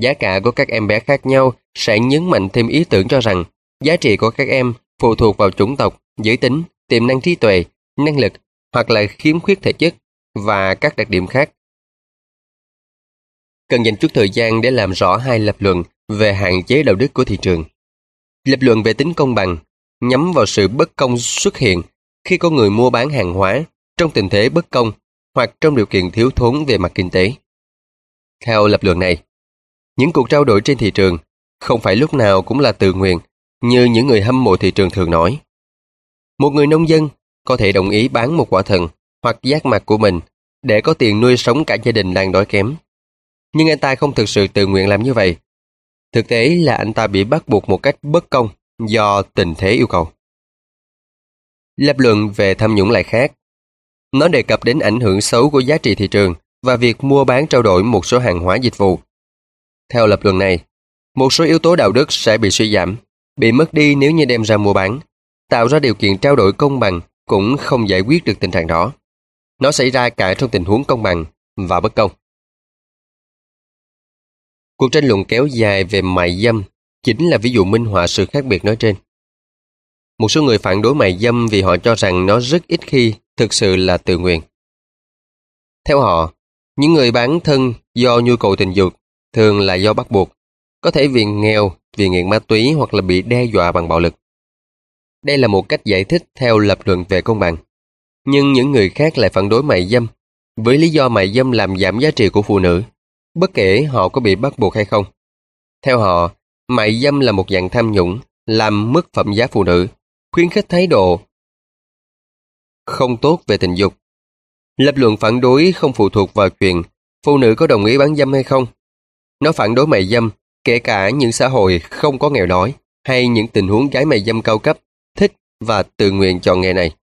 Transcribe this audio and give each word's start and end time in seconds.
Giá 0.00 0.14
cả 0.14 0.40
của 0.44 0.50
các 0.50 0.68
em 0.68 0.86
bé 0.86 1.00
khác 1.00 1.26
nhau 1.26 1.52
sẽ 1.74 1.98
nhấn 1.98 2.30
mạnh 2.30 2.48
thêm 2.48 2.68
ý 2.68 2.84
tưởng 2.84 3.08
cho 3.08 3.20
rằng 3.20 3.44
giá 3.84 3.96
trị 3.96 4.16
của 4.16 4.30
các 4.30 4.48
em 4.48 4.74
phụ 4.98 5.14
thuộc 5.14 5.36
vào 5.36 5.50
chủng 5.50 5.76
tộc, 5.76 6.02
giới 6.22 6.36
tính, 6.36 6.62
tiềm 6.88 7.06
năng 7.06 7.20
trí 7.20 7.34
tuệ, 7.34 7.64
năng 7.96 8.18
lực 8.18 8.32
hoặc 8.72 8.90
là 8.90 9.06
khiếm 9.06 9.40
khuyết 9.40 9.62
thể 9.62 9.72
chất 9.72 9.94
và 10.34 10.74
các 10.74 10.96
đặc 10.96 11.10
điểm 11.10 11.26
khác 11.26 11.50
cần 13.70 13.82
dành 13.82 13.96
chút 13.96 14.10
thời 14.14 14.30
gian 14.30 14.60
để 14.60 14.70
làm 14.70 14.92
rõ 14.92 15.16
hai 15.16 15.38
lập 15.38 15.56
luận 15.58 15.82
về 16.08 16.34
hạn 16.34 16.62
chế 16.62 16.82
đạo 16.82 16.94
đức 16.94 17.14
của 17.14 17.24
thị 17.24 17.38
trường. 17.42 17.64
Lập 18.44 18.58
luận 18.60 18.82
về 18.82 18.92
tính 18.92 19.14
công 19.14 19.34
bằng 19.34 19.56
nhắm 20.00 20.32
vào 20.32 20.46
sự 20.46 20.68
bất 20.68 20.96
công 20.96 21.18
xuất 21.18 21.56
hiện 21.56 21.82
khi 22.24 22.38
có 22.38 22.50
người 22.50 22.70
mua 22.70 22.90
bán 22.90 23.10
hàng 23.10 23.34
hóa 23.34 23.64
trong 23.96 24.10
tình 24.10 24.28
thế 24.28 24.48
bất 24.48 24.70
công 24.70 24.92
hoặc 25.34 25.50
trong 25.60 25.76
điều 25.76 25.86
kiện 25.86 26.10
thiếu 26.10 26.30
thốn 26.30 26.64
về 26.64 26.78
mặt 26.78 26.92
kinh 26.94 27.10
tế. 27.10 27.32
Theo 28.44 28.66
lập 28.66 28.82
luận 28.82 28.98
này, 28.98 29.16
những 29.96 30.12
cuộc 30.12 30.30
trao 30.30 30.44
đổi 30.44 30.60
trên 30.60 30.78
thị 30.78 30.90
trường 30.90 31.18
không 31.60 31.80
phải 31.80 31.96
lúc 31.96 32.14
nào 32.14 32.42
cũng 32.42 32.60
là 32.60 32.72
tự 32.72 32.92
nguyện 32.92 33.18
như 33.62 33.84
những 33.84 34.06
người 34.06 34.20
hâm 34.20 34.44
mộ 34.44 34.56
thị 34.56 34.70
trường 34.70 34.90
thường 34.90 35.10
nói. 35.10 35.40
Một 36.38 36.50
người 36.50 36.66
nông 36.66 36.88
dân 36.88 37.08
có 37.44 37.56
thể 37.56 37.72
đồng 37.72 37.90
ý 37.90 38.08
bán 38.08 38.36
một 38.36 38.52
quả 38.52 38.62
thần 38.62 38.88
hoặc 39.22 39.36
giác 39.42 39.66
mạc 39.66 39.86
của 39.86 39.98
mình 39.98 40.20
để 40.62 40.80
có 40.80 40.94
tiền 40.94 41.20
nuôi 41.20 41.36
sống 41.36 41.64
cả 41.64 41.74
gia 41.74 41.92
đình 41.92 42.14
đang 42.14 42.32
đói 42.32 42.46
kém 42.46 42.76
nhưng 43.54 43.68
anh 43.68 43.78
ta 43.78 43.94
không 43.94 44.14
thực 44.14 44.28
sự 44.28 44.46
tự 44.48 44.66
nguyện 44.66 44.88
làm 44.88 45.02
như 45.02 45.14
vậy. 45.14 45.36
Thực 46.12 46.28
tế 46.28 46.48
là 46.48 46.74
anh 46.74 46.92
ta 46.92 47.06
bị 47.06 47.24
bắt 47.24 47.48
buộc 47.48 47.68
một 47.68 47.82
cách 47.82 47.96
bất 48.02 48.30
công 48.30 48.48
do 48.86 49.22
tình 49.22 49.54
thế 49.58 49.70
yêu 49.70 49.86
cầu. 49.86 50.10
Lập 51.76 51.98
luận 51.98 52.30
về 52.36 52.54
tham 52.54 52.74
nhũng 52.74 52.90
lại 52.90 53.02
khác. 53.02 53.32
Nó 54.12 54.28
đề 54.28 54.42
cập 54.42 54.64
đến 54.64 54.78
ảnh 54.78 55.00
hưởng 55.00 55.20
xấu 55.20 55.50
của 55.50 55.60
giá 55.60 55.78
trị 55.78 55.94
thị 55.94 56.08
trường 56.08 56.34
và 56.62 56.76
việc 56.76 57.04
mua 57.04 57.24
bán 57.24 57.46
trao 57.46 57.62
đổi 57.62 57.82
một 57.82 58.06
số 58.06 58.18
hàng 58.18 58.40
hóa 58.40 58.56
dịch 58.56 58.76
vụ. 58.76 58.98
Theo 59.92 60.06
lập 60.06 60.20
luận 60.22 60.38
này, 60.38 60.58
một 61.16 61.32
số 61.32 61.44
yếu 61.44 61.58
tố 61.58 61.76
đạo 61.76 61.92
đức 61.92 62.12
sẽ 62.12 62.38
bị 62.38 62.50
suy 62.50 62.72
giảm, 62.72 62.96
bị 63.36 63.52
mất 63.52 63.74
đi 63.74 63.94
nếu 63.94 64.10
như 64.10 64.24
đem 64.24 64.44
ra 64.44 64.56
mua 64.56 64.72
bán. 64.72 65.00
Tạo 65.48 65.68
ra 65.68 65.78
điều 65.78 65.94
kiện 65.94 66.18
trao 66.18 66.36
đổi 66.36 66.52
công 66.52 66.80
bằng 66.80 67.00
cũng 67.26 67.56
không 67.56 67.88
giải 67.88 68.00
quyết 68.00 68.24
được 68.24 68.40
tình 68.40 68.50
trạng 68.50 68.66
đó. 68.66 68.92
Nó 69.60 69.72
xảy 69.72 69.90
ra 69.90 70.08
cả 70.08 70.34
trong 70.34 70.50
tình 70.50 70.64
huống 70.64 70.84
công 70.84 71.02
bằng 71.02 71.24
và 71.56 71.80
bất 71.80 71.94
công. 71.94 72.10
Cuộc 74.80 74.92
tranh 74.92 75.04
luận 75.04 75.24
kéo 75.24 75.46
dài 75.46 75.84
về 75.84 76.02
mại 76.02 76.42
dâm 76.42 76.62
chính 77.02 77.30
là 77.30 77.38
ví 77.38 77.50
dụ 77.50 77.64
minh 77.64 77.84
họa 77.84 78.06
sự 78.06 78.26
khác 78.26 78.44
biệt 78.44 78.64
nói 78.64 78.76
trên. 78.76 78.96
Một 80.18 80.28
số 80.28 80.42
người 80.42 80.58
phản 80.58 80.82
đối 80.82 80.94
mại 80.94 81.18
dâm 81.18 81.46
vì 81.48 81.62
họ 81.62 81.76
cho 81.76 81.94
rằng 81.94 82.26
nó 82.26 82.40
rất 82.40 82.66
ít 82.66 82.80
khi 82.86 83.14
thực 83.36 83.52
sự 83.52 83.76
là 83.76 83.96
tự 83.96 84.18
nguyện. 84.18 84.40
Theo 85.88 86.00
họ, 86.00 86.32
những 86.76 86.92
người 86.92 87.10
bán 87.10 87.40
thân 87.40 87.74
do 87.94 88.20
nhu 88.20 88.36
cầu 88.36 88.56
tình 88.56 88.72
dục 88.72 88.94
thường 89.32 89.60
là 89.60 89.74
do 89.74 89.92
bắt 89.92 90.10
buộc, 90.10 90.30
có 90.80 90.90
thể 90.90 91.08
vì 91.08 91.24
nghèo, 91.24 91.72
vì 91.96 92.08
nghiện 92.08 92.30
ma 92.30 92.38
túy 92.38 92.72
hoặc 92.72 92.94
là 92.94 93.02
bị 93.02 93.22
đe 93.22 93.44
dọa 93.44 93.72
bằng 93.72 93.88
bạo 93.88 94.00
lực. 94.00 94.14
Đây 95.24 95.38
là 95.38 95.48
một 95.48 95.68
cách 95.68 95.84
giải 95.84 96.04
thích 96.04 96.22
theo 96.34 96.58
lập 96.58 96.78
luận 96.84 97.04
về 97.08 97.22
công 97.22 97.38
bằng. 97.38 97.56
Nhưng 98.26 98.52
những 98.52 98.70
người 98.70 98.90
khác 98.90 99.18
lại 99.18 99.30
phản 99.30 99.48
đối 99.48 99.62
mại 99.62 99.86
dâm, 99.86 100.06
với 100.56 100.78
lý 100.78 100.88
do 100.88 101.08
mại 101.08 101.32
dâm 101.32 101.50
làm 101.50 101.78
giảm 101.78 101.98
giá 101.98 102.10
trị 102.10 102.28
của 102.28 102.42
phụ 102.42 102.58
nữ 102.58 102.82
bất 103.34 103.50
kể 103.54 103.82
họ 103.82 104.08
có 104.08 104.20
bị 104.20 104.34
bắt 104.34 104.58
buộc 104.58 104.74
hay 104.74 104.84
không. 104.84 105.04
Theo 105.82 105.98
họ, 105.98 106.30
mại 106.68 107.00
dâm 107.00 107.20
là 107.20 107.32
một 107.32 107.50
dạng 107.50 107.68
tham 107.68 107.92
nhũng, 107.92 108.18
làm 108.46 108.92
mất 108.92 109.12
phẩm 109.12 109.32
giá 109.32 109.46
phụ 109.46 109.64
nữ, 109.64 109.86
khuyến 110.32 110.50
khích 110.50 110.68
thái 110.68 110.86
độ 110.86 111.20
không 112.90 113.16
tốt 113.16 113.40
về 113.46 113.56
tình 113.56 113.74
dục. 113.74 113.94
Lập 114.76 114.94
luận 114.96 115.16
phản 115.16 115.40
đối 115.40 115.72
không 115.72 115.92
phụ 115.92 116.08
thuộc 116.08 116.34
vào 116.34 116.50
chuyện 116.50 116.82
phụ 117.26 117.38
nữ 117.38 117.54
có 117.54 117.66
đồng 117.66 117.84
ý 117.84 117.98
bán 117.98 118.16
dâm 118.16 118.32
hay 118.32 118.42
không. 118.42 118.66
Nó 119.40 119.52
phản 119.52 119.74
đối 119.74 119.86
mại 119.86 120.06
dâm, 120.06 120.30
kể 120.64 120.78
cả 120.78 121.10
những 121.10 121.32
xã 121.32 121.48
hội 121.48 121.78
không 121.78 122.18
có 122.18 122.30
nghèo 122.30 122.46
đói 122.46 122.74
hay 123.04 123.28
những 123.28 123.48
tình 123.48 123.68
huống 123.68 123.90
gái 123.90 124.04
mại 124.04 124.20
dâm 124.20 124.42
cao 124.42 124.58
cấp, 124.58 124.78
thích 125.16 125.32
và 125.60 125.82
tự 125.82 126.10
nguyện 126.10 126.40
chọn 126.40 126.60
nghề 126.60 126.72
này. 126.72 126.96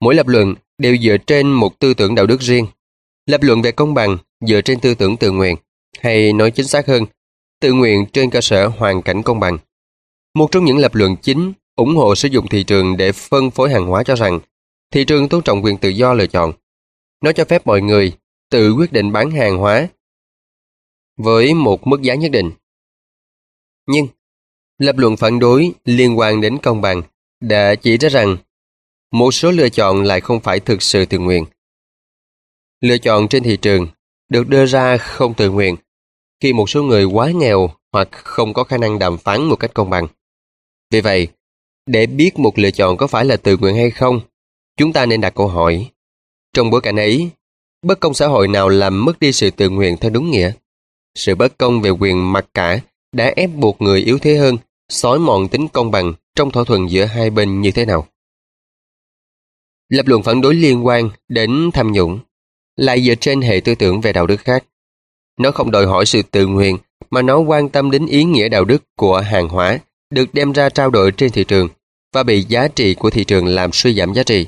Mỗi 0.00 0.14
lập 0.14 0.26
luận 0.26 0.54
đều 0.78 0.96
dựa 0.96 1.16
trên 1.26 1.52
một 1.52 1.78
tư 1.78 1.94
tưởng 1.94 2.14
đạo 2.14 2.26
đức 2.26 2.40
riêng. 2.40 2.66
Lập 3.26 3.42
luận 3.42 3.62
về 3.62 3.72
công 3.72 3.94
bằng 3.94 4.18
dựa 4.40 4.60
trên 4.60 4.80
tư 4.80 4.94
tưởng 4.94 5.16
tự 5.16 5.30
nguyện, 5.30 5.56
hay 6.00 6.32
nói 6.32 6.50
chính 6.50 6.66
xác 6.66 6.86
hơn, 6.86 7.04
tự 7.60 7.72
nguyện 7.72 8.06
trên 8.12 8.30
cơ 8.30 8.40
sở 8.40 8.66
hoàn 8.66 9.02
cảnh 9.02 9.22
công 9.22 9.40
bằng. 9.40 9.58
Một 10.34 10.52
trong 10.52 10.64
những 10.64 10.78
lập 10.78 10.94
luận 10.94 11.16
chính 11.22 11.52
ủng 11.76 11.96
hộ 11.96 12.14
sử 12.14 12.28
dụng 12.28 12.48
thị 12.48 12.64
trường 12.64 12.96
để 12.96 13.12
phân 13.12 13.50
phối 13.50 13.70
hàng 13.72 13.86
hóa 13.86 14.02
cho 14.02 14.14
rằng 14.14 14.40
thị 14.92 15.04
trường 15.04 15.28
tôn 15.28 15.42
trọng 15.42 15.64
quyền 15.64 15.76
tự 15.76 15.88
do 15.88 16.14
lựa 16.14 16.26
chọn. 16.26 16.52
Nó 17.22 17.32
cho 17.32 17.44
phép 17.44 17.66
mọi 17.66 17.82
người 17.82 18.12
tự 18.50 18.72
quyết 18.72 18.92
định 18.92 19.12
bán 19.12 19.30
hàng 19.30 19.56
hóa 19.56 19.88
với 21.16 21.54
một 21.54 21.86
mức 21.86 22.02
giá 22.02 22.14
nhất 22.14 22.30
định. 22.32 22.50
Nhưng, 23.86 24.06
lập 24.78 24.96
luận 24.98 25.16
phản 25.16 25.38
đối 25.38 25.72
liên 25.84 26.18
quan 26.18 26.40
đến 26.40 26.58
công 26.62 26.80
bằng 26.80 27.02
đã 27.40 27.74
chỉ 27.74 27.98
ra 27.98 28.08
rằng 28.08 28.36
một 29.12 29.30
số 29.30 29.50
lựa 29.50 29.68
chọn 29.68 30.02
lại 30.02 30.20
không 30.20 30.40
phải 30.40 30.60
thực 30.60 30.82
sự 30.82 31.04
tự 31.04 31.18
nguyện. 31.18 31.44
Lựa 32.80 32.98
chọn 32.98 33.28
trên 33.28 33.42
thị 33.42 33.56
trường 33.62 33.86
được 34.28 34.48
đưa 34.48 34.66
ra 34.66 34.96
không 34.96 35.34
tự 35.34 35.50
nguyện 35.50 35.76
khi 36.40 36.52
một 36.52 36.70
số 36.70 36.82
người 36.82 37.04
quá 37.04 37.30
nghèo 37.30 37.70
hoặc 37.92 38.08
không 38.12 38.54
có 38.54 38.64
khả 38.64 38.78
năng 38.78 38.98
đàm 38.98 39.18
phán 39.18 39.42
một 39.42 39.56
cách 39.56 39.74
công 39.74 39.90
bằng. 39.90 40.06
Vì 40.90 41.00
vậy, 41.00 41.28
để 41.86 42.06
biết 42.06 42.38
một 42.38 42.58
lựa 42.58 42.70
chọn 42.70 42.96
có 42.96 43.06
phải 43.06 43.24
là 43.24 43.36
tự 43.36 43.56
nguyện 43.56 43.76
hay 43.76 43.90
không, 43.90 44.20
chúng 44.76 44.92
ta 44.92 45.06
nên 45.06 45.20
đặt 45.20 45.34
câu 45.34 45.48
hỏi. 45.48 45.90
Trong 46.52 46.70
bối 46.70 46.80
cảnh 46.80 46.96
ấy, 46.96 47.30
bất 47.82 48.00
công 48.00 48.14
xã 48.14 48.26
hội 48.26 48.48
nào 48.48 48.68
làm 48.68 49.04
mất 49.04 49.20
đi 49.20 49.32
sự 49.32 49.50
tự 49.50 49.70
nguyện 49.70 49.96
theo 49.96 50.10
đúng 50.10 50.30
nghĩa? 50.30 50.52
Sự 51.14 51.34
bất 51.34 51.58
công 51.58 51.80
về 51.80 51.90
quyền 51.90 52.32
mặc 52.32 52.46
cả 52.54 52.80
đã 53.12 53.32
ép 53.36 53.50
buộc 53.50 53.82
người 53.82 54.00
yếu 54.00 54.18
thế 54.18 54.36
hơn, 54.36 54.56
xói 54.88 55.18
mòn 55.18 55.48
tính 55.48 55.68
công 55.68 55.90
bằng 55.90 56.12
trong 56.34 56.50
thỏa 56.50 56.64
thuận 56.64 56.90
giữa 56.90 57.04
hai 57.04 57.30
bên 57.30 57.60
như 57.60 57.70
thế 57.70 57.84
nào? 57.84 58.06
Lập 59.88 60.06
luận 60.06 60.22
phản 60.22 60.40
đối 60.40 60.54
liên 60.54 60.86
quan 60.86 61.10
đến 61.28 61.70
tham 61.72 61.92
nhũng 61.92 62.18
lại 62.76 63.02
dựa 63.02 63.14
trên 63.14 63.40
hệ 63.40 63.60
tư 63.64 63.74
tưởng 63.74 64.00
về 64.00 64.12
đạo 64.12 64.26
đức 64.26 64.36
khác. 64.36 64.64
Nó 65.40 65.50
không 65.50 65.70
đòi 65.70 65.86
hỏi 65.86 66.06
sự 66.06 66.22
tự 66.22 66.46
nguyện 66.46 66.78
mà 67.10 67.22
nó 67.22 67.38
quan 67.38 67.68
tâm 67.68 67.90
đến 67.90 68.06
ý 68.06 68.24
nghĩa 68.24 68.48
đạo 68.48 68.64
đức 68.64 68.82
của 68.96 69.20
hàng 69.20 69.48
hóa 69.48 69.78
được 70.10 70.34
đem 70.34 70.52
ra 70.52 70.68
trao 70.68 70.90
đổi 70.90 71.12
trên 71.12 71.32
thị 71.32 71.44
trường 71.44 71.68
và 72.12 72.22
bị 72.22 72.42
giá 72.42 72.68
trị 72.68 72.94
của 72.94 73.10
thị 73.10 73.24
trường 73.24 73.46
làm 73.46 73.70
suy 73.72 73.94
giảm 73.94 74.14
giá 74.14 74.22
trị. 74.22 74.46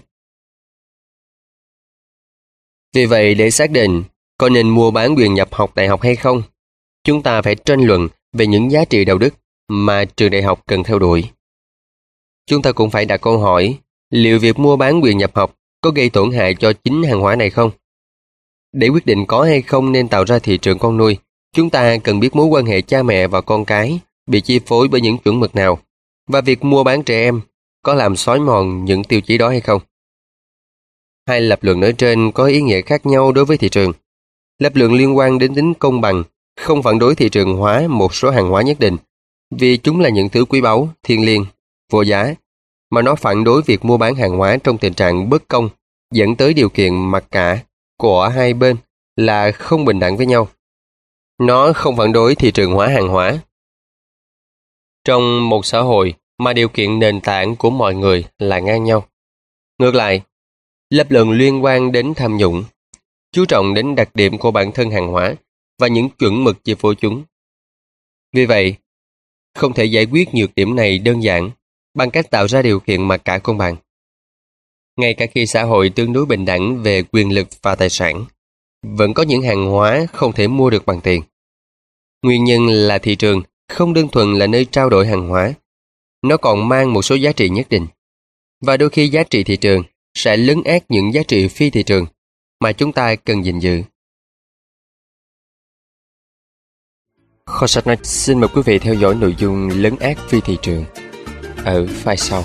Vì 2.95 3.07
vậy, 3.07 3.35
để 3.35 3.51
xác 3.51 3.71
định 3.71 4.03
có 4.39 4.49
nên 4.49 4.69
mua 4.69 4.91
bán 4.91 5.15
quyền 5.17 5.35
nhập 5.35 5.55
học 5.55 5.75
đại 5.75 5.89
học 5.89 6.03
hay 6.03 6.17
không, 6.17 6.43
chúng 7.05 7.23
ta 7.23 7.43
phải 7.43 7.55
tranh 7.55 7.81
luận 7.81 8.09
về 8.33 8.47
những 8.47 8.71
giá 8.71 8.85
trị 8.85 9.05
đạo 9.05 9.19
đức 9.19 9.35
mà 9.69 10.05
trường 10.05 10.31
đại 10.31 10.43
học 10.43 10.63
cần 10.67 10.85
theo 10.85 10.99
đuổi. 10.99 11.25
Chúng 12.47 12.63
ta 12.63 12.73
cũng 12.73 12.91
phải 12.91 13.05
đặt 13.05 13.21
câu 13.21 13.39
hỏi 13.39 13.79
liệu 14.11 14.39
việc 14.39 14.59
mua 14.59 14.77
bán 14.77 15.01
quyền 15.03 15.19
nhập 15.19 15.31
học 15.35 15.55
có 15.81 15.91
gây 15.91 16.11
tổn 16.11 16.31
hại 16.31 16.55
cho 16.55 16.73
chính 16.85 17.03
hàng 17.03 17.21
hóa 17.21 17.37
này 17.37 17.51
không? 17.51 17.71
Để 18.73 18.89
quyết 18.89 19.07
định 19.07 19.27
có 19.27 19.43
hay 19.43 19.63
không 19.63 19.93
nên 19.93 20.09
tạo 20.09 20.25
ra 20.25 20.39
thị 20.39 20.59
trường 20.59 20.79
con 20.79 20.97
nuôi, 20.97 21.19
chúng 21.55 21.71
ta 21.71 21.97
cần 21.97 22.21
biết 22.21 22.37
mối 22.37 22.47
quan 22.47 22.67
hệ 22.67 22.83
cha 22.83 23.03
mẹ 23.03 23.27
và 23.27 23.41
con 23.41 23.65
cái 23.65 24.01
bị 24.27 24.41
chi 24.41 24.61
phối 24.67 24.89
bởi 24.89 25.01
những 25.01 25.19
chuẩn 25.19 25.41
mực 25.41 25.55
nào 25.55 25.79
và 26.29 26.41
việc 26.41 26.65
mua 26.65 26.85
bán 26.85 27.03
trẻ 27.03 27.23
em 27.23 27.41
có 27.83 27.95
làm 27.95 28.17
xói 28.17 28.41
mòn 28.41 28.85
những 28.85 29.05
tiêu 29.05 29.21
chí 29.21 29.39
đó 29.39 29.49
hay 29.49 29.61
không. 29.61 29.83
Hai 31.27 31.41
lập 31.41 31.59
luận 31.63 31.81
nói 31.81 31.93
trên 31.93 32.33
có 32.33 32.45
ý 32.45 32.61
nghĩa 32.61 32.83
khác 32.83 33.07
nhau 33.07 33.33
đối 33.33 33.45
với 33.45 33.59
thị 33.59 33.69
trường. 33.69 33.93
Lập 34.59 34.73
luận 34.77 34.93
liên 34.93 35.17
quan 35.17 35.39
đến 35.39 35.55
tính 35.55 35.75
công 35.75 36.01
bằng, 36.01 36.23
không 36.61 36.83
phản 36.83 36.99
đối 36.99 37.15
thị 37.15 37.29
trường 37.29 37.57
hóa 37.57 37.87
một 37.89 38.15
số 38.15 38.31
hàng 38.31 38.49
hóa 38.49 38.63
nhất 38.63 38.79
định, 38.81 38.97
vì 39.51 39.77
chúng 39.77 40.01
là 40.01 40.09
những 40.09 40.29
thứ 40.29 40.45
quý 40.45 40.61
báu, 40.61 40.89
thiên 41.03 41.27
liêng, 41.27 41.45
vô 41.93 42.03
giá, 42.03 42.35
mà 42.91 43.03
nó 43.03 43.15
phản 43.15 43.45
đối 43.45 43.63
việc 43.63 43.85
mua 43.85 43.97
bán 43.97 44.15
hàng 44.15 44.37
hóa 44.37 44.57
trong 44.65 44.79
tình 44.79 44.95
trạng 44.95 45.31
bất 45.31 45.49
công, 45.49 45.69
dẫn 46.13 46.37
tới 46.37 46.55
điều 46.55 46.69
kiện 46.69 47.11
mặc 47.11 47.25
cả 47.31 47.59
của 47.99 48.29
hai 48.29 48.55
bên 48.55 48.77
là 49.17 49.53
không 49.53 49.85
bình 49.85 50.01
đẳng 50.01 50.17
với 50.17 50.27
nhau. 50.27 50.49
Nó 51.39 51.73
không 51.73 51.97
phản 51.97 52.13
đối 52.13 52.35
thị 52.35 52.51
trường 52.51 52.73
hóa 52.73 52.89
hàng 52.89 53.09
hóa. 53.09 53.39
Trong 55.05 55.49
một 55.49 55.67
xã 55.67 55.81
hội 55.81 56.15
mà 56.39 56.53
điều 56.53 56.69
kiện 56.69 56.99
nền 56.99 57.21
tảng 57.21 57.57
của 57.57 57.71
mọi 57.71 57.95
người 57.95 58.25
là 58.39 58.59
ngang 58.59 58.85
nhau. 58.85 59.09
Ngược 59.79 59.95
lại, 59.95 60.23
lập 60.91 61.07
luận 61.11 61.31
liên 61.31 61.65
quan 61.65 61.93
đến 61.93 62.13
tham 62.17 62.37
nhũng, 62.37 62.65
chú 63.33 63.45
trọng 63.45 63.75
đến 63.75 63.95
đặc 63.95 64.11
điểm 64.15 64.39
của 64.39 64.51
bản 64.51 64.73
thân 64.73 64.91
hàng 64.91 65.09
hóa 65.09 65.35
và 65.79 65.89
những 65.89 66.09
chuẩn 66.11 66.45
mực 66.45 66.65
chi 66.65 66.75
phối 66.79 66.95
chúng. 66.95 67.23
Vì 68.33 68.47
vậy, 68.47 68.77
không 69.55 69.73
thể 69.73 69.85
giải 69.85 70.07
quyết 70.07 70.35
nhược 70.35 70.55
điểm 70.55 70.77
này 70.77 70.99
đơn 70.99 71.23
giản 71.23 71.51
bằng 71.95 72.11
cách 72.11 72.31
tạo 72.31 72.49
ra 72.49 72.63
điều 72.63 72.81
kiện 72.81 73.09
mặc 73.09 73.21
cả 73.25 73.39
công 73.39 73.59
bằng. 73.59 73.77
Ngay 74.99 75.15
cả 75.15 75.27
khi 75.35 75.47
xã 75.47 75.63
hội 75.63 75.91
tương 75.91 76.13
đối 76.13 76.27
bình 76.27 76.45
đẳng 76.45 76.83
về 76.83 77.03
quyền 77.03 77.33
lực 77.33 77.49
và 77.63 77.75
tài 77.75 77.91
sản, 77.91 78.25
vẫn 78.83 79.15
có 79.15 79.23
những 79.23 79.43
hàng 79.43 79.67
hóa 79.67 80.07
không 80.13 80.33
thể 80.33 80.49
mua 80.49 80.71
được 80.71 80.87
bằng 80.87 81.01
tiền. 81.01 81.23
Nguyên 82.23 82.45
nhân 82.45 82.67
là 82.67 82.99
thị 82.99 83.17
trường 83.17 83.43
không 83.69 83.95
đơn 83.95 84.09
thuần 84.09 84.35
là 84.35 84.47
nơi 84.47 84.65
trao 84.65 84.91
đổi 84.91 85.07
hàng 85.07 85.29
hóa, 85.29 85.53
nó 86.23 86.37
còn 86.37 86.69
mang 86.69 86.93
một 86.93 87.03
số 87.03 87.15
giá 87.15 87.33
trị 87.33 87.49
nhất 87.49 87.69
định. 87.69 87.87
Và 88.61 88.77
đôi 88.77 88.91
khi 88.91 89.09
giá 89.09 89.23
trị 89.23 89.45
thị 89.45 89.57
trường 89.57 89.83
sẽ 90.15 90.37
lấn 90.37 90.63
át 90.63 90.83
những 90.89 91.15
giá 91.15 91.23
trị 91.29 91.49
phi 91.49 91.71
thị 91.71 91.83
trường 91.83 92.07
mà 92.61 92.73
chúng 92.73 92.93
ta 92.93 93.15
cần 93.17 93.45
gìn 93.45 93.59
giữ. 93.59 93.83
Kho 97.45 97.67
sách 97.67 97.87
nói 97.87 97.97
xin 98.03 98.41
mời 98.41 98.49
quý 98.55 98.63
vị 98.65 98.79
theo 98.79 98.95
dõi 98.95 99.15
nội 99.15 99.35
dung 99.39 99.69
lấn 99.69 99.97
át 99.97 100.19
phi 100.29 100.41
thị 100.41 100.57
trường 100.63 100.85
ở 101.65 101.87
file 102.05 102.17
sau. 102.17 102.45